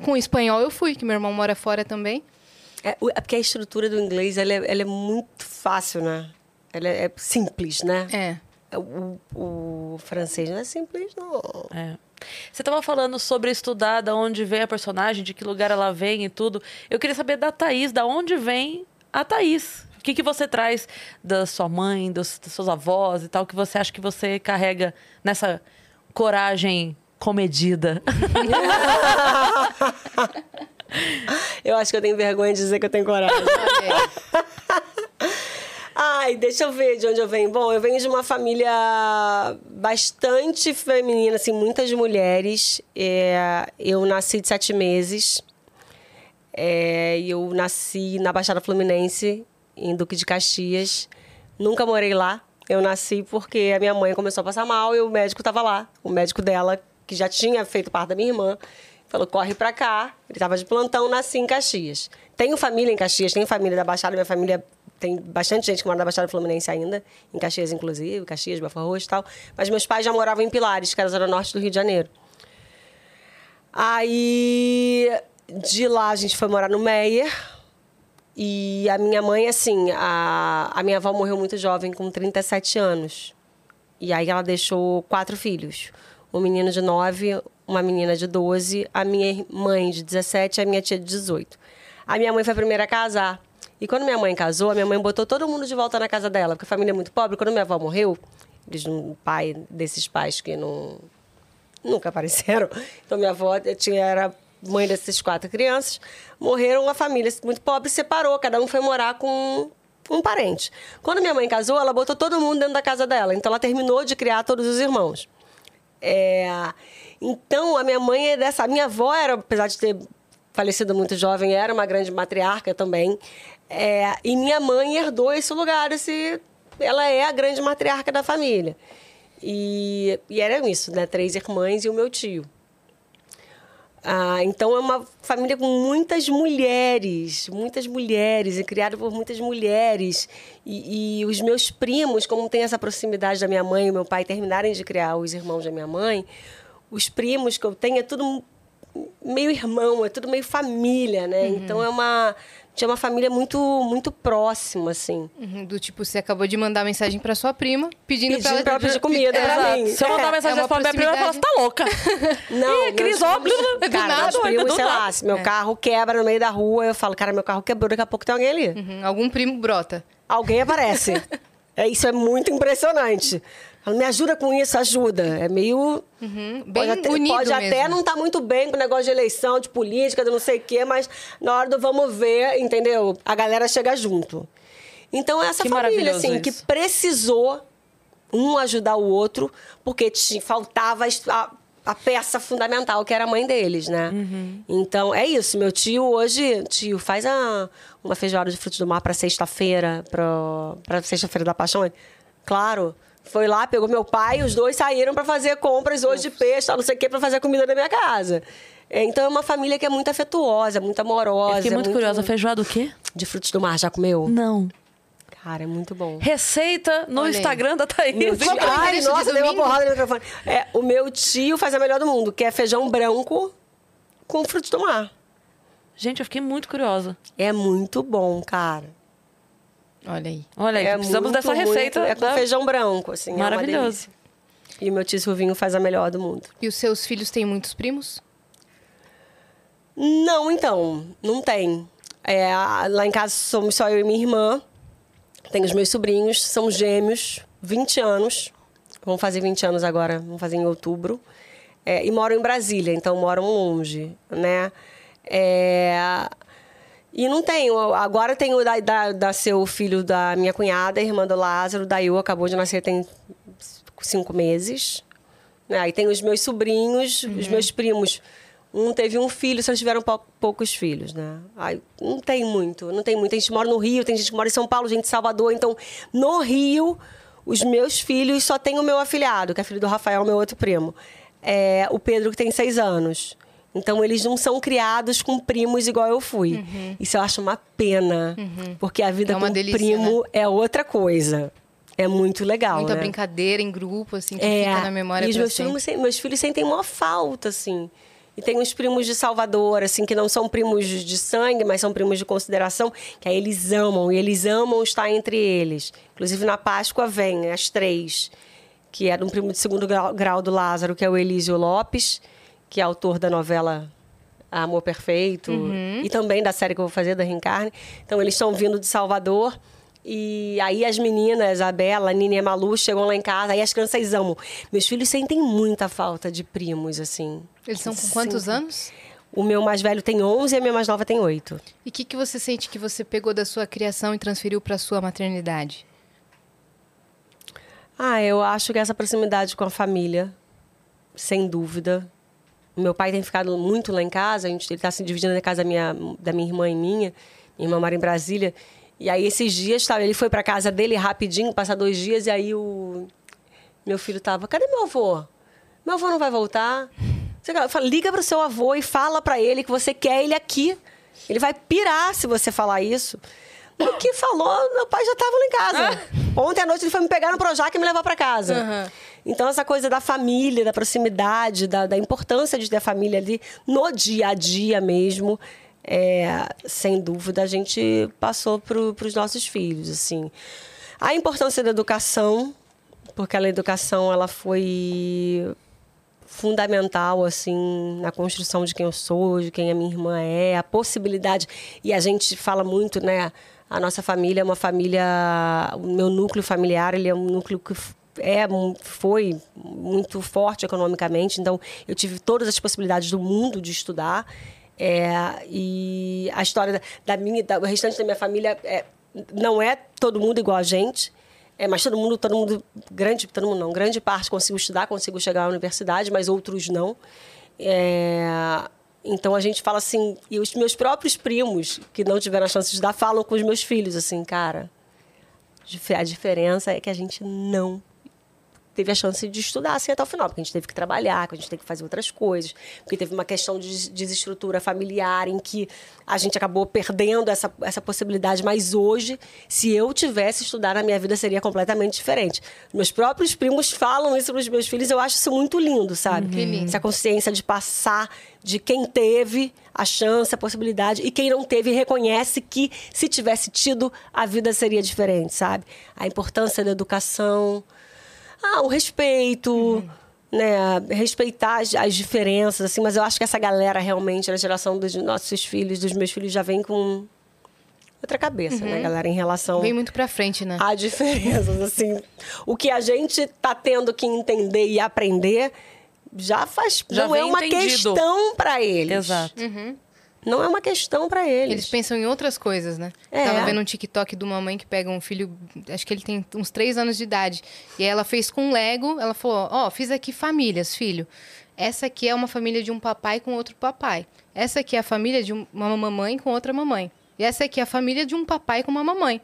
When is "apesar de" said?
119.34-119.78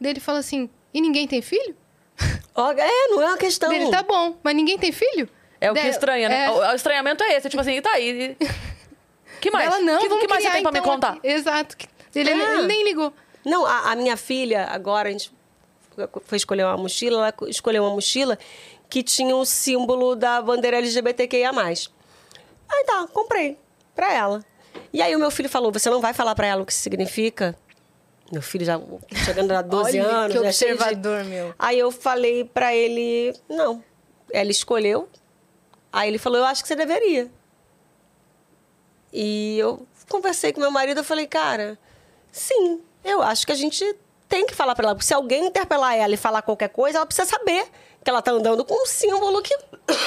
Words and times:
Daí 0.00 0.12
ele 0.12 0.20
fala 0.20 0.38
assim: 0.38 0.68
e 0.92 1.00
ninguém 1.00 1.26
tem 1.26 1.40
filho? 1.40 1.76
É, 2.18 3.08
não 3.08 3.22
é 3.22 3.26
uma 3.26 3.38
questão. 3.38 3.72
Ele 3.72 3.90
tá 3.90 4.02
bom, 4.02 4.36
mas 4.42 4.54
ninguém 4.54 4.76
tem 4.76 4.92
filho? 4.92 5.28
É 5.60 5.70
o 5.70 5.74
que 5.74 5.86
estranha, 5.86 6.28
né? 6.28 6.46
É... 6.46 6.50
O, 6.50 6.56
o 6.56 6.74
estranhamento 6.74 7.22
é 7.22 7.36
esse, 7.36 7.48
tipo 7.48 7.60
assim, 7.60 7.80
tá 7.80 7.92
aí. 7.92 8.36
Que 9.40 9.50
mais? 9.50 9.66
Ela 9.66 9.80
não, 9.80 9.98
que, 10.00 10.08
que 10.08 10.28
mais 10.28 10.42
você 10.42 10.50
tem 10.50 10.60
então, 10.60 10.72
pra 10.72 10.80
me 10.80 10.86
contar? 10.86 11.18
Exato. 11.22 11.76
Ele, 12.14 12.30
ah. 12.30 12.54
ele, 12.54 12.66
nem 12.66 12.84
ligou. 12.84 13.12
Não, 13.44 13.64
a, 13.64 13.92
a, 13.92 13.96
minha 13.96 14.16
filha, 14.16 14.66
agora, 14.66 15.08
a 15.08 15.12
gente 15.12 15.32
foi 16.24 16.36
escolher 16.36 16.64
uma 16.64 16.76
mochila, 16.76 17.16
ela 17.16 17.48
escolheu 17.48 17.84
uma 17.84 17.94
mochila 17.94 18.38
que 18.88 19.02
tinha 19.02 19.34
o 19.34 19.44
símbolo 19.44 20.14
da 20.14 20.42
bandeira 20.42 20.78
LGBTQIA+. 20.78 21.50
Aí 21.50 22.84
tá, 22.84 23.08
comprei 23.12 23.56
pra 23.94 24.12
ela. 24.12 24.44
E 24.92 25.00
aí 25.00 25.14
o 25.14 25.18
meu 25.18 25.30
filho 25.30 25.48
falou, 25.48 25.72
você 25.72 25.88
não 25.88 26.00
vai 26.00 26.12
falar 26.12 26.34
pra 26.34 26.46
ela 26.46 26.62
o 26.62 26.66
que 26.66 26.74
significa? 26.74 27.56
Meu 28.30 28.42
filho 28.42 28.64
já 28.64 28.80
chegando 29.24 29.52
a 29.52 29.62
12 29.62 30.00
Olha, 30.00 30.08
anos. 30.08 30.32
Que 30.32 30.38
observador, 30.38 31.22
de... 31.22 31.28
meu. 31.28 31.54
Aí 31.58 31.78
eu 31.78 31.90
falei 31.90 32.44
pra 32.44 32.74
ele, 32.74 33.34
não. 33.48 33.82
Ela 34.32 34.50
escolheu. 34.50 35.08
Aí 35.92 36.08
ele 36.08 36.18
falou, 36.18 36.38
eu 36.38 36.44
acho 36.44 36.62
que 36.62 36.68
você 36.68 36.76
deveria. 36.76 37.28
E 39.12 39.58
eu 39.58 39.86
conversei 40.08 40.52
com 40.52 40.60
meu 40.60 40.70
marido, 40.70 40.98
eu 40.98 41.04
falei, 41.04 41.26
cara, 41.26 41.78
sim, 42.30 42.80
eu 43.04 43.22
acho 43.22 43.46
que 43.46 43.52
a 43.52 43.56
gente 43.56 43.84
tem 44.28 44.46
que 44.46 44.54
falar 44.54 44.74
para 44.74 44.86
ela. 44.86 44.94
Porque 44.94 45.06
se 45.06 45.14
alguém 45.14 45.46
interpelar 45.46 45.96
ela 45.96 46.14
e 46.14 46.16
falar 46.16 46.42
qualquer 46.42 46.68
coisa, 46.68 46.98
ela 46.98 47.06
precisa 47.06 47.28
saber 47.28 47.66
que 48.02 48.08
ela 48.08 48.22
tá 48.22 48.30
andando 48.30 48.64
com 48.64 48.82
um 48.82 48.86
símbolo 48.86 49.42
que 49.42 49.56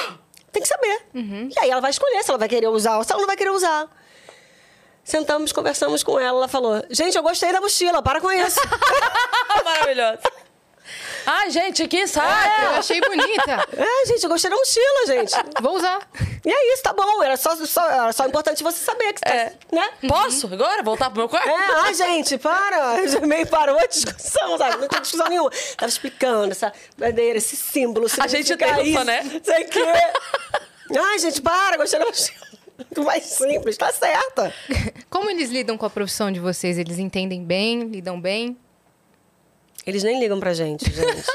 tem 0.50 0.62
que 0.62 0.68
saber. 0.68 1.02
Uhum. 1.14 1.48
E 1.54 1.58
aí 1.58 1.70
ela 1.70 1.80
vai 1.80 1.90
escolher 1.90 2.22
se 2.22 2.30
ela 2.30 2.38
vai 2.38 2.48
querer 2.48 2.68
usar 2.68 2.96
ou 2.96 3.04
se 3.04 3.12
ela 3.12 3.20
não 3.20 3.26
vai 3.26 3.36
querer 3.36 3.50
usar. 3.50 3.88
Sentamos, 5.04 5.52
conversamos 5.52 6.02
com 6.02 6.18
ela, 6.18 6.38
ela 6.38 6.48
falou: 6.48 6.82
Gente, 6.90 7.16
eu 7.16 7.22
gostei 7.22 7.52
da 7.52 7.60
mochila, 7.60 8.02
para 8.02 8.22
com 8.22 8.32
isso. 8.32 8.58
Maravilhoso. 9.64 10.18
Ai, 11.26 11.50
gente, 11.50 11.86
que 11.88 12.06
saco! 12.06 12.28
É, 12.28 12.66
eu 12.66 12.70
achei 12.78 13.00
bonita. 13.00 13.64
É, 13.76 14.06
gente, 14.06 14.22
eu 14.22 14.30
gostei 14.30 14.50
da 14.50 14.56
mochila, 14.56 15.06
gente. 15.06 15.34
Vou 15.60 15.76
usar. 15.76 16.00
E 16.44 16.50
é 16.50 16.72
isso, 16.74 16.82
tá 16.82 16.92
bom. 16.92 17.22
Era 17.22 17.36
só, 17.36 17.54
só, 17.56 17.88
era 17.88 18.12
só 18.12 18.26
importante 18.26 18.62
você 18.62 18.78
saber 18.78 19.12
que 19.12 19.20
você 19.20 19.34
é. 19.34 19.50
tá, 19.50 19.56
né? 19.72 19.90
Posso 20.06 20.46
agora 20.46 20.82
voltar 20.82 21.10
pro 21.10 21.20
meu 21.20 21.28
quarto? 21.28 21.48
É, 21.48 21.74
ai, 21.82 21.94
gente, 21.94 22.38
para. 22.38 23.06
Já 23.06 23.20
meio 23.20 23.46
parou 23.46 23.78
a 23.78 23.86
discussão, 23.86 24.58
sabe? 24.58 24.76
Não 24.76 24.88
tem 24.88 25.00
discussão 25.00 25.28
nenhuma. 25.28 25.50
Tava 25.76 25.88
explicando 25.88 26.52
essa 26.52 26.72
bandeira, 26.96 27.38
esse 27.38 27.56
símbolo. 27.56 28.06
A 28.18 28.26
gente 28.26 28.56
tem 28.56 28.90
isso, 28.90 29.04
né? 29.04 29.22
Sei 29.42 29.64
que. 29.64 29.80
Ai, 29.80 31.18
gente, 31.18 31.40
para, 31.40 31.76
gostei 31.76 31.98
da 31.98 32.06
mochila. 32.06 32.46
Muito 32.76 33.02
mais 33.04 33.24
simples, 33.24 33.76
tá 33.76 33.92
certa. 33.92 34.52
Como 35.08 35.30
eles 35.30 35.50
lidam 35.50 35.78
com 35.78 35.86
a 35.86 35.90
profissão 35.90 36.30
de 36.30 36.40
vocês? 36.40 36.76
Eles 36.76 36.98
entendem 36.98 37.44
bem, 37.44 37.84
lidam 37.84 38.20
bem? 38.20 38.56
Eles 39.86 40.02
nem 40.02 40.18
ligam 40.18 40.40
pra 40.40 40.54
gente, 40.54 40.90
gente. 40.90 41.26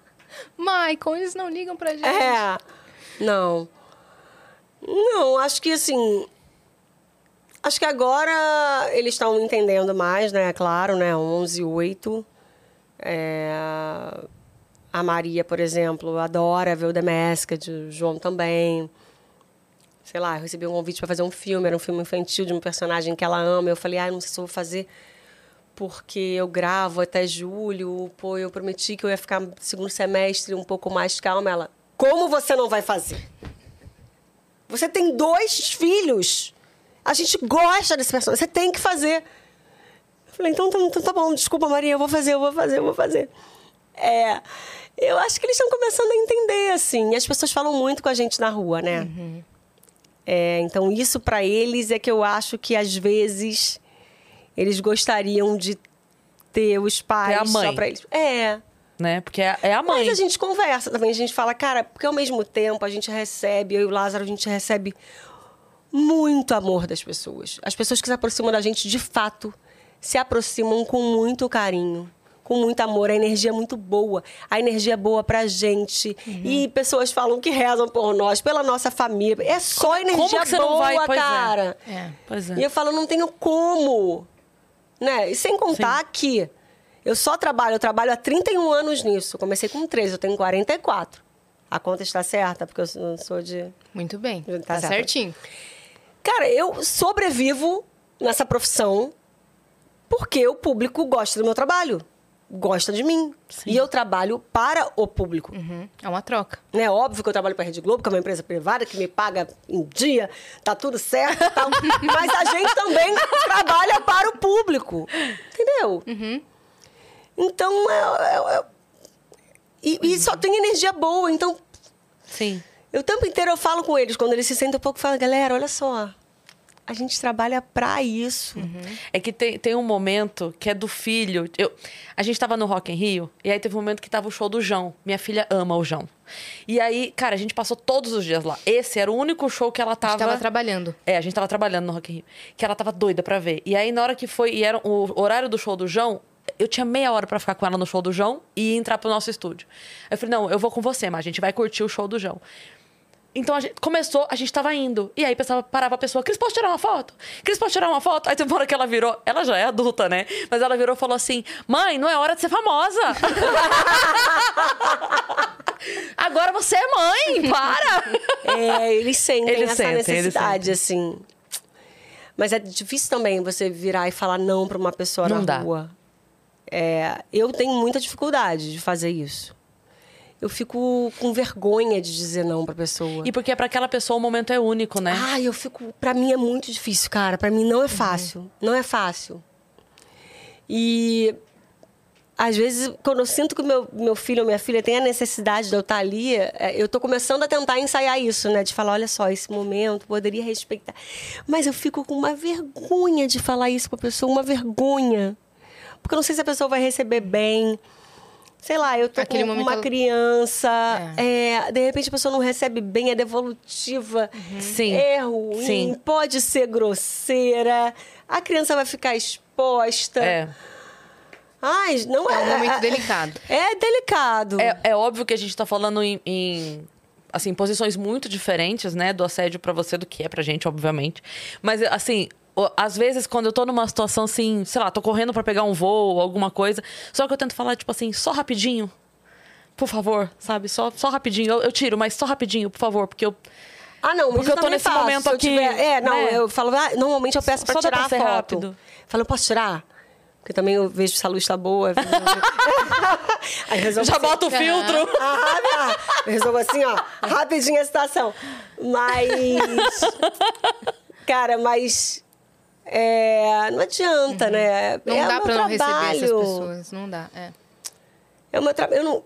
Michael, 0.56 1.16
eles 1.16 1.34
não 1.34 1.48
ligam 1.48 1.76
pra 1.76 1.90
gente. 1.90 2.06
É. 2.06 2.58
Não. 3.20 3.68
Não, 4.86 5.38
acho 5.38 5.60
que 5.60 5.72
assim. 5.72 6.26
Acho 7.62 7.78
que 7.78 7.84
agora 7.84 8.90
eles 8.92 9.14
estão 9.14 9.38
entendendo 9.38 9.94
mais, 9.94 10.32
né? 10.32 10.52
Claro, 10.52 10.96
né? 10.96 11.14
11, 11.14 11.62
8. 11.62 12.26
É... 12.98 13.52
A 14.92 15.02
Maria, 15.02 15.44
por 15.44 15.60
exemplo, 15.60 16.18
adora 16.18 16.74
ver 16.74 16.86
o 16.86 16.92
The 16.92 17.02
Masked, 17.02 17.70
o 17.70 17.90
João 17.90 18.18
também. 18.18 18.90
Sei 20.02 20.18
lá, 20.18 20.36
eu 20.36 20.42
recebi 20.42 20.66
um 20.66 20.72
convite 20.72 20.98
para 20.98 21.06
fazer 21.06 21.22
um 21.22 21.30
filme, 21.30 21.66
era 21.66 21.76
um 21.76 21.78
filme 21.78 22.00
infantil 22.00 22.44
de 22.44 22.52
um 22.52 22.58
personagem 22.58 23.14
que 23.14 23.22
ela 23.22 23.38
ama. 23.38 23.68
Eu 23.68 23.76
falei, 23.76 23.98
ah, 23.98 24.10
não 24.10 24.20
sei 24.20 24.30
se 24.30 24.40
eu 24.40 24.46
vou 24.46 24.52
fazer 24.52 24.88
porque 25.80 26.34
eu 26.36 26.46
gravo 26.46 27.00
até 27.00 27.26
julho, 27.26 28.10
pô, 28.18 28.36
eu 28.36 28.50
prometi 28.50 28.98
que 28.98 29.06
eu 29.06 29.08
ia 29.08 29.16
ficar 29.16 29.40
segundo 29.58 29.88
semestre 29.88 30.54
um 30.54 30.62
pouco 30.62 30.90
mais 30.90 31.18
calma. 31.18 31.48
Ela, 31.48 31.70
como 31.96 32.28
você 32.28 32.54
não 32.54 32.68
vai 32.68 32.82
fazer? 32.82 33.26
Você 34.68 34.90
tem 34.90 35.16
dois 35.16 35.72
filhos. 35.72 36.54
A 37.02 37.14
gente 37.14 37.38
gosta 37.42 37.96
desse 37.96 38.12
personagem. 38.12 38.38
Você 38.38 38.46
tem 38.46 38.70
que 38.70 38.78
fazer. 38.78 39.24
Eu 40.26 40.34
falei, 40.34 40.52
então, 40.52 40.68
então, 40.68 40.86
então 40.86 41.00
tá 41.00 41.14
bom, 41.14 41.34
desculpa, 41.34 41.66
Maria, 41.66 41.92
eu 41.92 41.98
vou 41.98 42.08
fazer, 42.08 42.34
eu 42.34 42.40
vou 42.40 42.52
fazer, 42.52 42.76
eu 42.76 42.84
vou 42.84 42.94
fazer. 42.94 43.30
É, 43.94 44.38
eu 44.98 45.16
acho 45.20 45.40
que 45.40 45.46
eles 45.46 45.58
estão 45.58 45.70
começando 45.70 46.10
a 46.10 46.16
entender, 46.16 46.72
assim. 46.72 47.12
E 47.14 47.16
as 47.16 47.26
pessoas 47.26 47.52
falam 47.52 47.72
muito 47.72 48.02
com 48.02 48.10
a 48.10 48.14
gente 48.14 48.38
na 48.38 48.50
rua, 48.50 48.82
né? 48.82 49.08
É, 50.26 50.60
então, 50.60 50.92
isso 50.92 51.18
para 51.18 51.42
eles 51.42 51.90
é 51.90 51.98
que 51.98 52.10
eu 52.10 52.22
acho 52.22 52.58
que 52.58 52.76
às 52.76 52.94
vezes 52.94 53.80
eles 54.60 54.78
gostariam 54.78 55.56
de 55.56 55.78
ter 56.52 56.78
os 56.78 57.00
pais 57.00 57.34
Ter 57.34 57.40
a 57.40 57.44
mãe. 57.50 57.68
só 57.68 57.72
pra 57.72 57.86
eles. 57.86 58.06
É. 58.10 58.60
Né? 58.98 59.22
Porque 59.22 59.40
é, 59.40 59.56
é 59.62 59.72
a 59.72 59.82
mãe. 59.82 60.04
Mas 60.04 60.18
a 60.18 60.22
gente 60.22 60.38
conversa 60.38 60.90
também, 60.90 61.10
a 61.10 61.14
gente 61.14 61.32
fala, 61.32 61.54
cara, 61.54 61.82
porque 61.82 62.04
ao 62.04 62.12
mesmo 62.12 62.44
tempo 62.44 62.84
a 62.84 62.90
gente 62.90 63.10
recebe, 63.10 63.74
eu 63.74 63.80
e 63.80 63.84
o 63.86 63.90
Lázaro, 63.90 64.22
a 64.22 64.26
gente 64.26 64.46
recebe 64.46 64.94
muito 65.90 66.52
amor 66.54 66.86
das 66.86 67.02
pessoas. 67.02 67.58
As 67.62 67.74
pessoas 67.74 68.02
que 68.02 68.06
se 68.06 68.12
aproximam 68.12 68.52
da 68.52 68.60
gente, 68.60 68.86
de 68.86 68.98
fato, 68.98 69.54
se 69.98 70.18
aproximam 70.18 70.84
com 70.84 71.02
muito 71.02 71.48
carinho, 71.48 72.10
com 72.44 72.56
muito 72.56 72.80
amor. 72.80 73.10
A 73.10 73.14
energia 73.14 73.48
é 73.50 73.54
muito 73.54 73.78
boa. 73.78 74.22
A 74.50 74.60
energia 74.60 74.92
é 74.92 74.96
boa 74.98 75.24
pra 75.24 75.46
gente. 75.46 76.14
Uhum. 76.26 76.42
E 76.44 76.68
pessoas 76.68 77.10
falam 77.10 77.40
que 77.40 77.48
rezam 77.48 77.88
por 77.88 78.14
nós, 78.14 78.42
pela 78.42 78.62
nossa 78.62 78.90
família. 78.90 79.42
É 79.42 79.58
só 79.58 79.98
energia 79.98 80.40
que 80.40 80.48
você 80.48 80.58
boa, 80.58 80.78
vai? 80.78 80.96
É. 80.96 81.06
cara. 81.06 81.76
É. 81.88 82.10
Pois 82.28 82.50
é. 82.50 82.56
E 82.56 82.62
eu 82.62 82.68
falo, 82.70 82.92
não 82.92 83.06
tenho 83.06 83.28
como. 83.28 84.26
Né? 85.00 85.30
E 85.30 85.34
sem 85.34 85.56
contar 85.56 86.04
que 86.12 86.48
eu 87.04 87.16
só 87.16 87.36
trabalho, 87.36 87.76
eu 87.76 87.78
trabalho 87.78 88.12
há 88.12 88.16
31 88.16 88.70
anos 88.72 89.02
nisso. 89.02 89.36
Eu 89.36 89.40
comecei 89.40 89.68
com 89.68 89.86
13, 89.86 90.12
eu 90.12 90.18
tenho 90.18 90.36
44. 90.36 91.22
A 91.70 91.78
conta 91.78 92.02
está 92.02 92.22
certa, 92.22 92.66
porque 92.66 92.80
eu 92.80 92.86
não 92.96 93.16
sou 93.16 93.40
de. 93.40 93.72
Muito 93.94 94.18
bem. 94.18 94.42
Tá 94.42 94.58
Tá, 94.74 94.80
certo. 94.80 94.92
certinho. 94.92 95.34
Cara, 96.22 96.50
eu 96.50 96.82
sobrevivo 96.82 97.84
nessa 98.20 98.44
profissão 98.44 99.12
porque 100.08 100.46
o 100.46 100.54
público 100.54 101.06
gosta 101.06 101.38
do 101.38 101.44
meu 101.44 101.54
trabalho. 101.54 102.00
Gosta 102.52 102.92
de 102.92 103.04
mim. 103.04 103.32
E 103.64 103.76
eu 103.76 103.86
trabalho 103.86 104.40
para 104.52 104.90
o 104.96 105.06
público. 105.06 105.54
Uhum. 105.54 105.88
É 106.02 106.08
uma 106.08 106.20
troca. 106.20 106.58
É 106.72 106.90
óbvio 106.90 107.22
que 107.22 107.28
eu 107.28 107.32
trabalho 107.32 107.54
para 107.54 107.62
a 107.62 107.66
Rede 107.66 107.80
Globo, 107.80 108.02
que 108.02 108.08
é 108.08 108.12
uma 108.12 108.18
empresa 108.18 108.42
privada 108.42 108.84
que 108.84 108.96
me 108.96 109.06
paga 109.06 109.46
em 109.68 109.84
dia, 109.84 110.28
tá 110.64 110.74
tudo 110.74 110.98
certo 110.98 111.44
e 111.44 111.50
tal. 111.50 111.70
Mas 112.02 112.30
a 112.34 112.44
gente 112.50 112.74
também 112.74 113.14
trabalha 113.44 114.00
para 114.00 114.30
o 114.30 114.38
público. 114.38 115.06
Entendeu? 115.54 116.02
Então, 117.36 117.90
é, 117.90 118.34
é- 118.34 118.56
é- 118.58 118.64
e, 119.82 119.98
e 120.02 120.18
só 120.18 120.36
tem 120.36 120.54
energia 120.56 120.92
boa. 120.92 121.30
Então, 121.30 121.56
Sim. 122.24 122.60
eu 122.92 123.00
o 123.00 123.04
tempo 123.04 123.24
inteiro 123.26 123.52
eu 123.52 123.56
falo 123.56 123.84
com 123.84 123.96
eles, 123.96 124.16
quando 124.16 124.32
eles 124.32 124.46
se 124.46 124.56
sentem 124.56 124.76
um 124.76 124.80
pouco, 124.80 124.98
eu 124.98 125.02
falo, 125.02 125.18
galera, 125.18 125.54
olha 125.54 125.68
só. 125.68 126.10
A 126.90 126.94
gente 126.94 127.20
trabalha 127.20 127.62
para 127.62 128.02
isso. 128.02 128.58
É 129.12 129.20
que 129.20 129.32
tem, 129.32 129.58
tem 129.58 129.74
um 129.76 129.82
momento 129.82 130.52
que 130.58 130.68
é 130.68 130.74
do 130.74 130.88
filho. 130.88 131.48
Eu, 131.56 131.72
a 132.16 132.22
gente 132.22 132.38
tava 132.38 132.56
no 132.56 132.66
Rock 132.66 132.90
in 132.90 132.96
Rio, 132.96 133.30
e 133.44 133.50
aí 133.50 133.60
teve 133.60 133.76
um 133.76 133.78
momento 133.78 134.02
que 134.02 134.10
tava 134.10 134.26
o 134.26 134.30
show 134.30 134.48
do 134.48 134.60
João. 134.60 134.92
Minha 135.04 135.18
filha 135.18 135.46
ama 135.48 135.76
o 135.76 135.84
João. 135.84 136.08
E 136.66 136.80
aí, 136.80 137.12
cara, 137.14 137.34
a 137.34 137.38
gente 137.38 137.54
passou 137.54 137.76
todos 137.76 138.12
os 138.12 138.24
dias 138.24 138.42
lá. 138.44 138.58
Esse 138.66 138.98
era 138.98 139.10
o 139.10 139.14
único 139.14 139.48
show 139.48 139.70
que 139.70 139.80
ela 139.80 139.92
A 139.92 139.96
tava. 139.96 140.12
gente 140.14 140.18
tava 140.26 140.36
trabalhando. 140.38 140.94
É, 141.06 141.16
a 141.16 141.20
gente 141.20 141.32
tava 141.32 141.46
trabalhando 141.46 141.86
no 141.86 141.92
Rock 141.92 142.10
in 142.10 142.14
Rio. 142.16 142.24
Que 142.56 142.64
ela 142.64 142.74
tava 142.74 142.90
doida 142.90 143.22
pra 143.22 143.38
ver. 143.38 143.62
E 143.64 143.76
aí, 143.76 143.92
na 143.92 144.02
hora 144.02 144.14
que 144.16 144.26
foi, 144.26 144.50
e 144.52 144.64
era 144.64 144.80
o 144.84 145.20
horário 145.20 145.48
do 145.48 145.56
show 145.56 145.76
do 145.76 145.86
João, 145.86 146.20
eu 146.58 146.66
tinha 146.66 146.84
meia 146.84 147.12
hora 147.12 147.26
pra 147.26 147.38
ficar 147.38 147.54
com 147.54 147.64
ela 147.66 147.78
no 147.78 147.86
show 147.86 148.02
do 148.02 148.12
João 148.12 148.40
e 148.56 148.74
entrar 148.76 148.98
pro 148.98 149.08
nosso 149.08 149.30
estúdio. 149.30 149.66
Aí 150.10 150.14
eu 150.14 150.18
falei, 150.18 150.30
não, 150.36 150.50
eu 150.50 150.58
vou 150.58 150.70
com 150.70 150.80
você, 150.80 151.08
mas 151.08 151.20
a 151.20 151.22
gente 151.22 151.40
vai 151.40 151.52
curtir 151.52 151.84
o 151.84 151.88
show 151.88 152.08
do 152.08 152.18
João. 152.18 152.40
Então 153.32 153.54
a 153.54 153.60
gente 153.60 153.74
começou, 153.80 154.26
a 154.28 154.34
gente 154.34 154.52
tava 154.52 154.74
indo. 154.74 155.12
E 155.16 155.24
aí 155.24 155.36
pensava, 155.36 155.62
parava 155.62 155.94
a 155.94 155.98
pessoa, 155.98 156.22
Cris, 156.22 156.36
posso 156.36 156.52
tirar 156.54 156.68
uma 156.68 156.78
foto? 156.78 157.14
Cris, 157.44 157.58
posso 157.58 157.72
tirar 157.72 157.88
uma 157.88 158.00
foto? 158.00 158.28
Aí 158.28 158.34
teve 158.34 158.50
uma 158.50 158.56
hora 158.56 158.66
que 158.66 158.74
ela 158.74 158.88
virou, 158.88 159.16
ela 159.24 159.44
já 159.44 159.56
é 159.56 159.64
adulta, 159.64 160.08
né? 160.08 160.26
Mas 160.50 160.60
ela 160.60 160.76
virou 160.76 160.96
e 160.96 160.98
falou 160.98 161.14
assim: 161.14 161.44
mãe, 161.68 161.96
não 161.96 162.08
é 162.08 162.16
hora 162.16 162.34
de 162.34 162.40
ser 162.40 162.48
famosa. 162.48 163.00
Agora 166.16 166.52
você 166.52 166.76
é 166.76 166.90
mãe, 166.94 167.50
para! 167.50 168.04
É, 168.44 168.94
eles 168.94 169.16
sentem 169.16 169.54
Eles 169.54 169.70
essa 169.70 169.76
sentem, 169.76 169.96
necessidade, 169.96 170.70
assim. 170.70 171.18
Mas 172.36 172.52
é 172.52 172.58
difícil 172.58 173.08
também 173.10 173.42
você 173.42 173.68
virar 173.70 174.08
e 174.08 174.10
falar 174.10 174.38
não 174.38 174.66
para 174.66 174.78
uma 174.78 174.92
pessoa 174.92 175.28
Não 175.28 175.38
na 175.38 175.44
dá. 175.44 175.58
rua. 175.58 175.90
É, 176.70 177.22
eu 177.32 177.50
tenho 177.52 177.72
muita 177.74 178.00
dificuldade 178.00 178.72
de 178.72 178.80
fazer 178.80 179.10
isso. 179.10 179.54
Eu 180.40 180.48
fico 180.48 181.12
com 181.18 181.34
vergonha 181.34 182.00
de 182.00 182.16
dizer 182.16 182.44
não 182.44 182.64
pra 182.64 182.74
pessoa. 182.74 183.22
E 183.26 183.32
porque 183.32 183.54
pra 183.54 183.66
aquela 183.66 183.88
pessoa 183.88 184.16
o 184.16 184.20
momento 184.20 184.52
é 184.52 184.58
único, 184.58 185.00
né? 185.00 185.12
Ai, 185.14 185.46
eu 185.46 185.52
fico. 185.52 185.92
Pra 186.00 186.14
mim 186.14 186.32
é 186.32 186.36
muito 186.36 186.72
difícil, 186.72 187.10
cara. 187.10 187.36
Pra 187.36 187.50
mim 187.50 187.64
não 187.64 187.82
é 187.82 187.88
fácil. 187.88 188.50
Não 188.60 188.74
é 188.74 188.82
fácil. 188.82 189.42
E. 190.68 191.34
Às 192.38 192.56
vezes, 192.56 192.90
quando 193.02 193.18
eu 193.18 193.26
sinto 193.26 193.54
que 193.54 193.62
meu, 193.62 193.86
meu 193.92 194.16
filho 194.16 194.40
ou 194.40 194.46
minha 194.46 194.58
filha 194.58 194.82
tem 194.82 194.96
a 194.96 195.00
necessidade 195.02 195.68
de 195.68 195.74
eu 195.74 195.80
estar 195.80 195.98
ali, 195.98 196.36
é, 196.36 196.72
eu 196.74 196.88
tô 196.88 196.98
começando 196.98 197.42
a 197.42 197.46
tentar 197.46 197.78
ensaiar 197.78 198.18
isso, 198.18 198.48
né? 198.48 198.64
De 198.64 198.72
falar, 198.72 198.92
olha 198.92 199.06
só, 199.06 199.28
esse 199.30 199.50
momento 199.50 200.06
poderia 200.06 200.42
respeitar. 200.42 200.94
Mas 201.46 201.66
eu 201.66 201.72
fico 201.74 202.02
com 202.02 202.14
uma 202.14 202.34
vergonha 202.34 203.26
de 203.28 203.38
falar 203.38 203.68
isso 203.68 203.90
pra 203.90 203.98
pessoa, 203.98 204.32
uma 204.32 204.42
vergonha. 204.42 205.36
Porque 206.00 206.14
eu 206.14 206.16
não 206.16 206.22
sei 206.22 206.34
se 206.34 206.40
a 206.40 206.44
pessoa 206.44 206.66
vai 206.66 206.80
receber 206.80 207.20
bem. 207.20 207.78
Sei 208.60 208.76
lá, 208.76 208.98
eu 208.98 209.08
tô 209.08 209.20
Aquele 209.20 209.42
com 209.42 209.48
momento 209.48 209.66
uma 209.66 209.80
criança, 209.80 210.70
é, 211.16 211.72
de 211.72 211.80
repente 211.80 212.08
a 212.08 212.12
pessoa 212.12 212.30
não 212.30 212.40
recebe 212.40 212.80
bem, 212.80 213.10
é 213.10 213.14
devolutiva, 213.14 214.30
Sim. 214.60 214.92
é 214.92 215.20
ruim, 215.20 215.64
Sim. 215.64 215.96
pode 216.04 216.40
ser 216.40 216.66
grosseira, 216.66 217.94
a 218.28 218.40
criança 218.40 218.76
vai 218.76 218.84
ficar 218.84 219.16
exposta. 219.16 220.22
É. 220.22 220.48
Ai, 221.62 222.04
não 222.06 222.30
é. 222.30 222.34
É 222.34 222.38
um 222.38 222.58
momento 222.58 222.80
delicado. 222.80 223.40
É 223.48 223.74
delicado. 223.76 224.60
É, 224.60 224.80
é 224.84 224.96
óbvio 224.96 225.26
que 225.26 225.34
a 225.34 225.36
gente 225.36 225.54
tá 225.54 225.66
falando 225.66 226.02
em, 226.02 226.20
em, 226.24 226.86
assim, 227.32 227.52
posições 227.52 227.96
muito 227.96 228.28
diferentes, 228.28 228.94
né, 228.94 229.12
do 229.12 229.24
assédio 229.24 229.60
pra 229.60 229.72
você 229.72 229.98
do 229.98 230.06
que 230.06 230.22
é 230.22 230.28
pra 230.28 230.42
gente, 230.42 230.66
obviamente. 230.66 231.22
Mas, 231.60 231.82
assim, 231.82 232.28
às 232.76 232.96
vezes, 232.96 233.26
quando 233.26 233.46
eu 233.46 233.52
tô 233.52 233.64
numa 233.64 233.86
situação 233.88 234.24
assim, 234.24 234.64
sei 234.64 234.80
lá, 234.80 234.90
tô 234.90 235.00
correndo 235.00 235.32
pra 235.32 235.42
pegar 235.42 235.62
um 235.64 235.72
voo 235.72 236.14
ou 236.16 236.20
alguma 236.20 236.50
coisa, 236.50 236.82
só 237.12 237.26
que 237.26 237.32
eu 237.32 237.36
tento 237.38 237.54
falar, 237.54 237.76
tipo 237.76 237.90
assim, 237.90 238.12
só 238.12 238.32
rapidinho. 238.32 238.90
Por 239.76 239.88
favor, 239.88 240.30
sabe? 240.38 240.68
Só, 240.68 240.90
só 240.94 241.08
rapidinho. 241.08 241.50
Eu, 241.52 241.62
eu 241.62 241.72
tiro, 241.72 241.96
mas 241.96 242.12
só 242.14 242.26
rapidinho, 242.26 242.68
por 242.68 242.78
favor, 242.78 243.06
porque 243.08 243.24
eu. 243.24 243.34
Ah, 244.02 244.14
não, 244.14 244.28
mas 244.30 244.36
Porque 244.38 244.52
eu 244.52 244.56
tô 244.56 244.68
nesse 244.68 244.84
faço. 244.84 244.98
momento 244.98 245.28
aqui, 245.28 245.38
tiver- 245.48 245.78
É, 245.78 246.00
não, 246.00 246.12
né? 246.14 246.28
eu 246.36 246.48
falo, 246.48 246.74
ah, 246.76 246.90
normalmente 246.96 247.36
eu 247.36 247.42
peço 247.42 247.64
pra 247.64 247.74
Só 247.74 247.80
tirar 247.80 248.08
pra 248.08 248.16
a 248.18 248.20
foto. 248.20 248.22
rápido. 248.34 248.76
Falo, 249.06 249.22
eu 249.22 249.26
posso 249.26 249.44
tirar? 249.44 249.82
Porque 250.40 250.54
também 250.54 250.74
eu 250.74 250.88
vejo 250.88 251.14
se 251.16 251.26
a 251.26 251.28
luz 251.28 251.44
tá 251.46 251.54
boa. 251.56 251.92
Aí 253.68 253.78
resolvo 253.80 254.06
Já 254.10 254.16
assim, 254.16 254.26
bota 254.26 254.46
o 254.46 254.50
filtro. 254.50 255.08
Ah, 255.20 255.60
tá. 255.70 255.96
Eu 256.26 256.32
resolvo 256.32 256.58
assim, 256.58 256.84
ó, 256.84 256.96
rapidinho 257.22 257.80
a 257.80 257.84
situação. 257.84 258.34
Mas. 258.80 260.00
Cara, 261.26 261.58
mas. 261.58 262.24
É, 262.92 263.70
não 263.70 263.80
adianta, 263.80 264.50
né? 264.50 265.00
Não 265.04 265.14
é 265.14 265.24
o 265.24 265.28
dá 265.28 265.40
pra 265.40 265.54
não 265.54 265.66
receber 265.68 265.92
essas 265.92 266.20
pessoas. 266.22 266.90
Não 266.90 267.08
dá. 267.08 267.30
É. 267.32 267.52
É 268.52 268.58
o 268.58 268.62
meu 268.64 268.74
trabalho. 268.74 268.98
Eu 268.98 269.04
não. 269.04 269.24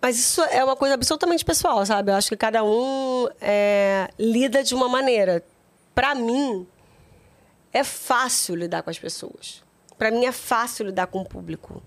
Mas 0.00 0.18
isso 0.18 0.40
é 0.44 0.64
uma 0.64 0.76
coisa 0.76 0.94
absolutamente 0.94 1.44
pessoal, 1.44 1.84
sabe? 1.84 2.10
Eu 2.10 2.14
acho 2.14 2.30
que 2.30 2.36
cada 2.38 2.64
um 2.64 3.28
é, 3.38 4.08
lida 4.18 4.64
de 4.64 4.74
uma 4.74 4.88
maneira. 4.88 5.44
Pra 5.94 6.14
mim, 6.14 6.66
é 7.70 7.84
fácil 7.84 8.54
lidar 8.54 8.82
com 8.82 8.88
as 8.88 8.98
pessoas. 8.98 9.62
Pra 9.98 10.10
mim, 10.10 10.24
é 10.24 10.32
fácil 10.32 10.86
lidar 10.86 11.08
com 11.08 11.20
o 11.20 11.24
público. 11.24 11.82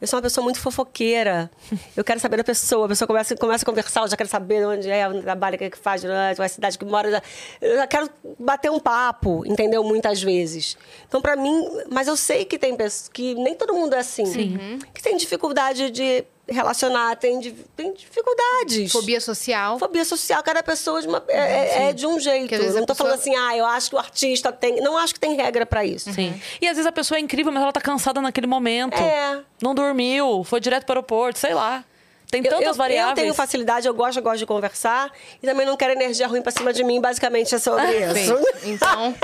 Eu 0.00 0.06
sou 0.06 0.18
uma 0.18 0.22
pessoa 0.22 0.44
muito 0.44 0.60
fofoqueira. 0.60 1.50
Eu 1.96 2.04
quero 2.04 2.20
saber 2.20 2.36
da 2.36 2.44
pessoa. 2.44 2.84
A 2.84 2.88
pessoa 2.88 3.06
começa, 3.06 3.34
começa 3.36 3.64
a 3.64 3.66
conversar, 3.66 4.02
eu 4.02 4.08
já 4.08 4.16
quero 4.16 4.28
saber 4.28 4.60
de 4.60 4.66
onde 4.66 4.90
é, 4.90 5.08
onde 5.08 5.22
trabalha, 5.22 5.54
o 5.54 5.58
que, 5.58 5.64
é 5.64 5.70
que 5.70 5.78
faz, 5.78 6.02
qual 6.02 6.12
é 6.12 6.44
a 6.44 6.48
cidade 6.48 6.78
que 6.78 6.84
mora. 6.84 7.22
eu 7.60 7.76
já- 7.76 7.86
quero 7.86 8.10
bater 8.38 8.70
um 8.70 8.78
papo, 8.78 9.42
entendeu? 9.46 9.82
Muitas 9.82 10.22
vezes. 10.22 10.76
Então, 11.08 11.22
pra 11.22 11.34
mim... 11.36 11.66
Mas 11.90 12.08
eu 12.08 12.16
sei 12.16 12.44
que 12.44 12.58
tem 12.58 12.76
pessoas... 12.76 13.08
Que 13.08 13.34
nem 13.36 13.54
todo 13.54 13.72
mundo 13.72 13.94
é 13.94 13.98
assim. 14.00 14.58
Que 14.92 15.02
tem 15.02 15.16
dificuldade 15.16 15.90
de 15.90 16.24
relacionar, 16.48 17.16
tem, 17.16 17.40
tem 17.76 17.92
dificuldades. 17.92 18.92
Fobia 18.92 19.20
social. 19.20 19.78
Fobia 19.78 20.04
social, 20.04 20.42
cada 20.42 20.62
pessoa 20.62 21.00
de 21.00 21.08
uma- 21.08 21.22
é, 21.28 21.38
é- 21.38 21.88
é 21.88 21.92
de 21.92 22.06
um 22.06 22.18
jeito. 22.20 22.48
Vezes 22.50 22.74
não 22.74 22.84
a 22.84 22.86
tô 22.86 22.94
falando 22.94 23.16
pessoa- 23.18 23.34
assim, 23.36 23.48
ah, 23.48 23.56
eu 23.56 23.66
acho 23.66 23.90
que 23.90 23.96
o 23.96 23.98
artista 23.98 24.52
tem. 24.52 24.80
Não 24.80 24.96
acho 24.96 25.14
que 25.14 25.20
tem 25.20 25.34
regra 25.34 25.66
pra 25.66 25.84
isso. 25.84 26.12
Sim. 26.12 26.40
E 26.60 26.66
às 26.68 26.76
vezes 26.76 26.86
a 26.86 26.92
pessoa 26.92 27.18
é 27.18 27.20
incrível, 27.20 27.52
mas 27.52 27.62
ela 27.62 27.72
tá 27.72 27.80
cansada 27.80 28.20
naquele 28.20 28.46
momento. 28.46 28.94
É. 28.96 29.40
Não 29.62 29.74
dormiu, 29.74 30.44
foi 30.44 30.60
direto 30.60 30.84
pro 30.84 30.92
aeroporto, 30.94 31.38
sei 31.38 31.54
lá. 31.54 31.84
Tem 32.30 32.42
Eu- 32.44 32.50
tantas 32.50 32.66
eu, 32.68 32.74
variáveis. 32.74 33.16
Eu 33.18 33.22
tenho 33.22 33.34
facilidade, 33.34 33.86
eu 33.86 33.94
gosto, 33.94 34.18
eu 34.18 34.22
gosto 34.22 34.38
de 34.38 34.46
conversar. 34.46 35.12
E 35.42 35.46
também 35.46 35.64
não 35.64 35.76
quero 35.76 35.92
energia 35.92 36.26
ruim 36.26 36.42
pra 36.42 36.50
cima 36.50 36.72
de 36.72 36.82
mim, 36.82 37.00
basicamente 37.00 37.54
é 37.54 37.58
sobre 37.58 37.86
Bem, 37.86 38.22
isso. 38.22 38.36
então, 38.64 39.14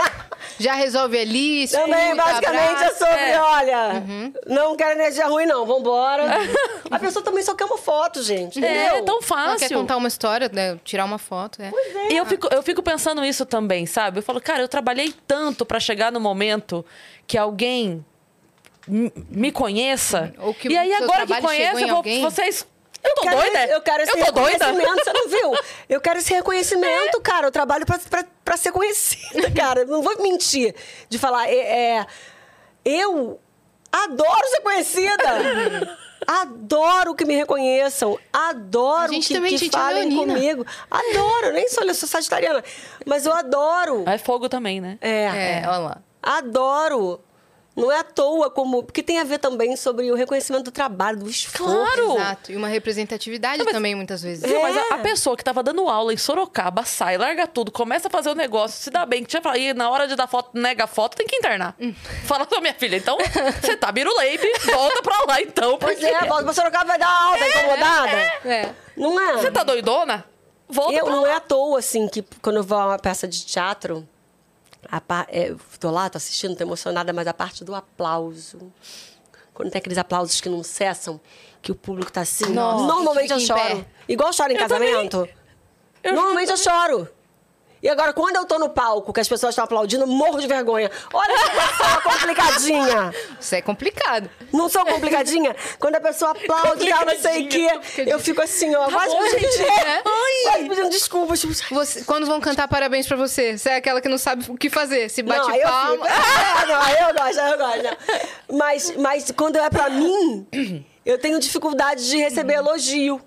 já 0.58 0.74
resolve 0.74 1.18
ali, 1.18 1.64
escuta, 1.64 1.82
Também, 1.84 2.14
basicamente, 2.14 2.62
é 2.62 2.68
abraça. 2.74 2.94
sobre, 2.98 3.14
É. 3.30 3.40
olha, 3.40 4.04
não 4.46 4.76
quero 4.76 4.92
energia 5.00 5.26
ruim, 5.26 5.46
não, 5.46 5.66
vambora. 5.66 6.24
A 6.92 6.98
pessoa 6.98 7.24
também 7.24 7.42
só 7.42 7.54
quer 7.56 7.64
uma 7.64 7.78
foto, 7.78 8.22
gente. 8.22 8.64
É, 8.64 8.86
entendeu? 8.86 9.04
tão 9.04 9.16
Ela 9.16 9.22
fácil. 9.22 9.58
quer 9.68 9.74
contar 9.74 9.96
uma 9.96 10.08
história, 10.08 10.48
né, 10.52 10.78
tirar 10.84 11.04
uma 11.04 11.18
foto, 11.18 11.60
é. 11.60 11.72
E 12.08 12.16
eu 12.16 12.24
fico, 12.24 12.48
eu 12.54 12.62
fico 12.62 12.82
pensando 12.82 13.24
isso 13.24 13.44
também, 13.44 13.84
sabe? 13.84 14.18
Eu 14.20 14.22
falo, 14.22 14.40
cara, 14.40 14.62
eu 14.62 14.68
trabalhei 14.68 15.12
tanto 15.26 15.66
pra 15.66 15.80
chegar 15.80 16.12
no 16.12 16.20
momento 16.20 16.84
que 17.26 17.36
alguém 17.36 18.04
me 18.86 19.50
conheça. 19.52 20.32
E 20.68 20.76
aí, 20.76 20.92
agora 20.94 21.26
que 21.26 21.40
conhece, 21.40 21.82
eu 21.82 21.88
vou, 21.88 22.02
vocês. 22.20 22.66
Eu 23.04 23.14
tô 23.14 23.22
quero, 23.22 23.36
doida? 23.36 23.66
Eu 23.66 23.80
quero 23.80 24.02
esse 24.02 24.12
eu 24.12 24.24
tô 24.26 24.32
doida? 24.32 24.66
reconhecimento, 24.66 25.04
você 25.04 25.12
não 25.12 25.28
viu? 25.28 25.58
Eu 25.88 26.00
quero 26.00 26.18
esse 26.18 26.32
reconhecimento, 26.32 27.20
cara. 27.20 27.46
Eu 27.46 27.52
trabalho 27.52 27.84
pra, 27.84 27.98
pra, 27.98 28.24
pra 28.44 28.56
ser 28.56 28.72
conhecida, 28.72 29.50
cara. 29.56 29.84
Não 29.84 30.02
vou 30.02 30.22
mentir 30.22 30.74
de 31.08 31.18
falar. 31.18 31.48
É, 31.48 31.98
é, 31.98 32.06
eu 32.84 33.40
adoro 33.90 34.48
ser 34.48 34.60
conhecida. 34.60 35.98
Adoro 36.26 37.14
que 37.14 37.24
me 37.24 37.34
reconheçam. 37.34 38.16
Adoro 38.32 39.12
que, 39.12 39.34
também, 39.34 39.56
que 39.56 39.66
é 39.66 39.70
falem 39.70 40.14
comigo. 40.14 40.64
Adoro. 40.90 41.46
Eu 41.46 41.52
nem 41.52 41.68
sou, 41.68 41.84
eu 41.84 41.94
sou 41.94 42.08
sagitariana. 42.08 42.62
Mas 43.04 43.26
eu 43.26 43.32
adoro. 43.32 44.04
É 44.08 44.16
fogo 44.18 44.48
também, 44.48 44.80
né? 44.80 44.98
É. 45.00 45.62
É, 45.62 45.62
olha 45.66 45.78
lá. 45.78 45.98
Adoro. 46.22 47.20
Não 47.74 47.90
é 47.90 48.00
à 48.00 48.04
toa 48.04 48.50
como. 48.50 48.82
Porque 48.82 49.02
tem 49.02 49.18
a 49.18 49.24
ver 49.24 49.38
também 49.38 49.74
sobre 49.76 50.10
o 50.12 50.14
reconhecimento 50.14 50.64
do 50.64 50.70
trabalho, 50.70 51.18
do 51.20 51.30
esforço. 51.30 51.72
Claro! 51.72 52.16
Exato. 52.16 52.52
E 52.52 52.56
uma 52.56 52.68
representatividade 52.68 53.64
também, 53.64 53.94
muitas 53.94 54.22
vezes. 54.22 54.44
Viu? 54.44 54.60
Mas 54.60 54.76
É. 54.76 54.80
a, 54.92 54.94
a 54.96 54.98
pessoa 54.98 55.36
que 55.36 55.42
tava 55.42 55.62
dando 55.62 55.88
aula 55.88 56.12
em 56.12 56.16
Sorocaba 56.18 56.84
sai, 56.84 57.16
larga 57.16 57.46
tudo, 57.46 57.72
começa 57.72 58.08
a 58.08 58.10
fazer 58.10 58.28
o 58.30 58.34
negócio, 58.34 58.78
se 58.82 58.90
dá 58.90 59.06
bem, 59.06 59.22
que 59.22 59.28
tinha 59.30 59.40
falado, 59.40 59.58
e 59.58 59.72
na 59.72 59.88
hora 59.90 60.06
de 60.06 60.14
dar 60.14 60.26
foto, 60.26 60.50
nega 60.52 60.84
a 60.84 60.86
foto, 60.86 61.16
tem 61.16 61.26
que 61.26 61.36
internar. 61.36 61.74
Hum. 61.80 61.94
Fala 62.26 62.44
pra 62.44 62.60
minha 62.60 62.74
filha, 62.74 62.96
então, 62.96 63.16
você 63.60 63.74
tá 63.76 63.90
biruleibe, 63.90 64.46
volta 64.70 65.02
pra 65.02 65.24
lá 65.26 65.40
então, 65.40 65.78
Pois 65.78 65.98
porque 65.98 66.14
é, 66.14 66.26
volta 66.26 66.44
pra 66.44 66.52
Sorocaba 66.52 66.84
vai 66.84 66.98
dar 66.98 67.08
aula, 67.08 67.38
tá 67.38 67.48
incomodada? 67.48 68.16
É. 68.44 68.74
Não 68.96 69.18
é? 69.18 69.32
você 69.38 69.50
tá 69.50 69.62
doidona? 69.62 70.24
Volta 70.68 70.92
Eu, 70.94 71.04
pra 71.04 71.14
não 71.14 71.22
lá. 71.22 71.28
é 71.30 71.34
à 71.36 71.40
toa, 71.40 71.78
assim, 71.78 72.06
que 72.08 72.22
quando 72.42 72.56
eu 72.56 72.62
vou 72.62 72.78
a 72.78 72.86
uma 72.88 72.98
peça 72.98 73.26
de 73.28 73.44
teatro, 73.44 74.06
pa- 75.00 75.26
é, 75.28 75.54
lá, 75.90 76.08
tô 76.10 76.18
assistindo, 76.18 76.56
tô 76.56 76.62
emocionada, 76.64 77.12
mas 77.12 77.26
a 77.26 77.34
parte 77.34 77.64
do 77.64 77.74
aplauso. 77.74 78.72
Quando 79.54 79.70
tem 79.70 79.78
aqueles 79.78 79.98
aplausos 79.98 80.40
que 80.40 80.48
não 80.48 80.62
cessam, 80.62 81.20
que 81.60 81.70
o 81.70 81.74
público 81.74 82.10
tá 82.10 82.22
assim. 82.22 82.46
Nossa, 82.52 82.86
normalmente 82.86 83.32
eu 83.32 83.40
choro. 83.40 83.60
pé. 83.60 83.86
Igual 84.08 84.30
eu 84.30 84.32
choro 84.32 84.50
em 84.50 84.54
Eu 84.54 84.60
casamento. 84.60 85.28
Eu 86.02 86.14
normalmente 86.14 86.50
eu 86.50 86.56
choro. 86.56 87.08
E 87.82 87.88
agora, 87.88 88.12
quando 88.12 88.36
eu 88.36 88.44
tô 88.44 88.58
no 88.60 88.68
palco, 88.68 89.12
que 89.12 89.18
as 89.20 89.28
pessoas 89.28 89.50
estão 89.52 89.64
aplaudindo, 89.64 90.04
eu 90.04 90.06
morro 90.06 90.38
de 90.40 90.46
vergonha. 90.46 90.88
Olha 91.12 91.34
que 91.34 91.50
pessoa 91.50 92.00
complicadinha. 92.12 93.14
Isso 93.40 93.54
é 93.56 93.60
complicado. 93.60 94.30
Não 94.52 94.68
sou 94.68 94.84
complicadinha? 94.84 95.56
Quando 95.80 95.96
a 95.96 96.00
pessoa 96.00 96.30
aplaude 96.30 96.84
e 96.86 96.88
tal, 96.90 97.04
não 97.04 97.18
sei 97.18 97.44
o 97.44 97.48
quê, 97.48 97.68
eu 98.06 98.20
fico 98.20 98.40
assim, 98.40 98.72
ó, 98.76 98.88
quase 98.88 99.14
bom, 99.14 99.22
pedindo, 99.22 99.52
gente, 99.52 99.84
né? 99.84 100.02
quase 100.44 100.68
pedindo 100.68 100.90
desculpas. 100.90 101.40
Tipo, 101.40 101.52
Você- 101.74 102.04
quando 102.04 102.24
vão 102.26 102.40
cantar 102.40 102.68
parabéns 102.68 103.06
pra 103.06 103.16
você, 103.16 103.58
você 103.58 103.70
é 103.70 103.76
aquela 103.76 104.00
que 104.00 104.08
não 104.08 104.18
sabe 104.18 104.44
o 104.48 104.56
que 104.56 104.70
fazer. 104.70 105.08
Se 105.08 105.22
bate 105.22 105.48
não, 105.48 105.54
eu 105.56 105.68
palma. 105.68 105.92
fico. 105.92 106.06
É, 106.06 106.66
não, 106.66 107.08
eu 107.08 107.14
gosto, 107.14 107.40
eu 107.40 107.58
gosto. 107.58 107.82
não. 107.82 108.58
Mas, 108.58 108.96
mas 108.96 109.30
quando 109.32 109.56
é 109.56 109.68
pra 109.68 109.90
mim, 109.90 110.46
eu 111.04 111.18
tenho 111.18 111.40
dificuldade 111.40 112.08
de 112.08 112.16
receber 112.18 112.54
elogio. 112.54 113.20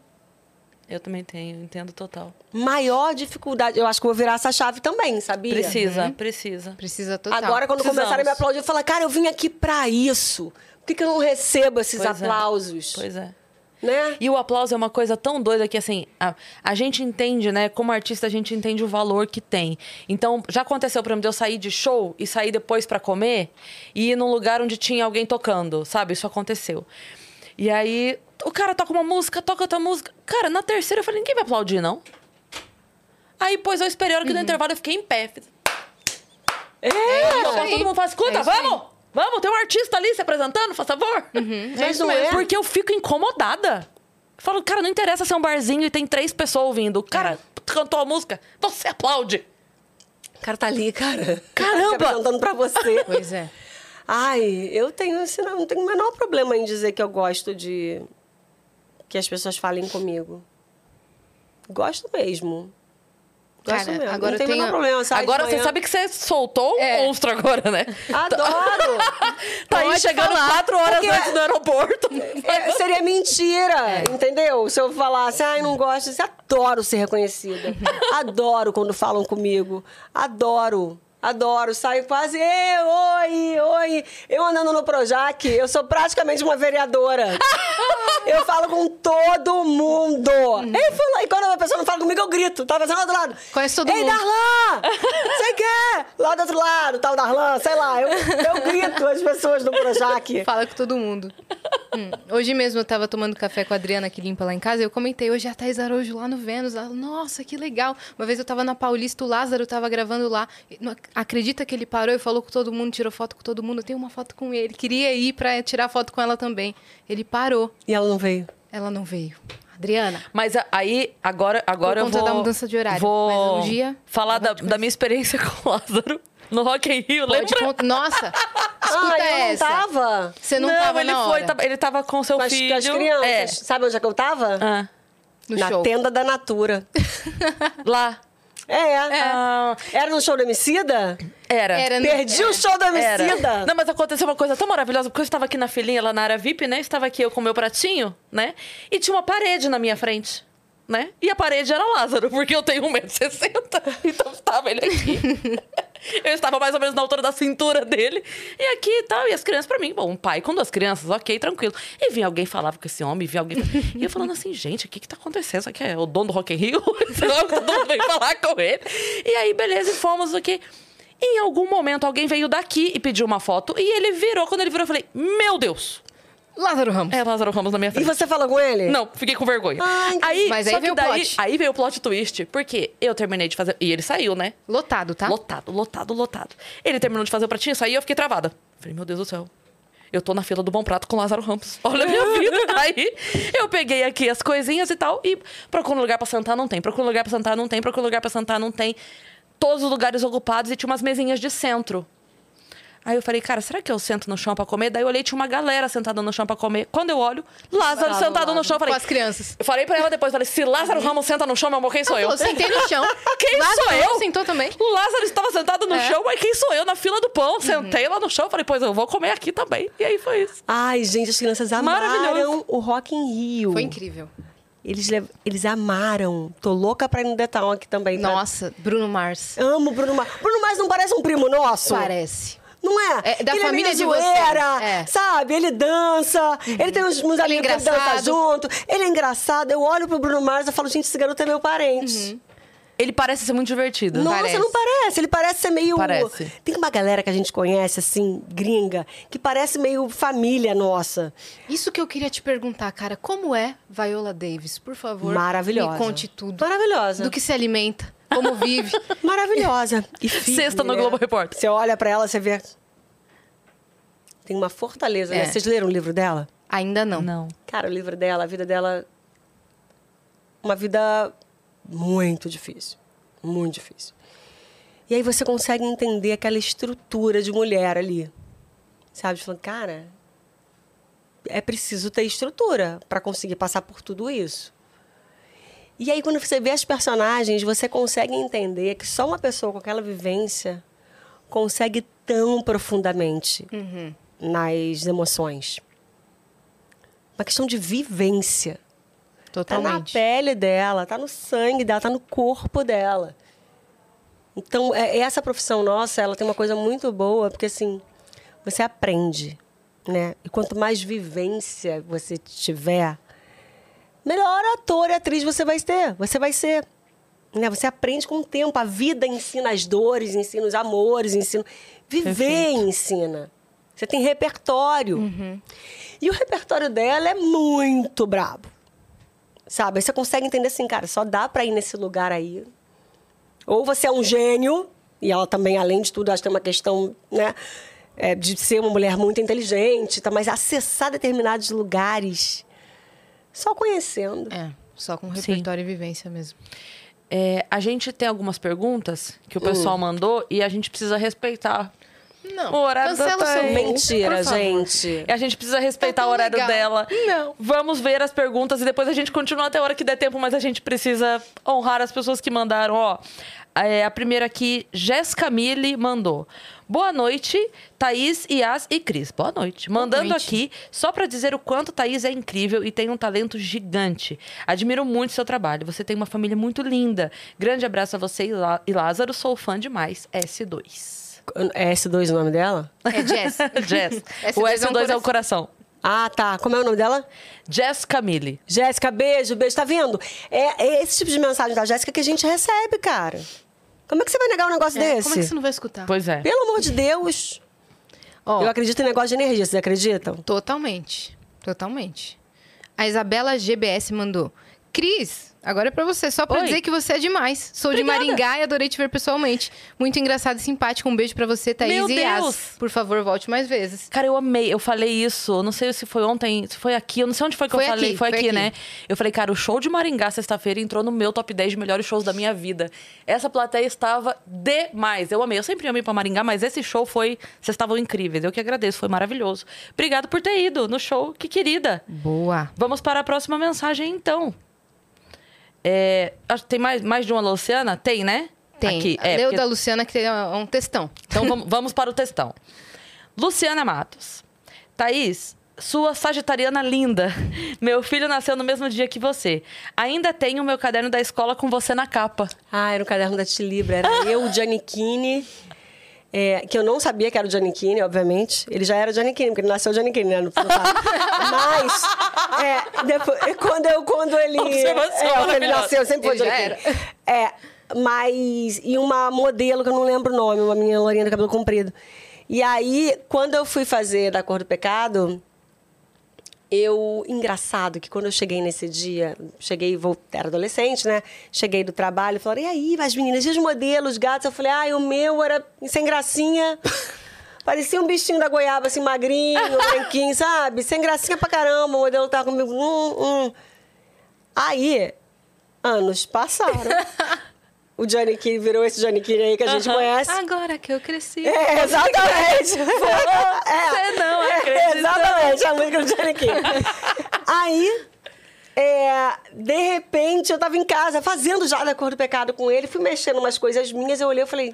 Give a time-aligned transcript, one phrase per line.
[0.88, 2.32] Eu também tenho, entendo total.
[2.54, 3.80] Maior dificuldade.
[3.80, 5.54] Eu acho que eu vou virar essa chave também, sabia?
[5.54, 6.72] Precisa, precisa.
[6.78, 7.44] Precisa total.
[7.44, 8.04] Agora, quando Precisamos.
[8.04, 10.54] começarem a me aplaudir, eu falo, cara, eu vim aqui pra isso.
[10.80, 12.26] Por que, que eu não recebo esses Pois é.
[12.26, 12.94] aplausos?
[12.94, 13.34] Pois é.
[13.82, 14.18] Né?
[14.20, 16.34] E o aplauso é uma coisa tão doida que, assim, a,
[16.64, 17.68] a gente entende, né?
[17.68, 19.78] Como artista, a gente entende o valor que tem.
[20.08, 23.50] Então, já aconteceu, por exemplo, de eu sair de show e sair depois pra comer
[23.94, 26.14] e ir num lugar onde tinha alguém tocando, sabe?
[26.14, 26.86] Isso aconteceu.
[27.58, 30.14] E aí, o cara toca uma música, toca outra música.
[30.26, 32.02] Cara, na terceira eu falei, ninguém vai aplaudir, não?
[33.40, 35.32] Aí, pois, eu esperei a hora que no intervalo eu fiquei em pé.
[36.82, 36.90] É,
[37.40, 37.72] Então, aí.
[37.72, 38.62] todo mundo fala, escuta, É isso aí.
[38.64, 38.82] vamos!
[39.14, 41.26] Vamos, tem um artista ali se apresentando, faz favor.
[41.78, 42.32] mas não é.
[42.32, 43.88] Porque eu fico incomodada.
[44.38, 46.98] Falo, cara, não interessa ser um barzinho e tem três pessoas ouvindo.
[46.98, 49.48] O cara cantou a música, você aplaude.
[50.36, 51.42] O cara tá ali, cara.
[51.56, 51.90] Caramba!
[51.90, 53.04] Se apresentando pra você.
[53.06, 53.50] Pois é.
[54.08, 58.02] Ai, eu tenho, assim, não, tenho o menor problema em dizer que eu gosto de
[59.10, 60.44] que as pessoas falem comigo.
[61.70, 62.72] Gosto mesmo.
[63.66, 64.14] Gosto Cara, mesmo.
[64.16, 65.04] agora não tem o tem menor a- problema.
[65.04, 67.04] sai Agora você sabe que você soltou um É.
[67.08, 67.84] monstro agora, né?
[68.14, 68.98] Adoro!
[69.68, 72.10] Tá aí chegando falar, quatro horas porque- antes do aeroporto.
[72.46, 74.70] É, seria mentira, entendeu?
[74.70, 77.76] Se eu falasse, ai, não gosto, eu adoro ser reconhecida.
[78.14, 79.84] Adoro quando falam comigo.
[80.14, 81.00] Adoro.
[81.30, 84.04] Adoro, saio quase, "Ê, oi, oi.
[84.30, 87.38] Eu andando no Projac, eu sou praticamente uma vereadora.
[88.28, 90.30] eu falo com todo mundo.
[90.30, 92.66] Ei, fala- E quando a pessoa não fala comigo, eu grito.
[92.66, 93.38] Tá pensando lá do lado.
[93.52, 94.08] Conhece todo Ei, mundo.
[94.08, 94.82] Darlan!
[95.38, 96.06] Você quer?
[96.20, 98.02] Lá do outro lado, tal Darlan, sei lá.
[98.02, 100.44] Eu, eu grito as pessoas do Projac.
[100.44, 101.32] Fala com todo mundo.
[101.96, 104.82] Hum, Hoje mesmo eu tava tomando café com a Adriana, que limpa lá em casa,
[104.82, 106.76] e eu comentei, hoje é a Thais Araújo lá no Vênus.
[106.76, 107.96] Ela, Nossa, que legal.
[108.20, 110.48] Uma vez eu tava na Paulista, o Lázaro tava gravando lá.
[111.16, 113.64] Não ac- Acredita que ele parou e falou com todo mundo, tirou foto com todo
[113.64, 113.80] mundo.
[113.80, 114.74] Eu tenho uma foto com ele.
[114.74, 116.76] Queria ir pra tirar foto com ela também.
[117.10, 117.74] Ele parou.
[117.88, 118.48] E ela não veio.
[118.72, 119.36] Ela não veio.
[119.76, 120.24] Adriana.
[120.32, 122.28] Mas a- aí, agora, agora Por eu conta vou...
[122.28, 123.00] da mudança de horário.
[123.02, 127.28] Vou um dia, falar da, da minha experiência com o Lázaro no Rock in Rio,
[127.28, 127.60] Pode lembra?
[127.66, 127.84] contar.
[127.84, 128.32] Nossa,
[128.84, 129.66] escuta ah, eu essa.
[129.70, 130.36] não tava.
[130.40, 131.46] Você não, tava ele na foi, hora.
[131.46, 132.72] tava- ele tava com seu Com as, filho.
[132.72, 133.26] com as crianças.
[133.28, 133.48] É.
[133.48, 134.60] Sabe onde é que eu tava?
[134.62, 134.88] Ah,
[135.50, 135.84] no Na show.
[135.84, 136.88] tenda da Natura.
[137.86, 138.18] lá.
[138.68, 138.98] É.
[138.98, 141.18] Ah, Era no show do Emicida?
[141.48, 141.80] era.
[141.80, 143.24] Era no- Perdi o show do Era.
[143.24, 143.66] Emicida.
[143.66, 146.24] Não, mas aconteceu uma coisa tão maravilhosa, porque eu estava aqui na filinha, lá na
[146.24, 146.80] área VIP, né?
[146.80, 148.54] Estava aqui eu com o meu pratinho, né?
[148.90, 150.44] E tinha uma parede na minha frente,
[150.88, 151.10] né?
[151.22, 153.56] E a parede era Lázaro, porque eu tenho 1,60m.
[154.06, 155.20] Então estava ele aqui.
[156.24, 158.24] eu estava mais ou menos na altura da cintura dele.
[158.60, 159.28] E aqui e tal.
[159.28, 161.74] E as crianças, pra mim, bom, um pai com duas crianças, ok, tranquilo.
[162.00, 163.58] E vinha alguém falava com esse homem, vinha alguém.
[163.96, 165.62] E eu falando assim, gente, o que que tá acontecendo?
[165.62, 166.84] Isso aqui é o dono do Rock in Rio?
[166.86, 168.82] Homem, Todo mundo veio falar com ele.
[169.26, 170.62] E aí, beleza, e fomos aqui.
[171.22, 173.74] Em algum momento, alguém veio daqui e pediu uma foto.
[173.78, 174.46] E ele virou.
[174.48, 176.05] Quando ele virou, eu falei, meu Deus!
[176.58, 177.14] Lázaro Ramos.
[177.14, 178.06] É Lázaro Ramos na minha E frente.
[178.06, 178.88] você falou com ele?
[178.90, 179.80] Não, fiquei com vergonha.
[179.84, 181.36] Ai, aí, Mas só aí que veio o daí, plot.
[181.38, 182.46] aí veio o plot twist.
[182.46, 183.76] Porque eu terminei de fazer.
[183.80, 184.54] E ele saiu, né?
[184.68, 185.28] Lotado, tá?
[185.28, 186.56] Lotado, lotado, lotado.
[186.84, 188.52] Ele terminou de fazer o pratinho, saiu e eu fiquei travada.
[188.80, 189.48] Falei, meu Deus do céu.
[190.14, 191.78] Eu tô na fila do Bom Prato com Lázaro Ramos.
[191.84, 192.58] Olha a minha vida.
[192.80, 193.14] Aí
[193.58, 195.38] eu peguei aqui as coisinhas e tal e
[195.70, 196.82] procuro um lugar pra sentar, não tem.
[196.82, 197.82] Procuro um lugar pra sentar, não tem.
[197.82, 198.96] Procuro um lugar pra sentar, não tem.
[199.60, 202.06] Todos os lugares ocupados e tinha umas mesinhas de centro.
[203.06, 204.90] Aí eu falei, cara, será que eu sento no chão pra comer?
[204.90, 206.88] Daí eu olhei, tinha uma galera sentada no chão pra comer.
[206.92, 208.76] Quando eu olho, Lázaro sentado no chão.
[208.76, 209.56] Eu Com falei, as crianças.
[209.60, 212.04] eu falei pra ela depois, falei, se Lázaro Ramos senta no chão, meu amor, quem
[212.04, 212.30] sou eu?
[212.32, 213.06] Falou, sentei no chão.
[213.38, 214.20] Quem Lázaro sou eu?
[214.20, 214.72] sentou também.
[214.80, 216.08] O Lázaro estava sentado no É.
[216.10, 217.62] chão, mas quem sou eu na fila do pão?
[217.62, 219.88] Sentei lá no chão, falei, pois eu vou comer aqui também.
[220.00, 220.64] E aí foi isso.
[220.68, 223.72] Ai, gente, as crianças amaram o Rock in Rio.
[223.74, 224.28] Foi incrível.
[224.84, 226.54] Eles, lev- eles amaram.
[226.62, 228.20] Tô louca pra ir no The Town aqui também.
[228.20, 228.28] tá?
[228.30, 229.58] Nossa, Bruno Mars.
[229.58, 230.30] Amo Bruno Mars.
[230.42, 231.94] Bruno Mars não parece um primo nosso?
[231.94, 232.58] Parece.
[232.86, 233.22] Não é?
[233.40, 234.26] É, da ele família é de vocês.
[234.82, 235.06] É.
[235.08, 235.54] sabe?
[235.54, 238.68] Ele dança, ele tem uns, uns amigos que dançam junto.
[238.88, 239.72] Ele é engraçado.
[239.72, 242.40] Eu olho pro Bruno Mars e falo, gente, esse garoto é meu parente.
[242.98, 244.24] Ele parece ser muito divertido.
[244.24, 244.58] Nossa, Parece.
[244.58, 245.20] não parece.
[245.20, 245.98] Ele parece ser meio.
[245.98, 246.52] Parece.
[246.64, 251.34] Tem uma galera que a gente conhece, assim, gringa, que parece meio família nossa.
[251.68, 253.18] Isso que eu queria te perguntar, cara.
[253.18, 254.80] Como é Viola Davis?
[254.80, 255.92] Por favor, Maravilhosa.
[255.92, 256.64] me conte tudo.
[256.64, 257.24] Maravilhosa.
[257.26, 258.92] Do que se alimenta, como vive.
[259.24, 260.06] Maravilhosa.
[260.22, 261.00] E firme, Sexta no né?
[261.00, 261.60] Globo Repórter.
[261.60, 262.62] Você olha pra ela, você vê.
[264.46, 265.42] Tem uma fortaleza, né?
[265.42, 265.46] É.
[265.46, 266.48] Vocês leram o livro dela?
[266.70, 267.22] Ainda não.
[267.22, 267.48] Não.
[267.66, 269.06] Cara, o livro dela, a vida dela.
[270.62, 271.34] Uma vida
[271.88, 272.98] muito difícil.
[273.42, 274.16] Muito difícil.
[275.10, 278.32] E aí você consegue entender aquela estrutura de mulher ali.
[279.14, 279.40] Sabe?
[279.40, 280.08] Falando, cara,
[281.48, 284.74] é preciso ter estrutura para conseguir passar por tudo isso.
[285.98, 289.78] E aí, quando você vê as personagens, você consegue entender que só uma pessoa com
[289.78, 290.84] aquela vivência
[291.50, 293.66] consegue tão profundamente
[294.40, 295.80] nas emoções.
[297.38, 298.80] Uma questão de vivência.
[299.54, 300.12] Tá na Totalmente.
[300.14, 303.34] pele dela, tá no sangue dela, tá no corpo dela.
[304.54, 308.02] Então, é- essa profissão nossa, ela tem uma coisa muito boa, porque assim,
[308.66, 309.58] você aprende,
[310.06, 310.36] né?
[310.44, 313.18] E quanto mais vivência você tiver,
[314.26, 316.14] melhor ator e atriz você vai ter.
[316.16, 316.86] Você vai ser.
[317.54, 317.70] Né?
[317.70, 318.78] Você aprende com o tempo.
[318.78, 321.64] A vida ensina as dores, ensina os amores, ensina.
[322.10, 323.52] Viver ensina.
[323.96, 325.32] Você tem repertório.
[326.22, 328.68] E o repertório dela é muito brabo.
[329.68, 330.00] Sabe?
[330.00, 332.64] Aí você consegue entender assim, cara, só dá pra ir nesse lugar aí.
[333.66, 334.90] Ou você é um gênio,
[335.22, 337.56] e ela também, além de tudo, acho que tem uma questão, né?
[338.18, 340.32] é, de ser uma mulher muito inteligente, tá?
[340.32, 342.66] mas acessar determinados lugares
[343.56, 344.54] só conhecendo.
[344.54, 346.60] É, só com repertório e vivência mesmo.
[347.32, 351.92] É, a gente tem algumas perguntas que o pessoal mandou e a gente precisa respeitar.
[352.54, 352.72] Não.
[352.74, 353.74] O horário cancela da Thaís.
[353.74, 355.26] Mentira, gente.
[355.28, 356.68] E a gente precisa respeitar Tá o horário legal.
[356.68, 357.08] dela.
[357.26, 357.56] Não.
[357.60, 360.38] Vamos ver as perguntas e depois a gente continua até a hora que der tempo,
[360.38, 362.94] mas a gente precisa honrar as pessoas que mandaram.
[362.94, 363.18] Ó,
[363.74, 366.48] é, a primeira aqui, Jéssica Mille mandou.
[366.88, 367.58] Boa noite,
[367.98, 369.32] Thaís, Yas e Cris.
[369.32, 369.90] Boa noite.
[369.90, 370.46] Mandando noite.
[370.46, 374.38] aqui só pra dizer o quanto Thaís é incrível e tem um talento gigante.
[374.68, 375.86] Admiro muito seu trabalho.
[375.86, 377.32] Você tem uma família muito linda.
[377.58, 379.34] Grande abraço a você e Lá- e Lázaro.
[379.34, 380.28] Sou fã demais.
[380.32, 381.42] S2.
[381.74, 382.92] É S2 o nome dela?
[383.04, 383.58] É Jess.
[383.88, 384.24] Jess.
[384.44, 385.70] S2 o é um S2 é o coração.
[386.04, 386.60] Ah, tá.
[386.60, 387.28] Como é o nome dela?
[387.68, 388.60] Jéssica Mille.
[388.68, 389.76] Jéssica, beijo, beijo.
[389.76, 390.20] Tá vendo?
[390.52, 393.42] É, é esse tipo de mensagem da Jéssica que a gente recebe, cara.
[394.08, 395.24] Como é que você vai negar um negócio É, desse?
[395.24, 396.06] Como é que você não vai escutar?
[396.06, 396.42] Pois é.
[396.42, 397.62] Pelo amor de Deus.
[398.46, 400.36] Ó, Eu acredito em negócio de energia, vocês acreditam?
[400.36, 401.36] Totalmente.
[401.64, 402.40] Totalmente.
[402.98, 404.52] A Isabela GBS mandou.
[404.94, 406.66] Cris, agora é pra você, só pra Oi.
[406.66, 407.72] dizer que você é demais.
[407.74, 408.20] Sou Obrigada.
[408.20, 409.72] de Maringá e adorei te ver pessoalmente.
[410.00, 411.10] Muito engraçado e simpático.
[411.10, 412.16] Um beijo pra você, Thaís Meu e.
[412.16, 412.56] Deus.
[412.80, 414.08] Por favor, volte mais vezes.
[414.10, 414.72] Cara, eu amei.
[414.74, 415.52] Eu falei isso.
[415.52, 417.20] eu Não sei se foi ontem, se foi aqui.
[417.22, 418.10] Eu não sei onde foi que Foi eu falei.
[418.12, 418.56] aqui, foi, foi aqui, aqui.
[418.56, 418.72] né?
[419.10, 422.06] Eu falei, cara, o show de Maringá sexta-feira entrou no meu top 10 de melhores
[422.06, 422.90] shows da minha vida.
[423.26, 425.32] Essa plateia estava demais.
[425.32, 425.58] Eu amei.
[425.58, 427.38] Eu sempre amei pra Maringá, mas esse show foi.
[427.62, 428.44] Vocês estavam incríveis.
[428.44, 429.00] Eu que agradeço.
[429.00, 429.66] Foi maravilhoso.
[429.94, 431.34] Obrigado por ter ido no show.
[431.38, 432.04] Que querida.
[432.08, 432.70] Boa.
[432.78, 434.54] Vamos para a próxima mensagem, então.
[435.88, 437.96] É, acho que tem mais, mais de uma Luciana?
[437.96, 438.50] Tem, né?
[438.80, 438.98] Tem.
[438.98, 439.18] Aqui.
[439.22, 441.12] É, Leu porque- da Luciana que tem um um textão.
[441.28, 442.54] Então vamos, vamos para o textão.
[443.38, 444.44] Luciana Matos.
[444.98, 447.32] Thaís, sua sagitariana linda.
[447.80, 449.62] Meu filho nasceu no mesmo dia que você.
[449.96, 452.48] Ainda tenho o meu caderno da escola com você na capa.
[452.72, 453.98] Ah, era o caderno da Tilibra.
[453.98, 455.46] Era eu, o Giannichini.
[456.38, 458.66] É, que eu não sabia que era o Giannichini, obviamente.
[458.70, 460.42] Ele já era o Giannichini, porque ele nasceu Giannichini, né?
[460.42, 460.54] No, no
[461.50, 462.04] Mas,
[462.62, 464.60] é, depois, quando, eu, quando ele...
[464.60, 466.98] Observação é, quando ele nasceu, sempre foi Giannichini.
[467.26, 467.52] É,
[467.96, 468.82] mas...
[468.84, 471.94] E uma modelo, que eu não lembro o nome, uma menina lourinha de cabelo comprido.
[472.50, 475.42] E aí, quando eu fui fazer Da Cor do Pecado...
[476.70, 481.22] eu engraçado que quando eu cheguei nesse dia, cheguei, vou, era adolescente, né?
[481.52, 484.94] Cheguei do trabalho, falaram: "E aí, as meninas, e os modelos, gatos?" Eu falei: "Ai,
[484.94, 486.80] o meu era sem gracinha".
[487.66, 489.60] Parecia um bichinho da goiaba, assim, magrinho,
[489.90, 490.84] branquinho, sabe?
[490.84, 491.98] Sem gracinha pra caramba.
[491.98, 492.72] O modelo tava comigo.
[492.72, 493.54] Hum, hum.
[494.56, 495.12] Aí,
[495.84, 496.74] anos passaram.
[497.98, 500.32] o Johnny Key virou esse Johnny Key aí que a gente conhece.
[500.32, 501.48] Agora que eu cresci.
[501.48, 502.80] É, exatamente.
[503.66, 504.98] é, Você não é, acredita.
[504.98, 506.48] Exatamente, a música do Johnny Key.
[507.48, 508.06] Aí,
[508.76, 512.88] é, de repente, eu tava em casa fazendo já da cor do pecado com ele,
[512.88, 514.74] fui mexendo umas coisas minhas, eu olhei e falei,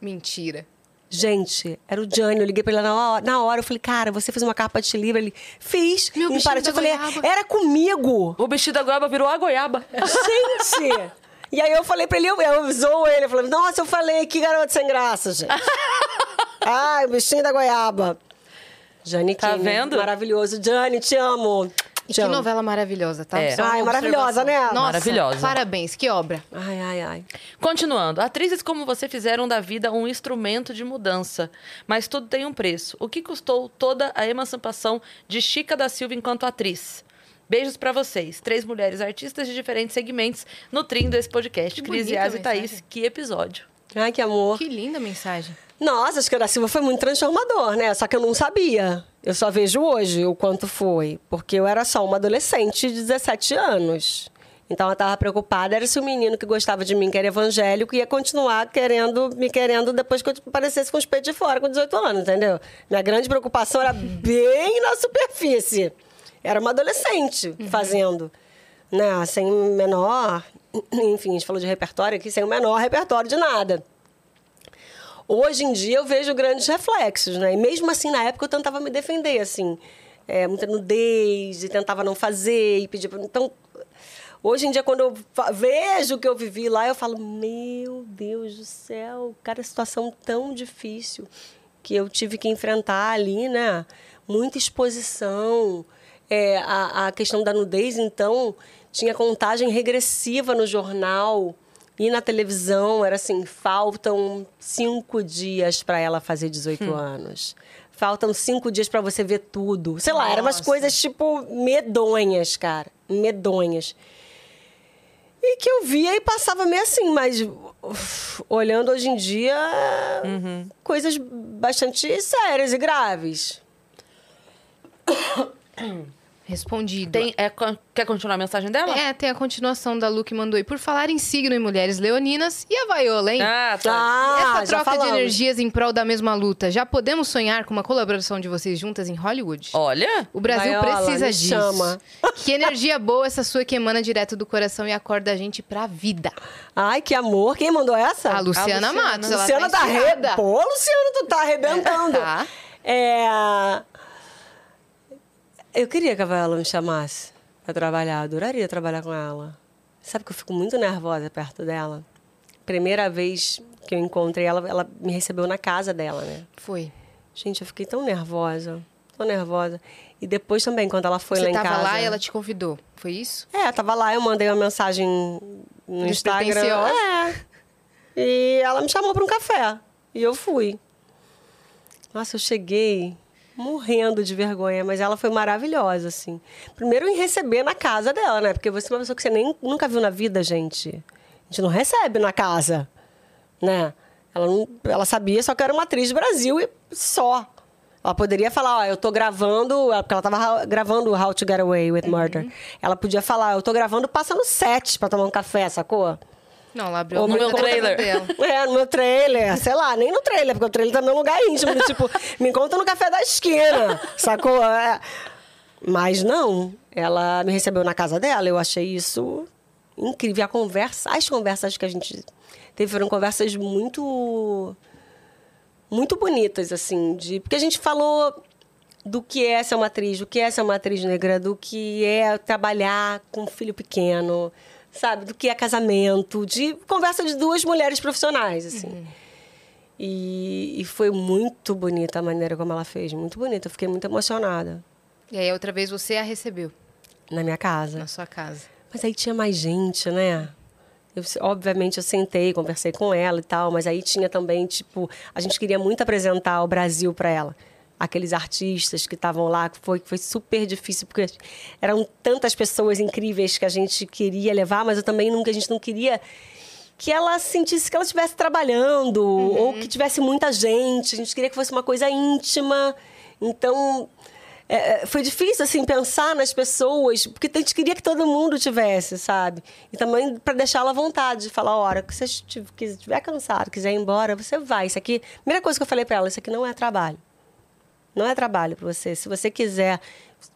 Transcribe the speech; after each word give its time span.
Mentira. 0.00 0.66
gente, 1.08 1.78
era 1.88 2.00
o 2.00 2.06
Johnny, 2.06 2.40
eu 2.40 2.44
liguei 2.44 2.62
pra 2.62 2.72
ele 2.74 2.82
na 2.82 2.94
hora, 2.94 3.24
na 3.24 3.42
hora 3.42 3.60
eu 3.60 3.64
falei, 3.64 3.78
cara, 3.78 4.12
você 4.12 4.30
fez 4.30 4.42
uma 4.42 4.52
capa 4.52 4.82
de 4.82 4.94
livro? 4.98 5.18
Ele, 5.18 5.32
fiz. 5.58 6.10
Meu 6.14 6.28
em 6.30 6.34
bichinho 6.34 6.44
Paraty. 6.44 6.64
da 6.64 6.70
Eu 6.70 6.74
falei, 6.74 6.96
goiaba. 6.96 7.26
era 7.26 7.44
comigo. 7.44 8.34
O 8.38 8.46
bichinho 8.46 8.74
da 8.74 8.82
goiaba 8.82 9.08
virou 9.08 9.26
a 9.28 9.36
goiaba. 9.38 9.82
Gente! 9.92 11.12
E 11.54 11.60
aí 11.60 11.72
eu 11.72 11.84
falei 11.84 12.06
pra 12.06 12.18
ele, 12.18 12.26
eu, 12.26 12.40
eu 12.42 12.72
zoou 12.72 13.06
ele, 13.06 13.26
eu 13.26 13.30
falei, 13.30 13.48
nossa, 13.48 13.80
eu 13.80 13.84
falei, 13.86 14.26
que 14.26 14.40
garoto 14.40 14.72
sem 14.72 14.86
graça, 14.86 15.32
gente. 15.32 15.50
Ai, 16.66 17.04
o 17.06 17.08
bichinho 17.10 17.42
da 17.42 17.52
goiaba. 17.52 18.18
Jane 19.04 19.34
Tá 19.34 19.56
vendo? 19.56 19.96
Maravilhoso. 19.96 20.60
Jane, 20.62 20.98
te 20.98 21.14
amo. 21.14 21.70
E 22.08 22.12
Te 22.12 22.16
que 22.16 22.20
amo. 22.22 22.32
novela 22.34 22.62
maravilhosa, 22.62 23.24
tá? 23.24 23.38
É. 23.40 23.52
Só 23.54 23.62
uma 23.62 23.70
Ai, 23.72 23.82
maravilhosa, 23.82 24.40
observação. 24.42 24.44
né? 24.44 24.74
Nossa, 24.74 24.92
Maravilhosa. 24.92 25.40
Parabéns, 25.40 25.94
que 25.96 26.08
obra. 26.10 26.42
Ai, 26.52 26.80
ai, 26.80 27.02
ai. 27.02 27.24
Continuando, 27.60 28.20
atrizes 28.20 28.60
como 28.62 28.84
você 28.84 29.08
fizeram 29.08 29.46
da 29.48 29.60
vida 29.60 29.92
um 29.92 30.06
instrumento 30.08 30.74
de 30.74 30.84
mudança, 30.84 31.50
mas 31.86 32.08
tudo 32.08 32.26
tem 32.26 32.44
um 32.44 32.52
preço. 32.52 32.96
O 33.00 33.08
que 33.08 33.22
custou 33.22 33.68
toda 33.68 34.10
a 34.14 34.26
emancipação 34.26 35.00
de 35.28 35.40
Chica 35.40 35.76
da 35.76 35.88
Silva 35.88 36.14
enquanto 36.14 36.44
atriz? 36.44 37.04
Beijos 37.48 37.76
pra 37.76 37.92
vocês, 37.92 38.40
três 38.40 38.64
mulheres 38.64 39.00
artistas 39.00 39.46
de 39.46 39.54
diferentes 39.54 39.92
segmentos, 39.94 40.46
nutrindo 40.72 41.16
esse 41.16 41.28
podcast. 41.28 41.80
Que 41.80 41.88
Cris 41.88 42.08
Yas 42.08 42.34
e 42.34 42.38
Thaís, 42.38 42.82
que 42.88 43.04
episódio. 43.04 43.66
Ai, 43.94 44.10
que 44.10 44.20
amor. 44.20 44.58
Que 44.58 44.68
linda 44.68 44.98
mensagem. 44.98 45.56
Nossa, 45.78 46.18
acho 46.18 46.28
que 46.28 46.36
a 46.36 46.38
da 46.38 46.48
Silva 46.48 46.68
foi 46.68 46.80
muito 46.80 47.00
transformador, 47.00 47.76
né? 47.76 47.92
Só 47.94 48.06
que 48.06 48.16
eu 48.16 48.20
não 48.20 48.32
sabia. 48.32 49.04
Eu 49.22 49.34
só 49.34 49.50
vejo 49.50 49.80
hoje 49.80 50.24
o 50.24 50.34
quanto 50.34 50.66
foi. 50.66 51.18
Porque 51.28 51.56
eu 51.56 51.66
era 51.66 51.84
só 51.84 52.04
uma 52.04 52.16
adolescente 52.16 52.88
de 52.88 52.94
17 53.02 53.54
anos. 53.54 54.30
Então 54.68 54.88
eu 54.88 54.96
tava 54.96 55.16
preocupada, 55.16 55.76
era 55.76 55.86
se 55.86 55.98
o 56.00 56.02
menino 56.02 56.38
que 56.38 56.46
gostava 56.46 56.84
de 56.84 56.94
mim, 56.94 57.10
que 57.10 57.18
era 57.18 57.26
evangélico, 57.26 57.94
ia 57.94 58.06
continuar 58.06 58.70
querendo, 58.70 59.30
me 59.36 59.50
querendo 59.50 59.92
depois 59.92 60.22
que 60.22 60.30
eu 60.30 60.34
aparecesse 60.46 60.90
com 60.90 60.96
os 60.96 61.04
peitos 61.04 61.30
de 61.30 61.36
fora 61.36 61.60
com 61.60 61.68
18 61.68 61.94
anos, 61.96 62.22
entendeu? 62.22 62.58
Minha 62.88 63.02
grande 63.02 63.28
preocupação 63.28 63.82
era 63.82 63.92
bem 63.92 64.80
na 64.80 64.96
superfície. 64.96 65.92
Era 66.44 66.60
uma 66.60 66.70
adolescente 66.70 67.56
fazendo. 67.70 68.30
Né? 68.92 69.24
Sem 69.26 69.46
o 69.46 69.74
menor. 69.74 70.44
Enfim, 70.92 71.30
a 71.30 71.32
gente 71.32 71.46
falou 71.46 71.58
de 71.58 71.66
repertório 71.66 72.16
aqui, 72.16 72.30
sem 72.30 72.44
o 72.44 72.46
menor 72.46 72.76
repertório 72.76 73.28
de 73.28 73.36
nada. 73.36 73.82
Hoje 75.26 75.64
em 75.64 75.72
dia 75.72 75.96
eu 75.96 76.04
vejo 76.04 76.34
grandes 76.34 76.66
reflexos, 76.66 77.38
né? 77.38 77.54
E 77.54 77.56
mesmo 77.56 77.90
assim, 77.90 78.10
na 78.10 78.24
época 78.24 78.44
eu 78.44 78.48
tentava 78.48 78.78
me 78.78 78.90
defender, 78.90 79.40
assim. 79.40 79.78
É, 80.28 80.46
muita 80.46 80.66
nudez, 80.66 81.64
e 81.64 81.68
tentava 81.68 82.04
não 82.04 82.14
fazer, 82.14 82.80
e 82.80 82.88
pedir 82.88 83.08
pra... 83.08 83.22
Então, 83.22 83.50
hoje 84.42 84.66
em 84.66 84.70
dia, 84.70 84.82
quando 84.82 85.00
eu 85.00 85.14
vejo 85.52 86.16
o 86.16 86.18
que 86.18 86.28
eu 86.28 86.36
vivi 86.36 86.68
lá, 86.68 86.86
eu 86.86 86.94
falo, 86.94 87.18
meu 87.18 88.04
Deus 88.06 88.56
do 88.56 88.64
céu, 88.64 89.34
cara, 89.42 89.62
situação 89.62 90.12
tão 90.24 90.52
difícil 90.52 91.26
que 91.82 91.94
eu 91.94 92.08
tive 92.08 92.36
que 92.36 92.48
enfrentar 92.48 93.12
ali, 93.12 93.48
né? 93.48 93.86
Muita 94.28 94.58
exposição. 94.58 95.84
É, 96.28 96.58
a, 96.58 97.08
a 97.08 97.12
questão 97.12 97.44
da 97.44 97.52
nudez, 97.52 97.98
então, 97.98 98.54
tinha 98.94 99.12
contagem 99.12 99.68
regressiva 99.68 100.54
no 100.54 100.66
jornal. 100.66 101.54
E 101.98 102.10
na 102.10 102.20
televisão 102.20 103.04
era 103.04 103.16
assim: 103.16 103.44
faltam 103.44 104.46
cinco 104.58 105.22
dias 105.22 105.82
para 105.82 105.98
ela 105.98 106.20
fazer 106.20 106.48
18 106.48 106.92
anos. 106.92 107.54
Faltam 107.90 108.34
cinco 108.34 108.70
dias 108.70 108.88
para 108.88 109.00
você 109.00 109.22
ver 109.22 109.38
tudo. 109.38 110.00
Sei 110.00 110.12
lá, 110.12 110.30
eram 110.30 110.42
umas 110.42 110.60
coisas 110.60 111.00
tipo 111.00 111.42
medonhas, 111.42 112.56
cara. 112.56 112.90
Medonhas. 113.08 113.94
E 115.40 115.56
que 115.58 115.70
eu 115.70 115.84
via 115.84 116.16
e 116.16 116.20
passava 116.20 116.64
meio 116.64 116.82
assim, 116.82 117.10
mas 117.12 117.46
uf, 117.82 118.42
olhando 118.48 118.90
hoje 118.90 119.08
em 119.08 119.14
dia, 119.14 119.54
coisas 120.82 121.16
bastante 121.18 122.20
sérias 122.22 122.72
e 122.72 122.78
graves. 122.78 123.62
Respondido. 126.46 127.12
Tem, 127.12 127.34
é, 127.38 127.50
quer 127.94 128.04
continuar 128.04 128.34
a 128.34 128.38
mensagem 128.38 128.70
dela? 128.70 128.94
É, 128.98 129.12
tem 129.14 129.30
a 129.30 129.34
continuação 129.34 129.98
da 129.98 130.08
Lu 130.08 130.22
que 130.22 130.34
mandou 130.34 130.56
aí. 130.58 130.64
Por 130.64 130.78
falar 130.78 131.08
em 131.08 131.18
signo 131.18 131.54
e 131.54 131.58
mulheres 131.58 131.98
leoninas, 131.98 132.66
e 132.68 132.76
a 132.76 132.86
Vaiola, 132.86 133.32
hein? 133.32 133.40
Ah, 133.42 133.78
tá. 133.82 133.90
Ah, 133.92 134.60
Essa 134.62 134.76
troca 134.76 134.98
de 134.98 135.08
energias 135.08 135.58
em 135.58 135.70
prol 135.70 135.92
da 135.92 136.04
mesma 136.04 136.34
luta, 136.34 136.70
já 136.70 136.84
podemos 136.84 137.28
sonhar 137.28 137.64
com 137.64 137.72
uma 137.72 137.82
colaboração 137.82 138.38
de 138.38 138.46
vocês 138.48 138.78
juntas 138.78 139.08
em 139.08 139.14
Hollywood? 139.14 139.70
Olha, 139.72 140.28
O 140.34 140.40
Brasil 140.40 140.72
Vaiola, 140.80 140.96
precisa 141.02 141.26
me 141.26 141.32
disso. 141.32 141.48
chama. 141.48 142.00
Que 142.36 142.52
energia 142.52 142.98
boa 142.98 143.26
essa 143.26 143.42
sua 143.42 143.64
que 143.64 143.74
emana 143.76 144.02
direto 144.02 144.36
do 144.36 144.44
coração 144.44 144.86
e 144.86 144.92
acorda 144.92 145.32
a 145.32 145.36
gente 145.36 145.62
pra 145.62 145.86
vida. 145.86 146.30
Ai, 146.76 147.00
que 147.00 147.14
amor. 147.14 147.56
Quem 147.56 147.70
mandou 147.70 147.96
essa? 147.96 148.30
A 148.32 148.40
Luciana, 148.40 148.88
Luciana. 148.88 148.92
Matos. 148.92 149.30
ela 149.30 149.40
Luciana 149.40 149.70
tá 149.70 149.78
tá 149.78 149.84
arrebentando. 149.84 150.36
Pô, 150.36 150.60
Luciana, 150.62 151.10
tu 151.14 151.26
tá 151.26 151.40
arrebentando. 151.40 152.18
Tá. 152.18 152.46
É... 152.84 153.82
Eu 155.74 155.88
queria 155.88 156.14
que 156.14 156.22
a 156.22 156.24
Viola 156.24 156.56
me 156.56 156.64
chamasse 156.64 157.32
pra 157.64 157.74
trabalhar. 157.74 158.20
Adoraria 158.20 158.68
trabalhar 158.68 159.02
com 159.02 159.12
ela. 159.12 159.58
Sabe 160.00 160.24
que 160.24 160.30
eu 160.30 160.36
fico 160.36 160.52
muito 160.52 160.78
nervosa 160.78 161.28
perto 161.28 161.64
dela? 161.64 162.04
Primeira 162.64 163.10
vez 163.10 163.60
que 163.88 163.96
eu 163.96 163.98
encontrei 163.98 164.44
ela, 164.44 164.68
ela 164.68 164.88
me 165.00 165.12
recebeu 165.12 165.48
na 165.48 165.58
casa 165.58 165.92
dela, 165.92 166.22
né? 166.22 166.46
Foi. 166.56 166.92
Gente, 167.34 167.60
eu 167.60 167.66
fiquei 167.66 167.84
tão 167.84 168.04
nervosa. 168.04 168.80
Tão 169.18 169.26
nervosa. 169.26 169.80
E 170.20 170.28
depois 170.28 170.62
também, 170.62 170.88
quando 170.88 171.06
ela 171.06 171.18
foi 171.18 171.38
Você 171.38 171.44
lá 171.44 171.50
em 171.50 171.52
tava 171.52 171.68
casa... 171.68 171.82
lá 171.82 172.00
e 172.00 172.04
ela 172.04 172.18
te 172.20 172.30
convidou. 172.30 172.78
Foi 172.94 173.10
isso? 173.10 173.48
É, 173.52 173.72
tava 173.72 173.94
lá, 173.94 174.14
eu 174.14 174.20
mandei 174.20 174.48
uma 174.48 174.56
mensagem 174.56 175.08
no 175.88 176.06
Instagram. 176.06 176.86
É. 176.86 177.34
E 178.16 178.60
ela 178.62 178.80
me 178.80 178.88
chamou 178.88 179.12
para 179.12 179.24
um 179.24 179.26
café. 179.26 179.76
E 180.14 180.22
eu 180.22 180.36
fui. 180.36 180.78
Nossa, 182.12 182.36
eu 182.36 182.40
cheguei 182.40 183.16
morrendo 183.56 184.22
de 184.24 184.34
vergonha, 184.34 184.84
mas 184.84 185.00
ela 185.00 185.16
foi 185.16 185.30
maravilhosa, 185.30 186.08
assim. 186.08 186.40
Primeiro 186.74 187.08
em 187.08 187.16
receber 187.16 187.62
na 187.62 187.74
casa 187.74 188.12
dela, 188.12 188.40
né? 188.40 188.52
Porque 188.52 188.70
você 188.70 188.92
é 188.92 188.94
uma 188.94 189.00
pessoa 189.00 189.14
que 189.16 189.22
você 189.22 189.30
nem, 189.30 189.54
nunca 189.62 189.86
viu 189.88 190.00
na 190.00 190.10
vida, 190.10 190.42
gente. 190.42 191.02
A 191.08 191.44
gente 191.52 191.62
não 191.62 191.68
recebe 191.68 192.18
na 192.18 192.32
casa, 192.32 192.88
né? 193.62 193.92
Ela, 194.34 194.46
não, 194.46 194.68
ela 194.84 195.04
sabia 195.04 195.42
só 195.42 195.54
que 195.54 195.62
era 195.62 195.72
uma 195.72 195.84
atriz 195.84 196.08
do 196.08 196.14
Brasil 196.16 196.58
e 196.60 196.68
só. 196.90 197.46
Ela 198.02 198.14
poderia 198.14 198.50
falar, 198.50 198.78
ó, 198.78 198.84
eu 198.84 198.96
tô 198.96 199.10
gravando, 199.12 199.74
porque 199.98 200.12
ela 200.12 200.22
tava 200.22 200.36
ra- 200.36 200.64
gravando 200.66 201.12
How 201.14 201.32
to 201.32 201.46
Get 201.48 201.60
Away 201.60 201.90
with 201.92 202.06
Murder. 202.06 202.52
Ela 202.82 202.96
podia 202.96 203.22
falar, 203.22 203.52
eu 203.54 203.62
tô 203.62 203.72
gravando 203.72 204.06
passando 204.08 204.44
sete 204.44 204.98
pra 204.98 205.08
tomar 205.08 205.24
um 205.24 205.30
café, 205.30 205.68
sacou? 205.68 206.18
Não, 206.74 206.86
ela 206.86 207.00
abriu 207.00 207.20
Ou 207.20 207.26
a 207.26 207.28
no 207.28 207.36
meu 207.36 207.52
trailer. 207.52 207.96
É, 208.42 208.66
no 208.66 208.72
meu 208.72 208.86
trailer, 208.86 209.56
sei 209.56 209.74
lá, 209.74 209.96
nem 209.96 210.10
no 210.10 210.20
trailer, 210.20 210.54
porque 210.54 210.66
o 210.66 210.70
trailer 210.70 210.92
também 210.92 211.10
é 211.10 211.12
um 211.12 211.16
lugar 211.16 211.40
íntimo. 211.44 211.74
tipo, 211.86 212.10
me 212.40 212.48
encontra 212.48 212.76
no 212.76 212.84
café 212.84 213.08
da 213.10 213.20
esquina, 213.20 214.00
sacou? 214.16 214.62
É. 214.64 215.00
Mas 215.86 216.22
não, 216.22 216.74
ela 216.90 217.44
me 217.44 217.52
recebeu 217.52 217.84
na 217.84 217.94
casa 217.94 218.18
dela, 218.18 218.48
eu 218.48 218.58
achei 218.58 218.84
isso 218.84 219.46
incrível. 219.96 220.44
A 220.44 220.48
conversa, 220.48 221.10
as 221.10 221.28
conversas 221.28 221.76
que 221.76 221.84
a 221.84 221.88
gente 221.88 222.24
teve 222.74 222.90
foram 222.90 223.08
conversas 223.08 223.54
muito. 223.54 224.76
muito 225.90 226.16
bonitas, 226.16 226.72
assim, 226.72 227.14
de, 227.14 227.38
porque 227.38 227.56
a 227.56 227.60
gente 227.60 227.78
falou 227.78 228.42
do 229.04 229.20
que 229.20 229.46
é 229.46 229.62
ser 229.62 229.74
uma 229.74 229.86
atriz, 229.86 230.18
do 230.18 230.26
que 230.26 230.40
é 230.40 230.50
ser 230.50 230.62
uma 230.62 230.76
atriz 230.76 231.04
negra, 231.04 231.38
do 231.38 231.54
que 231.54 232.04
é 232.04 232.38
trabalhar 232.38 233.22
com 233.30 233.42
um 233.42 233.46
filho 233.46 233.74
pequeno, 233.74 234.50
sabe? 234.94 235.24
Do 235.24 235.34
que 235.34 235.48
é 235.48 235.54
casamento, 235.54 236.46
de 236.46 236.74
conversa 236.86 237.24
de 237.24 237.34
duas 237.34 237.64
mulheres 237.64 238.00
profissionais, 238.00 238.64
assim. 238.64 239.06
E, 239.98 240.80
e 240.80 240.84
foi 240.84 241.10
muito 241.10 241.74
bonita 241.74 242.18
a 242.18 242.22
maneira 242.22 242.56
como 242.56 242.72
ela 242.72 242.84
fez, 242.84 243.12
muito 243.12 243.38
bonita. 243.38 243.68
Eu 243.68 243.70
fiquei 243.70 243.86
muito 243.86 244.04
emocionada 244.04 244.82
E 245.30 245.38
aí, 245.38 245.52
outra 245.52 245.70
vez, 245.72 245.90
você 245.90 246.16
a 246.16 246.22
recebeu 246.22 246.72
na 247.30 247.42
minha 247.42 247.56
casa. 247.56 247.98
na 247.98 248.06
sua 248.06 248.26
casa. 248.26 248.66
Mas 248.92 249.04
aí 249.04 249.14
tinha 249.14 249.34
mais 249.34 249.56
gente, 249.56 250.10
né? 250.10 250.48
Eu, 251.14 251.22
obviamente 251.40 251.96
eu 251.96 252.02
sentei, 252.02 252.52
conversei 252.52 252.90
com 252.90 253.14
ela 253.14 253.38
e 253.38 253.42
tal, 253.42 253.70
mas 253.70 253.86
aí 253.86 254.02
tinha 254.02 254.28
também, 254.28 254.66
tipo, 254.66 255.08
a 255.32 255.40
gente 255.40 255.58
queria 255.60 255.78
muito 255.78 256.02
apresentar 256.02 256.62
o 256.62 256.66
Brasil 256.66 257.14
para 257.14 257.28
ela. 257.28 257.56
Aqueles 258.04 258.32
artistas 258.32 259.06
que 259.06 259.14
estavam 259.14 259.48
lá, 259.48 259.70
foi, 259.82 260.00
foi 260.04 260.18
super 260.18 260.66
difícil, 260.66 261.06
porque 261.06 261.26
eram 261.80 262.06
tantas 262.22 262.54
pessoas 262.54 263.00
incríveis 263.00 263.58
que 263.58 263.64
a 263.64 263.68
gente 263.68 264.06
queria 264.06 264.52
levar, 264.52 264.84
mas 264.84 264.98
eu 264.98 265.02
também 265.02 265.30
nunca, 265.30 265.50
a 265.50 265.54
gente 265.54 265.70
não 265.70 265.78
queria 265.78 266.20
que 266.96 267.10
ela 267.12 267.38
sentisse 267.38 267.90
que 267.90 267.96
ela 267.96 268.04
estivesse 268.04 268.36
trabalhando 268.36 269.22
Uhum. 269.24 269.58
ou 269.58 269.72
que 269.74 269.88
tivesse 269.88 270.20
muita 270.20 270.52
gente. 270.52 271.14
A 271.14 271.18
gente 271.18 271.34
queria 271.34 271.50
que 271.50 271.56
fosse 271.56 271.72
uma 271.72 271.82
coisa 271.82 272.08
íntima. 272.08 272.94
Então, 273.40 274.08
é, 274.68 275.02
é, 275.02 275.06
foi 275.06 275.22
difícil, 275.22 275.64
assim, 275.64 275.84
pensar 275.84 276.34
nas 276.34 276.52
pessoas, 276.52 277.26
porque 277.26 277.50
a 277.52 277.58
gente 277.58 277.74
queria 277.74 277.94
que 277.94 278.02
todo 278.02 278.26
mundo 278.26 278.58
tivesse, 278.58 279.18
sabe? 279.18 279.62
E 279.92 279.96
também 279.96 280.38
para 280.38 280.54
deixá-la 280.54 280.90
à 280.90 280.94
vontade, 280.94 281.50
falar, 281.50 281.76
hora 281.76 282.02
que 282.02 282.14
você 282.14 282.24
estiver 282.24 283.20
cansado, 283.20 283.70
quiser 283.70 283.92
ir 283.92 283.96
embora, 283.96 284.34
você 284.34 284.58
vai. 284.58 284.86
Isso 284.86 284.96
aqui, 284.96 285.20
primeira 285.42 285.62
coisa 285.62 285.78
que 285.78 285.82
eu 285.82 285.86
falei 285.86 286.04
para 286.04 286.16
ela, 286.16 286.28
isso 286.28 286.38
aqui 286.38 286.50
não 286.50 286.64
é 286.64 286.72
trabalho. 286.72 287.18
Não 288.14 288.26
é 288.26 288.34
trabalho 288.34 288.76
para 288.76 288.92
você. 288.92 289.14
Se 289.16 289.28
você 289.28 289.50
quiser 289.50 290.00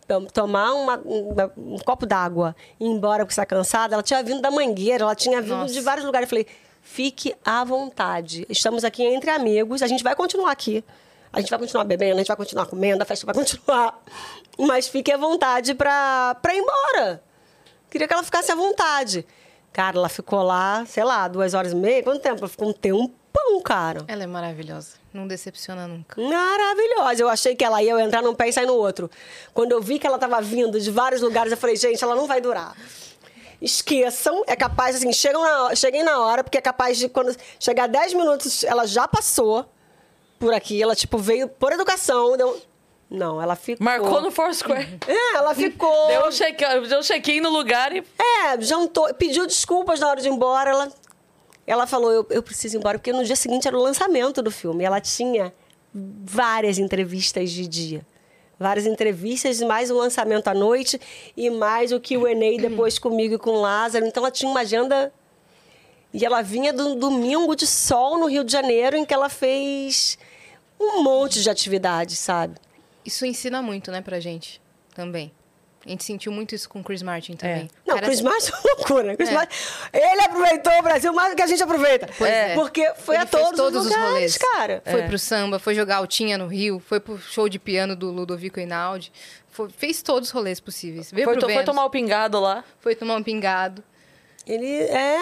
tom- 0.06 0.24
tomar 0.26 0.72
uma- 0.74 0.98
uma- 1.05 1.52
um 1.56 1.78
copo 1.78 2.06
d'água 2.06 2.55
e 2.78 2.85
ir 2.85 2.89
embora 2.89 3.24
porque 3.24 3.32
está 3.32 3.44
cansada, 3.47 3.94
ela 3.94 4.02
tinha 4.02 4.22
vindo 4.22 4.40
da 4.40 4.51
mangueira, 4.51 5.05
ela 5.05 5.14
tinha 5.14 5.40
vindo 5.43 5.56
Nossa. 5.56 5.72
de 5.74 5.80
vários 5.80 6.05
lugares. 6.06 6.26
Eu 6.26 6.30
falei, 6.30 6.47
fique 6.82 7.35
à 7.44 7.64
vontade. 7.64 8.47
Estamos 8.48 8.85
aqui 8.85 9.02
entre 9.02 9.30
amigos, 9.30 9.82
a 9.82 9.86
gente 9.86 10.05
vai 10.05 10.14
continuar 10.14 10.52
aqui. 10.52 10.85
A 11.32 11.40
gente 11.40 11.51
vai 11.51 11.59
continuar 11.59 11.85
bebendo, 11.85 12.14
a 12.14 12.18
gente 12.18 12.28
vai 12.28 12.36
continuar 12.36 12.64
comendo, 12.66 13.02
a 13.02 13.05
festa 13.06 13.26
vai 13.26 13.35
continuar. 13.35 14.02
Mas 14.59 14.89
fique 14.89 15.12
à 15.12 15.16
vontade 15.18 15.74
para 15.74 16.35
ir 16.47 16.59
embora. 16.59 17.22
Queria 17.90 18.06
que 18.09 18.14
ela 18.14 18.22
ficasse 18.22 18.51
à 18.51 18.55
vontade. 18.55 19.26
Cara, 19.72 19.98
ela 19.98 20.09
ficou 20.09 20.43
lá, 20.43 20.85
sei 20.86 21.05
lá, 21.05 21.28
duas 21.28 21.52
horas 21.55 21.72
e 21.72 21.76
meia. 21.76 22.02
Quanto 22.02 22.20
tempo? 22.22 22.39
Ela 22.39 22.48
ficou 22.48 22.68
um 22.68 22.72
tempão, 22.72 23.60
cara. 23.62 24.05
Ela 24.09 24.24
é 24.24 24.26
maravilhosa. 24.26 24.94
Não 25.18 25.26
decepciona 25.26 25.88
nunca. 25.88 26.20
Maravilhosa. 26.20 27.22
Eu 27.22 27.28
achei 27.28 27.56
que 27.56 27.64
ela 27.64 27.82
ia 27.82 28.00
entrar 28.00 28.22
num 28.22 28.34
pé 28.34 28.48
e 28.48 28.52
sair 28.52 28.66
no 28.66 28.74
outro. 28.74 29.10
Quando 29.52 29.72
eu 29.72 29.80
vi 29.82 29.98
que 29.98 30.06
ela 30.06 30.16
estava 30.16 30.40
vindo 30.40 30.78
de 30.80 30.90
vários 30.90 31.20
lugares, 31.20 31.50
eu 31.50 31.58
falei, 31.58 31.74
gente, 31.74 32.02
ela 32.02 32.14
não 32.14 32.26
vai 32.26 32.40
durar. 32.40 32.76
Esqueçam, 33.60 34.44
é 34.46 34.54
capaz, 34.54 34.94
assim, 34.96 35.12
chegam 35.12 35.42
na, 35.42 35.74
cheguem 35.74 36.04
na 36.04 36.20
hora, 36.20 36.44
porque 36.44 36.58
é 36.58 36.60
capaz 36.60 36.96
de, 36.96 37.08
quando 37.08 37.34
chegar 37.58 37.88
10 37.88 38.14
minutos, 38.14 38.62
ela 38.62 38.86
já 38.86 39.08
passou 39.08 39.66
por 40.38 40.54
aqui, 40.54 40.80
ela, 40.80 40.94
tipo, 40.94 41.18
veio 41.18 41.48
por 41.48 41.72
educação. 41.72 42.36
Deu... 42.36 42.60
Não, 43.10 43.42
ela 43.42 43.56
ficou. 43.56 43.84
Marcou 43.84 44.20
no 44.20 44.30
Foursquare. 44.30 45.00
É, 45.08 45.36
ela 45.36 45.52
ficou. 45.56 46.06
Deu 46.06 46.26
um 46.28 46.30
check- 46.30 46.62
um 46.96 47.02
check-in 47.02 47.40
no 47.40 47.50
lugar 47.50 47.92
e. 47.96 48.04
É, 48.16 48.60
jantou, 48.60 49.12
pediu 49.14 49.44
desculpas 49.46 49.98
na 49.98 50.08
hora 50.08 50.20
de 50.20 50.28
ir 50.28 50.30
embora. 50.30 50.70
Ela, 50.70 50.92
ela 51.70 51.86
falou: 51.86 52.10
eu, 52.10 52.26
eu 52.30 52.42
preciso 52.42 52.76
ir 52.76 52.78
embora, 52.78 52.98
porque 52.98 53.12
no 53.12 53.24
dia 53.24 53.36
seguinte 53.36 53.68
era 53.68 53.76
o 53.76 53.82
lançamento 53.82 54.40
do 54.40 54.50
filme. 54.50 54.82
E 54.82 54.86
ela 54.86 55.00
tinha 55.00 55.52
várias 55.92 56.78
entrevistas 56.78 57.50
de 57.50 57.68
dia. 57.68 58.06
Várias 58.58 58.86
entrevistas, 58.86 59.60
mais 59.60 59.90
um 59.90 59.98
lançamento 59.98 60.48
à 60.48 60.54
noite 60.54 61.00
e 61.36 61.48
mais 61.48 61.92
o 61.92 62.00
QA 62.00 62.34
depois 62.60 62.98
comigo 62.98 63.34
e 63.34 63.38
com 63.38 63.50
o 63.50 63.60
Lázaro. 63.60 64.06
Então 64.06 64.22
ela 64.22 64.30
tinha 64.30 64.50
uma 64.50 64.60
agenda. 64.60 65.12
E 66.12 66.24
ela 66.24 66.40
vinha 66.40 66.72
do 66.72 66.94
domingo 66.94 67.54
de 67.54 67.66
sol 67.66 68.18
no 68.18 68.26
Rio 68.26 68.42
de 68.42 68.50
Janeiro, 68.50 68.96
em 68.96 69.04
que 69.04 69.12
ela 69.12 69.28
fez 69.28 70.18
um 70.80 71.02
monte 71.02 71.42
de 71.42 71.50
atividades, 71.50 72.18
sabe? 72.18 72.56
Isso 73.04 73.26
ensina 73.26 73.60
muito, 73.60 73.90
né, 73.90 74.00
pra 74.00 74.18
gente 74.18 74.60
também. 74.94 75.30
A 75.89 75.90
gente 75.90 76.05
sentiu 76.05 76.31
muito 76.31 76.55
isso 76.55 76.69
com 76.69 76.81
o 76.81 76.85
Chris 76.85 77.02
Martin 77.02 77.32
também. 77.35 77.70
Não, 77.86 77.94
Cara, 77.94 78.06
Chris 78.06 78.20
Martin 78.20 78.51
é 78.52 78.55
uma 78.55 78.74
loucura. 78.77 79.16
Chris 79.16 79.28
É. 79.31 79.32
Martin, 79.32 79.56
ele 79.93 80.20
aproveitou 80.20 80.73
o 80.74 80.82
Brasil 80.82 81.12
mais 81.12 81.31
do 81.32 81.36
que 81.36 81.43
a 81.43 81.47
gente 81.47 81.62
aproveita. 81.62 82.09
Pois 82.19 82.31
é. 82.31 82.55
Porque 82.55 82.93
foi 82.98 83.16
Ele 83.16 83.23
a 83.24 83.27
todos, 83.27 83.56
todos 83.56 83.81
os 83.81 83.86
os 83.86 83.90
lugares, 83.93 84.12
rolês. 84.12 84.36
cara. 84.39 84.82
Foi 84.85 85.01
É. 85.01 85.06
pro 85.09 85.19
samba, 85.19 85.59
foi 85.59 85.74
jogar 85.74 85.97
altinha 85.97 86.36
no 86.39 86.47
Rio, 86.47 86.78
foi 86.78 87.01
pro 87.01 87.19
show 87.19 87.48
de 87.48 87.59
piano 87.59 87.97
do 87.97 88.10
Ludovico 88.10 88.60
Einaudi. 88.60 89.10
Foi- 89.51 89.70
fez 89.70 90.02
todos 90.02 90.28
os 90.28 90.32
rolês 90.32 90.60
possíveis. 90.60 91.10
Veio 91.10 91.24
Foi, 91.24 91.35
pro 91.35 91.47
to- 91.47 91.52
foi 91.52 91.65
tomar 91.65 91.85
o 91.85 91.90
pingado 91.90 92.39
lá. 92.39 92.62
foi 92.81 92.94
tomar 92.94 93.16
um 93.16 93.23
pingado. 93.23 93.82
Ele 94.47 94.66
é. 94.66 95.19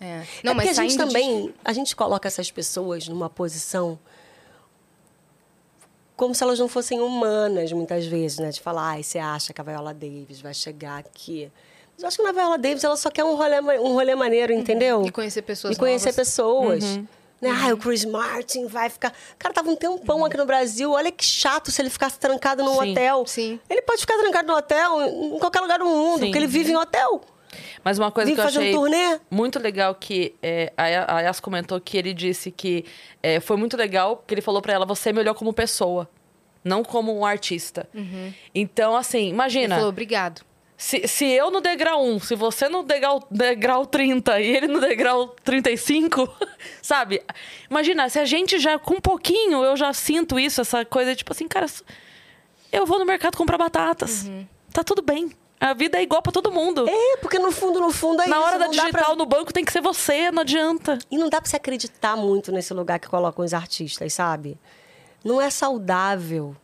É. 0.00 0.22
Não, 0.42 0.52
é 0.52 0.54
mas 0.54 0.66
a 0.78 0.82
gente 0.82 0.94
saindo 0.94 1.06
de- 1.06 1.12
também. 1.14 1.54
A 1.64 1.72
gente 1.72 1.94
coloca 1.94 2.26
essas 2.26 2.50
pessoas 2.50 3.06
numa 3.08 3.30
posição. 3.30 3.98
Como 6.16 6.34
se 6.34 6.42
elas 6.42 6.58
não 6.58 6.66
fossem 6.68 6.98
humanas, 7.00 7.70
muitas 7.72 8.06
vezes, 8.06 8.38
né? 8.38 8.50
De 8.50 8.60
falar, 8.60 8.90
ai, 8.90 9.02
você 9.02 9.18
acha 9.18 9.52
que 9.52 9.60
a 9.60 9.64
Viola 9.64 9.92
Davis 9.92 10.40
vai 10.40 10.54
chegar 10.54 10.98
aqui. 10.98 11.50
Mas 11.94 12.02
eu 12.02 12.08
acho 12.08 12.16
que 12.16 12.22
na 12.22 12.32
Viola 12.32 12.56
Davis 12.58 12.82
ela 12.84 12.96
só 12.96 13.10
quer 13.10 13.24
um 13.24 13.34
rolê, 13.36 13.60
um 13.78 13.92
rolê 13.92 14.14
maneiro, 14.14 14.52
entendeu? 14.52 15.04
E 15.06 15.10
conhecer 15.10 15.42
pessoas 15.42 15.76
E 15.76 15.78
conhecer 15.78 16.06
novas. 16.06 16.16
pessoas. 16.16 16.84
Né? 17.38 17.50
Ai, 17.50 17.70
o 17.72 17.76
Chris 17.76 18.04
Martin 18.06 18.66
vai 18.66 18.88
ficar. 18.88 19.12
Cara, 19.38 19.52
tava 19.52 19.68
um 19.70 19.76
tempão 19.76 20.24
aqui 20.24 20.38
no 20.38 20.46
Brasil. 20.46 20.92
Olha 20.92 21.12
que 21.12 21.22
chato 21.24 21.70
se 21.70 21.82
ele 21.82 21.90
ficasse 21.90 22.18
trancado 22.18 22.64
num 22.64 22.80
Sim. 22.80 22.92
hotel. 22.92 23.26
Sim. 23.26 23.60
Ele 23.68 23.82
pode 23.82 24.00
ficar 24.00 24.16
trancado 24.16 24.48
no 24.48 24.56
hotel 24.56 25.02
em 25.02 25.38
qualquer 25.38 25.60
lugar 25.60 25.78
do 25.78 25.84
mundo, 25.84 26.20
Sim. 26.20 26.24
porque 26.26 26.38
ele 26.38 26.46
vive 26.46 26.72
em 26.72 26.76
hotel. 26.76 27.20
Mas 27.84 27.98
uma 27.98 28.10
coisa 28.10 28.28
Vim 28.28 28.34
que 28.34 28.40
eu 28.40 28.44
fazer 28.44 28.58
um 28.58 28.62
achei 28.62 28.72
turnê? 28.74 29.20
muito 29.30 29.58
legal 29.58 29.94
que 29.94 30.34
é, 30.42 30.72
a 30.76 30.86
Ya- 30.86 31.06
a 31.08 31.20
Yas 31.20 31.40
comentou 31.40 31.80
que 31.80 31.96
ele 31.96 32.12
disse 32.14 32.50
que 32.50 32.84
é, 33.22 33.40
foi 33.40 33.56
muito 33.56 33.76
legal 33.76 34.22
que 34.26 34.34
ele 34.34 34.40
falou 34.42 34.60
pra 34.62 34.72
ela, 34.72 34.84
você 34.86 35.12
me 35.12 35.20
olhou 35.20 35.34
como 35.34 35.52
pessoa, 35.52 36.08
não 36.64 36.82
como 36.82 37.16
um 37.16 37.24
artista. 37.24 37.88
Então, 38.54 38.96
assim, 38.96 39.18
Ele 39.26 39.30
imagina, 39.30 39.74
falou, 39.76 39.90
obrigado. 39.90 40.42
se, 40.76 41.06
se 41.06 41.24
eu 41.24 41.50
no 41.50 41.60
degrau 41.60 42.04
1, 42.04 42.20
se 42.20 42.34
você 42.34 42.68
no 42.68 42.82
degrau, 42.82 43.22
degrau 43.30 43.86
30 43.86 44.40
e 44.40 44.46
ele 44.56 44.66
no 44.66 44.80
degrau 44.80 45.28
35, 45.44 46.28
sabe? 46.82 47.22
Imagina, 47.70 48.08
se 48.08 48.18
a 48.18 48.24
gente 48.24 48.58
já, 48.58 48.78
com 48.78 48.94
um 48.94 49.00
pouquinho, 49.00 49.62
eu 49.64 49.76
já 49.76 49.92
sinto 49.92 50.38
isso, 50.40 50.60
essa 50.60 50.84
coisa, 50.84 51.14
tipo 51.14 51.32
assim, 51.32 51.46
cara, 51.48 51.66
eu 52.72 52.84
vou 52.84 52.98
no 52.98 53.04
mercado 53.06 53.36
comprar 53.36 53.56
batatas. 53.56 54.28
Tá 54.72 54.82
tudo 54.84 55.00
bem. 55.00 55.30
A 55.58 55.72
vida 55.72 55.98
é 55.98 56.02
igual 56.02 56.20
pra 56.20 56.30
todo 56.32 56.52
mundo. 56.52 56.86
É, 56.88 57.16
porque 57.16 57.38
no 57.38 57.50
fundo, 57.50 57.80
no 57.80 57.90
fundo 57.90 58.20
é 58.22 58.26
Na 58.28 58.36
isso. 58.36 58.46
hora 58.46 58.58
da 58.58 58.66
digital 58.66 58.90
pra- 58.90 59.14
no 59.16 59.24
banco 59.26 59.52
tem 59.52 59.64
que 59.64 59.72
ser 59.72 59.80
você, 59.80 60.30
não 60.30 60.42
adianta. 60.42 60.98
E 61.10 61.16
não 61.16 61.28
dá 61.30 61.40
pra 61.40 61.48
se 61.48 61.56
acreditar 61.56 62.14
muito 62.16 62.52
nesse 62.52 62.74
lugar 62.74 62.98
que 62.98 63.08
colocam 63.08 63.44
os 63.44 63.54
artistas, 63.54 64.12
sabe? 64.12 64.58
Não 65.24 65.40
é 65.40 65.48
saudável. 65.48 66.54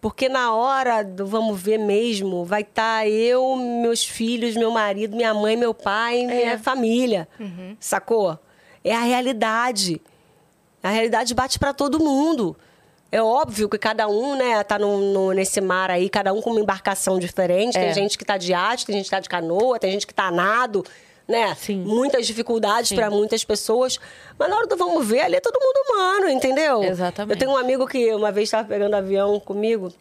Porque 0.00 0.28
na 0.28 0.52
hora 0.54 1.02
do 1.02 1.26
vamos 1.26 1.60
ver 1.60 1.78
mesmo, 1.78 2.44
vai 2.44 2.60
estar 2.60 3.08
eu, 3.08 3.56
meus 3.56 4.04
filhos, 4.04 4.54
meu 4.54 4.70
marido, 4.70 5.16
minha 5.16 5.32
mãe, 5.32 5.56
meu 5.56 5.72
pai, 5.72 6.26
minha 6.26 6.58
família. 6.58 7.26
Sacou? 7.80 8.38
É 8.84 8.94
a 8.94 9.00
realidade. 9.00 10.00
A 10.82 10.90
realidade 10.90 11.34
bate 11.34 11.58
pra 11.58 11.72
todo 11.72 11.98
mundo. 11.98 12.54
É 13.10 13.22
óbvio 13.22 13.68
que 13.68 13.78
cada 13.78 14.08
um, 14.08 14.36
né, 14.36 14.62
tá 14.64 14.78
num- 14.78 15.12
num- 15.12 15.30
nesse 15.30 15.60
mar 15.60 15.90
aí, 15.90 16.08
cada 16.10 16.32
um 16.32 16.42
com 16.42 16.50
uma 16.50 16.60
embarcação 16.60 17.18
diferente. 17.18 17.78
É. 17.78 17.84
Tem 17.84 17.94
gente 17.94 18.18
que 18.18 18.24
tá 18.24 18.36
de 18.36 18.52
arte, 18.52 18.84
tem 18.84 18.96
gente 18.96 19.04
que 19.04 19.10
tá 19.10 19.20
de 19.20 19.28
canoa, 19.28 19.78
tem 19.78 19.92
gente 19.92 20.06
que 20.06 20.12
tá 20.14 20.30
nado, 20.30 20.84
né? 21.26 21.54
Sim. 21.54 21.82
Muitas 21.84 22.26
dificuldades 22.26 22.92
para 22.92 23.08
muitas 23.08 23.44
pessoas. 23.44 23.98
Mas 24.38 24.50
na 24.50 24.56
hora 24.56 24.66
do 24.66 24.76
vamos 24.76 25.06
ver, 25.06 25.20
ali 25.20 25.36
é 25.36 25.40
todo 25.40 25.58
mundo 25.60 25.76
humano, 25.88 26.28
entendeu? 26.30 26.82
Exatamente. 26.82 27.32
Eu 27.34 27.38
tenho 27.38 27.52
um 27.52 27.56
amigo 27.56 27.86
que 27.86 28.12
uma 28.12 28.32
vez 28.32 28.48
estava 28.48 28.66
pegando 28.68 28.94
avião 28.94 29.38
comigo 29.40 29.92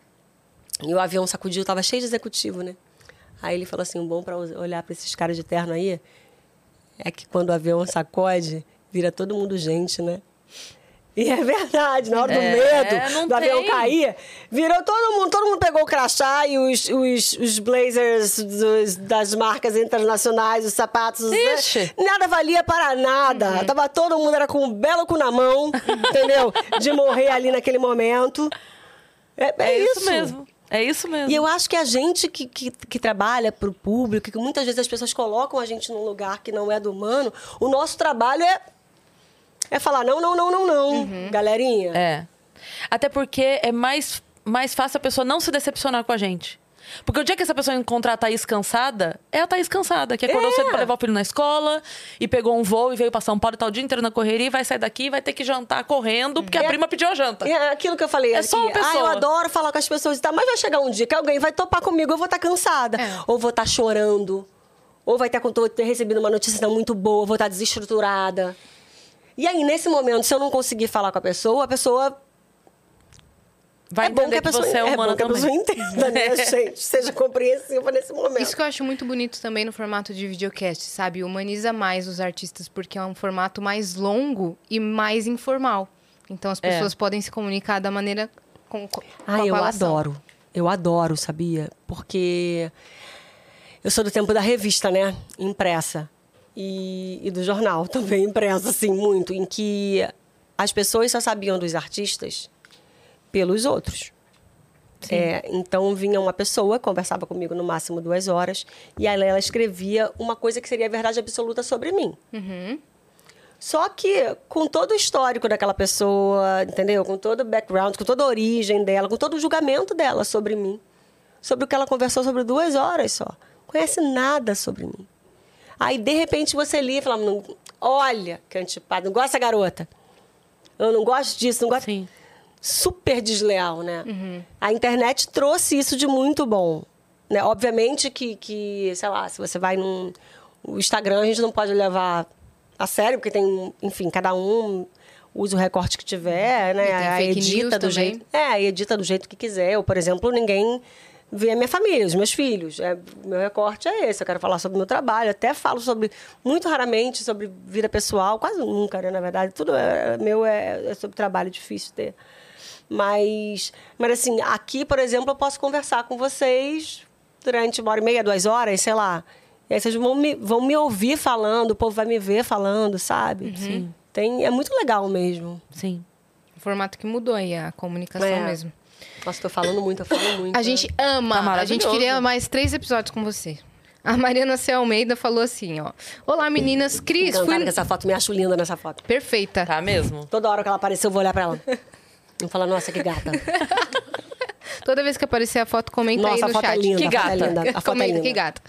e 0.84 0.94
o 0.94 1.00
avião 1.00 1.26
sacudiu, 1.28 1.64
tava 1.64 1.82
cheio 1.84 2.02
de 2.02 2.08
executivo, 2.08 2.62
né? 2.64 2.76
Aí 3.42 3.56
ele 3.56 3.66
falou 3.66 3.84
assim: 3.84 4.00
o 4.00 4.06
bom 4.06 4.24
para 4.24 4.36
olhar 4.36 4.82
para 4.84 4.94
esses 4.94 5.14
caras 5.14 5.36
de 5.38 5.44
terno 5.44 5.74
aí 5.74 6.00
é 6.98 7.12
que 7.12 7.28
quando 7.28 7.50
o 7.50 7.54
avião 7.54 7.86
sacode, 7.86 8.66
vira 8.92 9.12
todo 9.12 9.36
mundo 9.36 9.58
gente, 9.58 10.02
né? 10.02 10.22
E 11.16 11.30
é 11.32 11.38
verdade, 11.38 12.12
na 12.12 12.22
hora 12.24 12.34
do 12.34 12.40
É, 12.42 12.52
medo 12.52 13.28
do 13.30 13.36
avião 13.36 13.62
tem. 13.62 13.72
cair, 13.72 14.16
virou 14.52 14.84
todo 14.84 15.14
mundo, 15.14 15.30
todo 15.30 15.46
mundo 15.46 15.60
pegou 15.60 15.82
o 15.84 15.86
crachá 15.86 16.46
e 16.46 16.58
os, 16.58 16.90
os, 16.90 17.34
os 17.40 17.60
blazers 17.60 18.40
dos- 18.40 18.98
das 18.98 19.34
marcas 19.34 19.78
internacionais, 19.78 20.66
os 20.66 20.74
sapatos. 20.74 21.30
né? 21.32 21.38
Ixi. 21.56 21.94
Nada 21.98 22.28
valia 22.28 22.64
para 22.66 22.96
nada. 22.96 23.50
Uhum. 23.52 23.66
Tava 23.66 23.88
todo 23.88 24.18
mundo 24.20 24.36
era 24.36 24.46
com 24.46 24.64
um 24.66 24.74
belo 24.74 25.06
cu 25.06 25.18
na 25.18 25.32
mão, 25.32 25.72
entendeu? 26.10 26.52
De 26.82 26.92
morrer 26.92 27.30
ali 27.30 27.50
naquele 27.50 27.78
momento. 27.78 28.50
É, 29.38 29.54
é 29.58 29.70
É, 29.72 29.80
isso. 29.80 30.00
isso 30.02 30.10
mesmo. 30.12 30.48
É 30.70 30.84
isso 30.84 31.08
mesmo. 31.08 31.30
e 31.32 31.36
eu 31.36 31.46
acho 31.46 31.70
que 31.70 31.76
a 31.76 31.86
gente 31.86 32.28
que, 32.28 32.48
que, 32.48 32.72
que 32.72 33.00
trabalha 33.00 33.52
para 33.52 33.70
o 33.70 33.74
público, 33.74 34.32
que 34.32 34.38
muitas 34.38 34.66
vezes 34.66 34.80
as 34.80 34.88
pessoas 34.88 35.14
colocam 35.14 35.60
a 35.60 35.66
gente 35.66 35.92
num 35.92 36.04
lugar 36.04 36.42
que 36.42 36.52
não 36.52 36.72
é 36.72 36.80
do 36.80 36.92
humano, 36.92 37.32
o 37.60 37.70
nosso 37.70 37.96
trabalho 37.98 38.42
é, 38.44 38.60
é 39.72 39.80
falar 39.80 40.04
não, 40.04 40.20
não, 40.22 40.36
não, 40.36 40.52
não, 40.52 40.66
não, 40.68 41.32
galerinha. 41.32 41.92
É. 41.96 42.28
Até 42.90 43.10
porque 43.10 43.60
é 43.64 43.72
mais, 43.72 44.22
mais 44.44 44.74
fácil 44.74 44.98
a 44.98 45.02
pessoa 45.02 45.26
não 45.26 45.40
se 45.40 45.52
decepcionar 45.52 46.04
com 46.04 46.12
a 46.12 46.18
gente. 46.18 46.60
Porque 47.04 47.20
o 47.20 47.24
dia 47.24 47.36
que 47.36 47.42
essa 47.42 47.56
pessoa 47.56 47.76
encontrar 47.76 48.14
a 48.14 48.18
Thaís 48.18 48.46
cansada, 48.46 49.20
é 49.32 49.40
a 49.42 49.48
Thaís 49.48 49.68
cansada, 49.68 50.16
que 50.18 50.26
acordou 50.28 50.52
É. 50.52 50.54
cedo 50.54 50.70
pra 50.70 50.78
levar 50.78 50.94
o 50.94 50.98
filho 50.98 51.12
na 51.14 51.22
escola 51.22 51.82
e 52.20 52.28
pegou 52.28 52.56
um 52.56 52.62
voo 52.62 52.94
e 52.94 52.96
veio 52.96 53.10
pra 53.12 53.20
São 53.20 53.40
Paulo 53.40 53.56
e 53.56 53.58
tá 53.58 53.66
o 53.66 53.72
dia 53.72 53.82
inteiro 53.82 54.04
na 54.04 54.12
correria 54.12 54.46
e 54.46 54.50
vai 54.52 54.64
sair 54.64 54.78
daqui 54.78 55.06
e 55.06 55.10
vai 55.10 55.20
ter 55.20 55.34
que 55.34 55.44
jantar 55.44 55.84
correndo 55.86 56.44
porque 56.44 56.60
a 56.60 56.64
É. 56.64 56.68
prima 56.68 56.88
pediu 56.88 57.08
a 57.10 57.16
janta. 57.16 57.50
É 57.50 57.72
aquilo 57.72 57.98
que 57.98 58.04
eu 58.04 58.08
falei 58.08 58.34
É 58.34 58.38
aqui. 58.38 58.48
só 58.50 58.58
uma 58.58 58.68
Ah, 58.68 58.70
eu 58.70 58.74
pessoa. 58.84 59.12
adoro 59.14 59.50
falar 59.50 59.72
com 59.72 59.80
as 59.80 59.90
pessoas 59.90 60.20
e 60.20 60.22
tal, 60.22 60.32
mas 60.36 60.46
vai 60.46 60.58
chegar 60.58 60.80
um 60.80 60.92
dia 60.92 61.08
que 61.08 61.16
alguém 61.16 61.40
vai 61.40 61.52
topar 61.52 61.82
comigo, 61.82 62.12
eu 62.14 62.18
vou 62.18 62.26
estar 62.26 62.38
cansada. 62.38 63.02
É. 63.02 63.20
Ou 63.26 63.40
vou 63.40 63.50
estar 63.50 63.68
chorando. 63.68 64.48
Ou 65.04 65.18
vai 65.18 65.28
ter, 65.30 65.42
ter 65.76 65.84
recebido 65.86 66.20
uma 66.20 66.30
notícia 66.30 66.60
não 66.62 66.72
muito 66.72 66.94
boa, 66.94 67.26
vou 67.26 67.36
estar 67.36 67.48
desestruturada. 67.48 68.56
E 69.38 69.48
aí, 69.48 69.64
nesse 69.64 69.90
momento, 69.90 70.24
se 70.24 70.34
eu 70.34 70.40
não 70.40 70.50
conseguir 70.50 70.88
falar 70.88 71.12
com 71.12 71.18
a 71.18 71.22
pessoa, 71.22 71.66
a 71.66 71.68
pessoa 71.68 72.22
Vai 73.92 74.08
é 74.08 74.10
bom 74.10 74.24
entender 74.24 74.42
que 74.42 74.48
a 74.48 74.52
que 74.52 74.58
pessoa, 74.58 74.64
você 74.64 74.78
é 74.78 74.84
humana 74.84 75.12
bom 75.12 75.16
que 75.16 75.24
a 75.24 75.28
também. 75.28 75.42
pessoa 75.42 75.54
entenda, 75.54 76.12
né, 76.12 76.36
gente? 76.46 76.80
Seja 76.80 77.14
compreensiva 77.14 77.92
nesse 77.92 78.12
momento. 78.14 78.42
Isso 78.42 78.56
que 78.56 78.62
eu 78.62 78.66
acho 78.66 78.84
muito 78.84 79.06
bonito 79.06 79.40
também 79.42 79.64
no 79.64 79.72
formato 79.72 80.14
de 80.14 80.28
videocast, 80.28 80.82
sabe? 80.84 81.24
Humaniza 81.24 81.72
mais 81.72 82.08
os 82.08 82.20
artistas, 82.20 82.68
porque 82.68 82.98
é 82.98 83.06
um 83.06 83.14
formato 83.14 83.62
mais 83.62 83.96
longo 83.96 84.58
e 84.70 84.80
mais 84.80 85.28
informal. 85.28 85.88
Então 86.30 86.50
as 86.50 86.60
É. 86.64 86.70
pessoas 86.70 86.96
podem 86.96 87.22
se 87.22 87.30
comunicar 87.30 87.80
da 87.80 87.92
maneira 87.92 88.30
com, 88.68 88.88
com 88.88 89.02
Ah, 89.28 89.36
a 89.42 89.46
eu 89.46 89.54
adoro. 89.56 90.20
Eu 90.54 90.68
adoro, 90.68 91.16
sabia? 91.16 91.70
Porque 91.86 92.72
eu 93.84 93.92
sou 93.92 94.04
do 94.04 94.10
tempo 94.10 94.34
da 94.34 94.40
revista, 94.42 94.90
né? 94.90 95.16
Impressa. 95.38 96.10
E, 96.56 97.20
e 97.24 97.32
do 97.32 97.44
jornal 97.44 97.88
também 97.90 98.24
impresso, 98.24 98.70
assim, 98.70 98.92
muito. 98.92 99.34
Em 99.34 99.46
que 99.46 100.08
as 100.58 100.72
pessoas 100.72 101.12
só 101.12 101.20
sabiam 101.20 101.60
dos 101.60 101.76
artistas 101.76 102.50
pelos 103.32 103.66
outros. 103.66 104.14
É, 105.10 105.46
então 105.52 105.94
vinha 105.94 106.20
uma 106.20 106.34
pessoa, 106.34 106.80
conversava 106.80 107.26
comigo 107.28 107.54
no 107.54 107.64
máximo 107.64 108.02
duas 108.02 108.28
horas, 108.28 108.66
e 108.98 109.08
aí 109.08 109.22
ela 109.22 109.38
escrevia 109.38 110.12
uma 110.18 110.36
coisa 110.36 110.60
que 110.60 110.68
seria 110.68 110.88
a 110.88 110.90
verdade 110.90 111.20
absoluta 111.20 111.62
sobre 111.62 111.92
mim. 111.92 112.16
Só 113.60 113.88
que 113.90 114.36
com 114.50 114.68
todo 114.68 114.92
o 114.92 114.96
histórico 114.96 115.48
daquela 115.48 115.74
pessoa, 115.74 116.64
entendeu? 116.64 117.04
Com 117.06 117.18
todo 117.18 117.42
o 117.42 117.46
background, 117.46 117.96
com 117.96 118.04
toda 118.04 118.24
a 118.24 118.28
origem 118.28 118.84
dela, 118.84 119.08
com 119.08 119.18
todo 119.18 119.36
o 119.36 119.40
julgamento 119.40 119.94
dela 119.94 120.24
sobre 120.24 120.56
mim, 120.56 120.80
sobre 121.42 121.66
o 121.66 121.68
que 121.68 121.76
ela 121.76 121.88
conversou 121.88 122.24
sobre 122.24 122.44
duas 122.44 122.76
horas 122.76 123.12
só. 123.12 123.28
Conhece 123.68 124.02
nada 124.02 124.56
sobre 124.56 124.86
mim. 124.86 125.08
Aí, 125.80 125.98
de 125.98 126.14
repente, 126.14 126.56
você 126.56 126.82
lia 126.82 127.00
e 127.00 127.06
"Não, 127.06 127.44
olha, 127.82 128.42
que 128.50 128.58
antipado, 128.58 129.06
não 129.06 129.14
gosta 129.14 129.38
garota. 129.40 129.88
Eu 130.78 130.92
não 130.92 131.04
gosto 131.04 131.38
disso, 131.40 131.62
não 131.64 131.70
gosto... 131.70 131.86
Sim. 131.86 132.08
Super 132.62 133.22
desleal, 133.22 133.84
né? 133.84 134.04
A 134.60 134.74
internet 134.74 135.28
trouxe 135.30 135.78
isso 135.78 135.96
de 135.96 136.08
muito 136.08 136.46
bom. 136.46 136.84
Né? 137.30 137.44
Obviamente 137.44 138.10
que, 138.10 138.36
que, 138.36 138.92
sei 138.96 139.10
lá, 139.10 139.30
se 139.30 139.38
você 139.38 139.60
vai 139.60 139.78
num... 139.78 140.12
O 140.64 140.80
Instagram 140.80 141.22
a 141.22 141.26
gente 141.26 141.42
não 141.42 141.52
pode 141.52 141.74
levar 141.74 142.26
a 142.78 142.88
sério, 142.88 143.20
porque 143.20 143.30
tem, 143.30 143.72
enfim, 143.84 144.10
cada 144.10 144.34
um 144.34 144.88
usa 145.34 145.56
o 145.56 145.60
recorte 145.60 145.96
que 145.98 146.04
tiver, 146.04 146.74
né? 146.74 146.84
E 146.84 146.88
tem 146.88 147.08
A 147.08 147.22
edita 147.22 147.78
do 147.78 147.82
também. 147.82 147.92
jeito. 147.92 148.26
É, 148.34 148.62
edita 148.64 148.98
do 148.98 149.04
jeito 149.04 149.30
que 149.30 149.36
quiser. 149.36 149.74
Eu, 149.74 149.84
por 149.84 149.96
exemplo, 149.98 150.32
ninguém 150.32 150.82
vê 151.36 151.52
a 151.52 151.56
minha 151.56 151.68
família, 151.68 152.06
os 152.06 152.16
meus 152.16 152.32
filhos. 152.34 152.80
É, 152.80 152.98
meu 153.26 153.40
recorte 153.40 153.88
é 153.88 154.10
esse. 154.10 154.24
Eu 154.24 154.26
quero 154.28 154.40
falar 154.40 154.58
sobre 154.60 154.76
o 154.76 154.80
meu 154.80 154.86
trabalho. 154.88 155.30
Até 155.30 155.54
falo 155.54 155.80
sobre, 155.82 156.10
muito 156.44 156.68
raramente, 156.70 157.24
sobre 157.24 157.52
vida 157.66 157.90
pessoal. 157.90 158.40
Quase 158.40 158.58
nunca, 158.60 159.02
né? 159.02 159.12
Na 159.12 159.20
verdade, 159.20 159.54
tudo 159.54 159.76
é, 159.76 160.18
meu 160.18 160.46
é, 160.46 160.86
é 160.88 160.94
sobre 160.94 161.16
trabalho 161.16 161.50
difícil 161.52 161.94
ter. 161.94 162.16
Mas, 162.90 163.74
mas, 163.98 164.12
assim, 164.12 164.40
aqui, 164.42 164.86
por 164.86 165.00
exemplo, 165.00 165.32
eu 165.32 165.36
posso 165.36 165.60
conversar 165.60 166.04
com 166.08 166.18
vocês 166.18 167.04
durante 167.44 167.82
uma 167.82 167.92
hora 167.92 168.02
e 168.02 168.04
meia, 168.04 168.24
duas 168.24 168.46
horas, 168.46 168.80
sei 168.82 168.94
lá. 168.94 169.24
E 169.70 169.74
aí 169.74 169.80
vocês 169.82 169.96
vão 169.96 170.14
me, 170.16 170.36
vão 170.36 170.62
me 170.62 170.76
ouvir 170.78 171.18
falando, 171.18 171.72
o 171.72 171.76
povo 171.76 171.96
vai 171.96 172.06
me 172.06 172.20
ver 172.20 172.44
falando, 172.44 173.00
sabe? 173.00 173.58
Sim. 173.58 173.94
Tem, 174.14 174.46
é 174.46 174.50
muito 174.52 174.74
legal 174.76 175.08
mesmo. 175.10 175.60
Sim. 175.72 176.04
O 176.56 176.60
formato 176.60 176.98
que 176.98 177.06
mudou 177.08 177.34
aí, 177.34 177.56
a 177.56 177.72
comunicação 177.72 178.28
É. 178.28 178.46
mesmo. 178.46 178.72
Nossa, 179.26 179.42
tô 179.42 179.50
falando 179.50 179.82
muito, 179.82 180.02
eu 180.02 180.06
falo 180.06 180.38
muito. 180.40 180.56
A 180.58 180.62
gente 180.62 180.88
Tá 180.94 181.04
ama. 181.04 181.54
a 181.54 181.66
gente 181.66 181.88
queria 181.88 182.22
mais 182.22 182.48
três 182.48 182.74
episódios 182.74 183.12
com 183.12 183.24
você. 183.24 183.58
A 184.04 184.16
Mariana 184.16 184.56
C. 184.56 184.72
Almeida 184.72 185.16
falou 185.16 185.42
assim, 185.42 185.80
ó. 185.80 185.92
Olá, 186.28 186.48
meninas. 186.50 187.00
Cris, 187.00 187.36
fui... 187.40 187.64
essa 187.64 187.84
foto, 187.84 188.06
me 188.06 188.14
acho 188.14 188.32
linda 188.32 188.56
nessa 188.56 188.78
foto. 188.78 189.04
Perfeita. 189.04 189.66
Tá 189.66 189.82
mesmo? 189.82 190.28
Toda 190.28 190.48
hora 190.48 190.62
que 190.62 190.68
ela 190.70 190.76
aparecer, 190.76 191.08
eu 191.08 191.12
vou 191.12 191.22
olhar 191.22 191.34
pra 191.34 191.42
ela. 191.42 191.60
Vou 192.40 192.48
falar, 192.50 192.68
nossa, 192.68 192.92
que 192.92 193.02
gata. 193.02 193.32
Toda 194.86 195.02
vez 195.02 195.18
que 195.18 195.26
aparecer 195.26 195.60
a 195.60 195.66
foto, 195.66 195.92
comenta 195.92 196.22
Nossa, 196.22 196.36
aí 196.36 196.42
a 196.44 196.48
no 196.48 196.54
foto 196.54 196.66
é 196.66 196.68
chat. 196.70 196.82
linda, 196.82 197.00
que 197.00 197.06
a 197.08 197.22
foto 197.22 197.32
é 197.32 197.38
gata. 197.38 197.48
linda, 197.48 197.62
a 197.62 197.66
foto 197.66 197.78
é 197.78 197.82
comenta, 197.82 198.08
linda. 198.14 198.22
que 198.22 198.34
gata. 198.34 198.62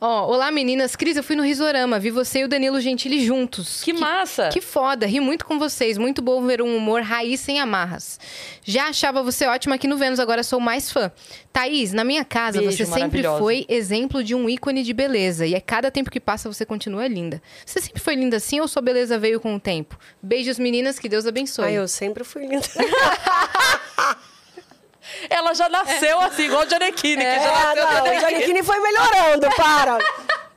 Ó, 0.00 0.26
olá 0.28 0.52
meninas. 0.52 0.94
Cris, 0.94 1.16
eu 1.16 1.24
fui 1.24 1.34
no 1.34 1.42
Risorama, 1.42 1.98
vi 1.98 2.10
você 2.10 2.40
e 2.40 2.44
o 2.44 2.48
Danilo 2.48 2.80
Gentili 2.80 3.24
juntos. 3.24 3.82
Que 3.82 3.92
massa! 3.92 4.48
Que 4.48 4.60
foda, 4.60 5.06
ri 5.06 5.18
muito 5.18 5.44
com 5.44 5.58
vocês. 5.58 5.98
Muito 5.98 6.22
bom 6.22 6.40
ver 6.46 6.62
um 6.62 6.76
humor 6.76 7.02
raiz 7.02 7.40
sem 7.40 7.58
amarras. 7.58 8.20
Já 8.62 8.88
achava 8.88 9.24
você 9.24 9.44
ótima 9.46 9.74
aqui 9.74 9.88
no 9.88 9.96
Vênus, 9.96 10.20
agora 10.20 10.44
sou 10.44 10.60
mais 10.60 10.92
fã. 10.92 11.10
Thaís, 11.52 11.92
na 11.92 12.04
minha 12.04 12.24
casa, 12.24 12.60
Beijo, 12.60 12.76
você 12.76 12.86
sempre 12.86 13.24
foi 13.24 13.66
exemplo 13.68 14.22
de 14.22 14.36
um 14.36 14.48
ícone 14.48 14.84
de 14.84 14.92
beleza. 14.92 15.44
E 15.44 15.56
a 15.56 15.60
cada 15.60 15.90
tempo 15.90 16.10
que 16.10 16.20
passa, 16.20 16.52
você 16.52 16.64
continua 16.64 17.08
linda. 17.08 17.42
Você 17.66 17.80
sempre 17.80 18.00
foi 18.00 18.14
linda 18.14 18.36
assim 18.36 18.60
ou 18.60 18.68
sua 18.68 18.80
beleza 18.80 19.18
veio 19.18 19.40
com 19.40 19.56
o 19.56 19.60
tempo? 19.60 19.98
Beijos, 20.22 20.60
meninas, 20.60 21.00
que 21.00 21.08
Deus 21.08 21.26
abençoe. 21.26 21.64
Ai, 21.64 21.74
eu 21.74 21.88
sempre 21.88 22.22
fui 22.22 22.46
linda. 22.46 22.66
Ela 25.30 25.54
já 25.54 25.68
nasceu 25.68 26.20
assim, 26.20 26.44
igual 26.44 26.64
o 26.64 26.68
Gianecchini, 26.68 27.22
que 27.24 27.34
já 27.34 27.40
É, 27.40 27.52
nasceu 27.52 27.82
não, 27.84 27.90
o 27.90 27.94
Gianecchini. 27.94 28.20
Giannichini 28.30 28.62
foi 28.62 28.80
melhorando, 28.80 29.48
para. 29.56 29.98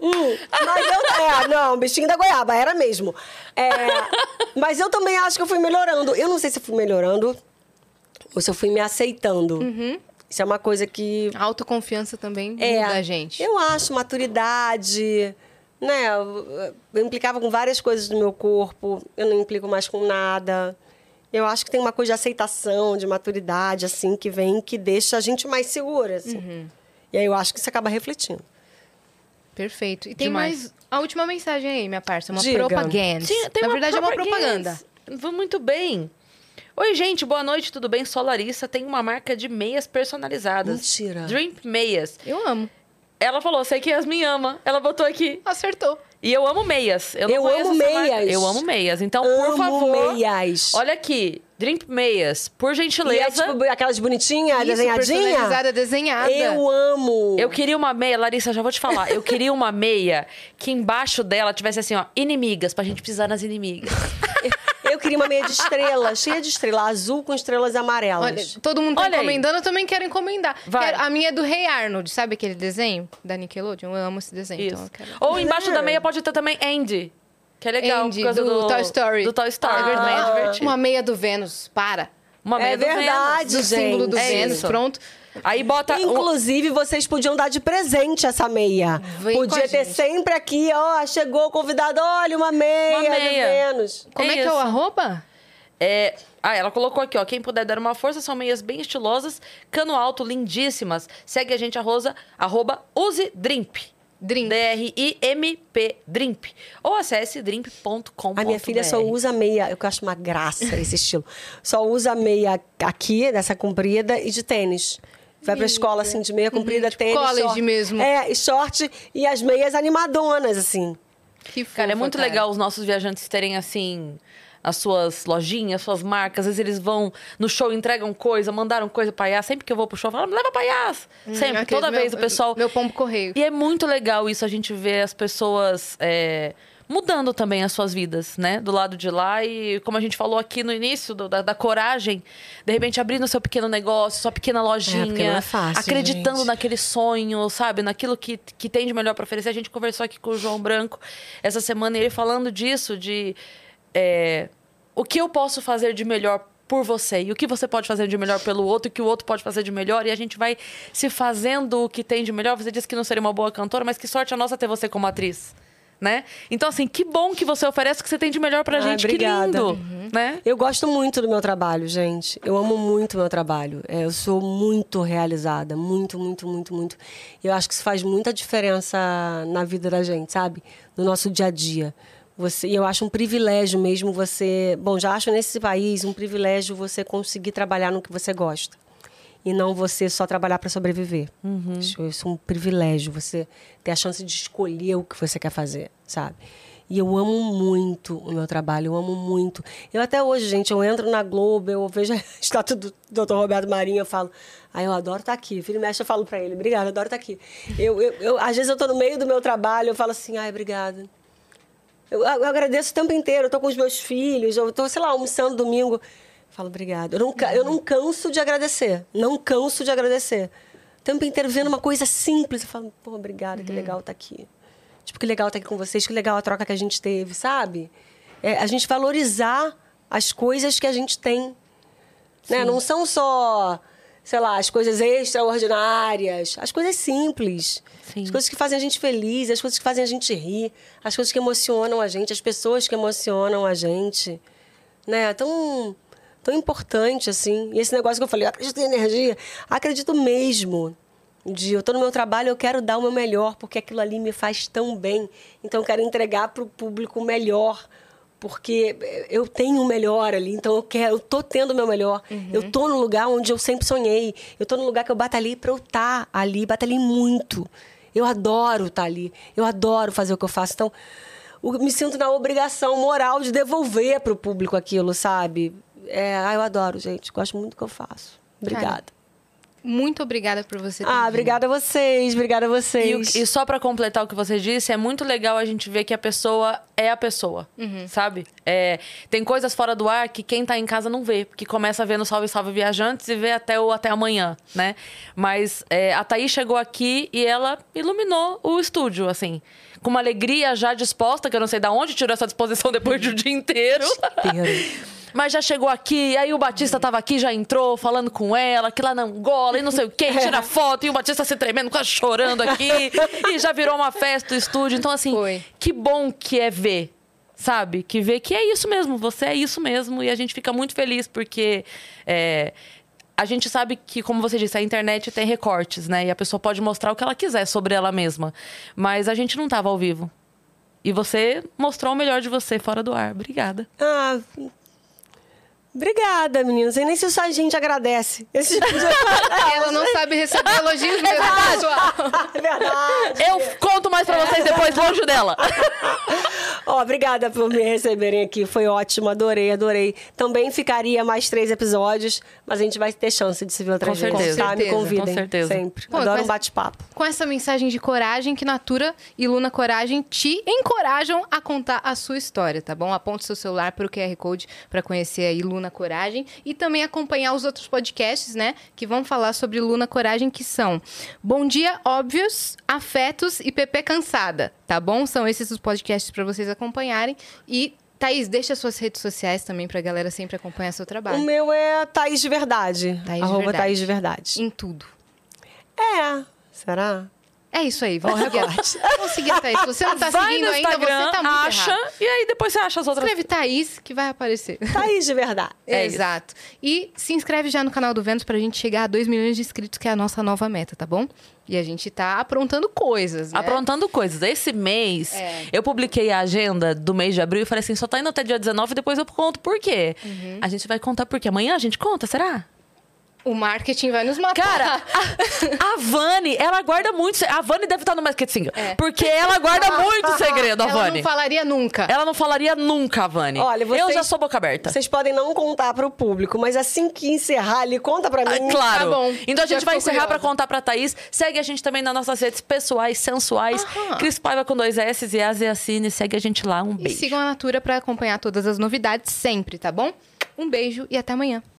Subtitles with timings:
[0.00, 1.24] Hum, mas eu.
[1.24, 3.12] É, não, bichinho da goiaba, era mesmo.
[3.56, 3.68] É,
[4.54, 6.14] mas eu também acho que eu fui melhorando.
[6.14, 7.36] Eu não sei se eu fui melhorando
[8.32, 9.58] ou se eu fui me aceitando.
[10.30, 11.32] Isso é uma coisa que.
[11.34, 13.42] A autoconfiança também É, muda a gente.
[13.42, 15.34] Eu acho maturidade,
[15.80, 16.06] né?
[16.14, 20.76] Eu, eu implicava com várias coisas do meu corpo, eu não implico mais com nada.
[21.32, 25.16] Eu acho que tem uma coisa de aceitação, de maturidade, assim, que vem que deixa
[25.16, 26.38] a gente mais segura, assim.
[26.38, 26.68] Uhum.
[27.12, 28.42] E aí eu acho que isso acaba refletindo.
[29.54, 30.08] Perfeito.
[30.08, 30.60] E tem Demais.
[30.60, 32.32] mais a última mensagem aí, minha parça.
[32.32, 32.58] Uma Diga.
[32.66, 33.24] propaganda.
[33.24, 34.80] Sim, tem Na uma verdade, é uma propaganda.
[35.18, 36.10] Vou Muito bem.
[36.76, 38.04] Oi, gente, boa noite, tudo bem?
[38.04, 40.76] Sou Larissa, tem uma marca de meias personalizadas.
[40.76, 41.22] Mentira.
[41.22, 42.20] Dream Meias.
[42.24, 42.70] Eu amo.
[43.18, 44.60] Ela falou, sei que Yasmin ama.
[44.64, 45.40] Ela botou aqui.
[45.44, 45.98] Acertou.
[46.20, 47.14] E eu amo meias.
[47.14, 48.16] Eu, não Eu conheço amo essa marca.
[48.16, 48.32] meias.
[48.34, 49.00] Eu amo meias.
[49.02, 50.12] Então, por Amo favor.
[50.14, 50.74] meias.
[50.74, 51.40] Olha aqui.
[51.58, 53.42] Dream Meias, por E é gentileza.
[53.48, 55.08] tipo aquelas bonitinhas, desenhadinhas.
[55.08, 56.30] personalizada, desenhada.
[56.30, 57.36] Eu amo.
[57.36, 59.10] Eu queria uma meia, Larissa, já vou te falar.
[59.10, 60.24] Eu queria uma meia
[60.56, 63.90] que embaixo dela tivesse assim, ó, inimigas, pra gente pisar nas inimigas.
[64.90, 68.24] Eu queria uma meia de estrela, cheia de estrela, azul com estrelas amarelas.
[68.54, 69.16] Olha, todo mundo tá Olha aí.
[69.16, 70.56] encomendando, eu também quero encomendar.
[70.66, 70.86] Vai.
[70.92, 73.90] Quero- a minha é do Rei Arnold, sabe aquele desenho da Nickelodeon?
[73.90, 75.10] Eu amo esse desenho, então quero.
[75.20, 75.74] Ou embaixo É.
[75.74, 77.12] da meia pode ter também Andy.
[77.60, 78.06] Que é legal.
[78.06, 79.24] Andy, por causa do, do, Toy Story.
[79.24, 80.26] Do Toy Story, É é verdade.
[80.36, 80.66] divertido.
[80.66, 82.08] Uma meia do Vênus, para.
[82.44, 83.50] Uma É meia do verdade.
[83.50, 83.52] Vênus.
[83.52, 84.16] Do símbolo do.
[84.16, 84.66] É Vênus, isso.
[84.66, 85.00] pronto.
[85.44, 85.94] Aí bota...
[85.96, 88.98] um- Inclusive, vocês podiam dar de presente essa meia.
[89.20, 89.94] Vem Podia ter gente.
[89.94, 93.20] sempre aqui, ó, chegou o convidado, olha, uma meia, Uma meia.
[93.20, 94.08] de Vênus.
[94.14, 95.24] Como é, que é o arroba?
[95.80, 96.14] É...
[96.42, 97.24] Ah, ela colocou aqui, ó.
[97.24, 101.08] Quem puder dar uma força, são meias bem estilosas, cano alto, lindíssimas.
[101.26, 103.76] Segue a gente, arroza, arroba use Drimp.
[104.20, 104.48] Drink.
[104.48, 106.44] D-R-I-M-P, Drimp.
[106.82, 108.34] Ou acesse drimp.com.
[108.36, 111.24] A minha filha só usa meia, eu acho uma graça esse estilo.
[111.62, 115.00] Só usa meia aqui, dessa comprida, e de tênis.
[115.42, 117.62] Vai pra escola, assim, de meia comprida, tênis, college short.
[117.62, 118.02] mesmo.
[118.02, 120.96] É, e short e as meias animadonas, assim.
[121.44, 122.28] Que Cara, é fofa, muito cara.
[122.28, 124.18] legal os nossos viajantes terem, assim,
[124.62, 126.40] as suas lojinhas, suas marcas.
[126.40, 129.46] Às vezes eles vão no show, entregam coisa, mandaram coisa pra Yas.
[129.46, 131.08] Sempre que eu vou pro show, falam, leva pra Yas.
[131.32, 132.54] Sempre, Aquele toda meu- vez o pessoal...
[132.56, 133.32] Meu pombo correio.
[133.36, 136.52] E é muito legal isso, a gente ver as pessoas é,
[136.88, 138.60] mudando também as suas vidas, né?
[138.60, 139.44] Do lado de lá.
[139.44, 142.22] E como a gente falou aqui no início do, da, da, coragem,
[142.64, 145.34] de repente abrindo seu pequeno negócio, sua pequena lojinha.
[145.34, 146.46] É, é fácil, acreditando gente.
[146.46, 147.82] naquele sonho, sabe?
[147.82, 149.50] Naquilo que, que tem de melhor para oferecer.
[149.50, 150.98] A gente conversou aqui com o João Branco
[151.42, 153.36] essa semana e ele falando disso, de
[153.92, 154.48] é,
[154.94, 158.06] o que eu posso fazer de melhor por você e o que você pode fazer
[158.06, 160.14] de melhor pelo outro e o que o outro pode fazer de melhor e a
[160.14, 160.56] gente vai
[160.92, 162.56] se fazendo o que tem de melhor.
[162.56, 164.88] Você disse que não seria uma boa cantora, mas que sorte a nossa ter você
[164.88, 165.54] como atriz.
[166.00, 166.22] Né?
[166.48, 169.04] Então, assim, que bom que você oferece o que você tem de melhor pra gente.
[169.04, 169.50] Obrigada.
[169.50, 170.08] Que lindo, uhum.
[170.12, 170.40] né?
[170.44, 172.38] Eu gosto muito do meu trabalho, gente.
[172.44, 173.82] Eu amo muito o meu trabalho.
[173.88, 175.76] É, eu sou muito realizada.
[175.76, 176.96] Muito, muito, muito, muito.
[177.42, 178.96] Eu acho que isso faz muita diferença
[179.48, 180.62] na vida da gente, sabe?
[180.96, 181.92] No nosso dia a dia.
[182.36, 184.78] Você, e eu acho um privilégio mesmo você.
[184.80, 188.76] Bom, já acho nesse país um privilégio você conseguir trabalhar no que você gosta.
[189.44, 191.30] E não você só trabalhar para sobreviver.
[191.42, 191.78] Uhum.
[191.78, 193.46] Isso, isso é um privilégio, você
[193.82, 196.36] ter a chance de escolher o que você quer fazer, sabe?
[196.90, 199.62] E eu amo muito o meu trabalho, eu amo muito.
[199.92, 203.34] Eu até hoje, gente, eu entro na Globo, eu vejo a estátua do Dr.
[203.34, 204.30] Roberto Marinho, eu falo,
[204.72, 205.60] ah, eu adoro estar tá aqui.
[205.60, 207.38] Filho mexe, eu falo para ele, obrigada, eu adoro estar tá aqui.
[207.78, 210.38] Eu, eu, eu, às vezes eu estou no meio do meu trabalho, eu falo assim,
[210.38, 211.04] ai, obrigada.
[212.10, 215.02] Eu, eu agradeço o tempo inteiro, eu tô com os meus filhos, eu tô, sei
[215.02, 216.00] lá, almoçando domingo.
[216.50, 217.16] Falo, obrigada.
[217.16, 219.06] Eu não, eu não canso de agradecer.
[219.14, 220.50] Não canso de agradecer.
[220.98, 222.62] O tempo inteiro vendo uma coisa simples.
[222.62, 224.48] Eu falo, pô, obrigada, que legal estar tá aqui.
[225.04, 227.00] Tipo, que legal estar tá aqui com vocês, que legal a troca que a gente
[227.00, 227.90] teve, sabe?
[228.42, 229.76] É, a gente valorizar
[230.10, 231.56] as coisas que a gente tem.
[232.48, 232.64] Né?
[232.64, 233.80] Não são só
[234.28, 237.82] sei lá, as coisas extraordinárias, as coisas simples.
[238.12, 238.24] Sim.
[238.24, 240.70] As coisas que fazem a gente feliz, as coisas que fazem a gente rir,
[241.02, 244.38] as coisas que emocionam a gente, as pessoas que emocionam a gente.
[245.06, 245.32] Né?
[245.32, 245.96] Tão,
[246.48, 247.70] tão importante, assim.
[247.74, 249.36] E esse negócio que eu falei, eu acredito em energia,
[249.68, 250.96] acredito mesmo.
[251.44, 254.18] De eu estou no meu trabalho, eu quero dar o meu melhor, porque aquilo ali
[254.18, 255.28] me faz tão bem.
[255.62, 257.86] Então, eu quero entregar para o público o melhor
[258.40, 258.96] porque
[259.28, 262.22] eu tenho o melhor ali, então eu quero, eu tô tendo o meu melhor.
[262.30, 262.50] Uhum.
[262.52, 264.32] Eu tô no lugar onde eu sempre sonhei.
[264.60, 267.68] Eu tô no lugar que eu batalhei para eu estar tá ali, batalhei muito.
[268.14, 269.32] Eu adoro estar tá ali.
[269.56, 270.74] Eu adoro fazer o que eu faço.
[270.74, 270.92] Então,
[271.62, 275.74] eu me sinto na obrigação moral de devolver para o público aquilo, sabe?
[276.08, 277.30] É, ah, eu adoro, gente.
[277.32, 278.40] Gosto muito do que eu faço.
[278.60, 278.88] Obrigada.
[278.88, 279.18] Cara,
[279.82, 281.28] muito obrigada por você ter Ah, vindo.
[281.28, 283.34] obrigada a vocês, obrigada a vocês.
[283.34, 286.04] E, e, só para completar o que você disse, é muito legal a gente ver
[286.04, 288.06] que a pessoa é a pessoa, uhum.
[288.08, 288.44] sabe?
[288.66, 288.98] É,
[289.30, 292.06] tem coisas fora do ar que quem tá em casa não vê, porque começa a
[292.06, 294.96] ver no Salve Salve Viajantes e vê até o até amanhã, né?
[295.34, 299.62] Mas é, a Thaís chegou aqui e ela iluminou o estúdio, assim
[300.00, 303.20] com uma alegria já disposta, que eu não sei de onde tirou essa disposição depois
[303.20, 304.04] do dia inteiro.
[305.32, 309.02] Mas já chegou aqui, aí o Batista tava aqui, já entrou falando com ela, que
[309.02, 311.90] lá não gola e não sei o quê, tira foto, e o Batista se tremendo,
[311.90, 312.90] quase chorando aqui.
[313.52, 314.98] e já virou uma festa o estúdio.
[314.98, 315.64] Então, assim, Foi.
[315.78, 317.14] que bom que é ver
[317.54, 318.04] sabe?
[318.04, 320.22] Que vê que é isso mesmo, você é isso mesmo.
[320.22, 321.84] E a gente fica muito feliz porque
[322.24, 322.72] é,
[323.38, 326.26] a gente sabe que, como você disse, a internet tem recortes, né?
[326.26, 328.52] E a pessoa pode mostrar o que ela quiser sobre ela mesma.
[328.96, 330.28] Mas a gente não estava ao vivo.
[331.04, 333.30] E você mostrou o melhor de você fora do ar.
[333.30, 333.88] Obrigada.
[333.98, 334.40] Ah,
[335.98, 336.96] Obrigada, meninas.
[336.96, 338.46] E nem se só a gente agradece.
[338.54, 339.04] Esse tipo de...
[339.74, 342.14] Ela não sabe receber elogios mesmo, é pessoal.
[342.54, 343.42] É verdade.
[343.48, 345.56] Eu conto mais pra vocês depois, longe dela.
[346.86, 348.64] Ó, oh, obrigada por me receberem aqui.
[348.64, 350.14] Foi ótimo, adorei, adorei.
[350.36, 354.08] Também ficaria mais três episódios, mas a gente vai ter chance de se ver outra
[354.08, 354.34] com vez.
[354.34, 354.58] Certeza.
[354.58, 354.76] Tá?
[354.76, 355.26] Me convidem.
[355.26, 355.74] Com certeza.
[355.74, 356.06] Sempre.
[356.08, 357.04] Pô, Adoro um bate-papo.
[357.14, 362.14] Com essa mensagem de coragem que Natura e Luna Coragem te encorajam a contar a
[362.14, 363.12] sua história, tá bom?
[363.12, 367.02] Aponte seu celular para o QR Code para conhecer aí Luna Luna Coragem e também
[367.02, 371.00] acompanhar os outros podcasts, né, que vão falar sobre Luna Coragem, que são
[371.42, 375.26] Bom Dia Óbvios, Afetos e PP Cansada, tá bom?
[375.26, 377.36] São esses os podcasts para vocês acompanharem
[377.66, 381.38] e Thaís, deixa suas redes sociais também pra galera sempre acompanhar seu trabalho.
[381.38, 383.22] O meu é Thaís de Verdade.
[383.24, 383.84] Thaís Arroba de Verdade.
[383.84, 384.62] Thaís de Verdade.
[384.62, 385.06] Em tudo.
[385.96, 386.44] É.
[386.72, 387.26] Será?
[387.70, 388.60] É isso aí, vamos seguir.
[389.18, 389.78] vamos seguir a Thaís.
[389.80, 392.12] Se você não tá vai seguindo ainda, Instagram, você tá muito acha, errado.
[392.20, 393.24] e aí depois você acha as outras.
[393.28, 394.78] Escreve Thaís que vai aparecer.
[394.92, 395.70] Thaís de Verdade.
[395.86, 396.54] É Exato.
[396.82, 399.62] E se inscreve já no canal do Vênus pra gente chegar a 2 milhões de
[399.62, 401.26] inscritos, que é a nossa nova meta, tá bom?
[401.66, 403.58] E a gente tá aprontando coisas, né?
[403.60, 404.40] Aprontando coisas.
[404.42, 405.66] Esse mês, É.
[405.72, 408.42] eu publiquei a agenda do mês de abril e falei assim: só tá indo até
[408.42, 410.16] dia 19 e depois eu conto por quê.
[410.24, 410.58] Uhum.
[410.62, 411.48] A gente vai contar por quê.
[411.48, 412.64] Amanhã a gente conta, será?
[413.44, 414.62] O marketing vai nos matar.
[414.62, 417.42] Cara, a, a Vani, ela guarda muito.
[417.48, 418.66] A Vani deve estar no marketing.
[418.74, 418.94] É.
[418.94, 421.22] Porque ela guarda muito segredo, a ela Vani.
[421.22, 422.06] não falaria nunca.
[422.10, 423.58] Ela não falaria nunca, a Vani.
[423.60, 424.90] Olha, Eu vocês- já sou boca aberta.
[424.90, 428.68] Vocês podem não contar para o público, mas assim que encerrar ali, conta para mim.
[428.68, 429.10] Ah, Claro.
[429.10, 429.32] Tá bom.
[429.46, 430.48] Então a gente Já vai encerrar pra curiosa.
[430.48, 431.16] contar pra Thaís.
[431.30, 433.82] Segue a gente também nas nossas redes pessoais, sensuais.
[433.96, 434.18] Aham.
[434.18, 436.10] Cris Paiva com dois S e a Zeacine.
[436.10, 436.82] Segue a gente lá.
[436.82, 437.18] Um E beijo.
[437.18, 440.12] sigam a Natura pra acompanhar todas as novidades sempre, tá bom?
[440.56, 441.62] Um beijo e até amanhã.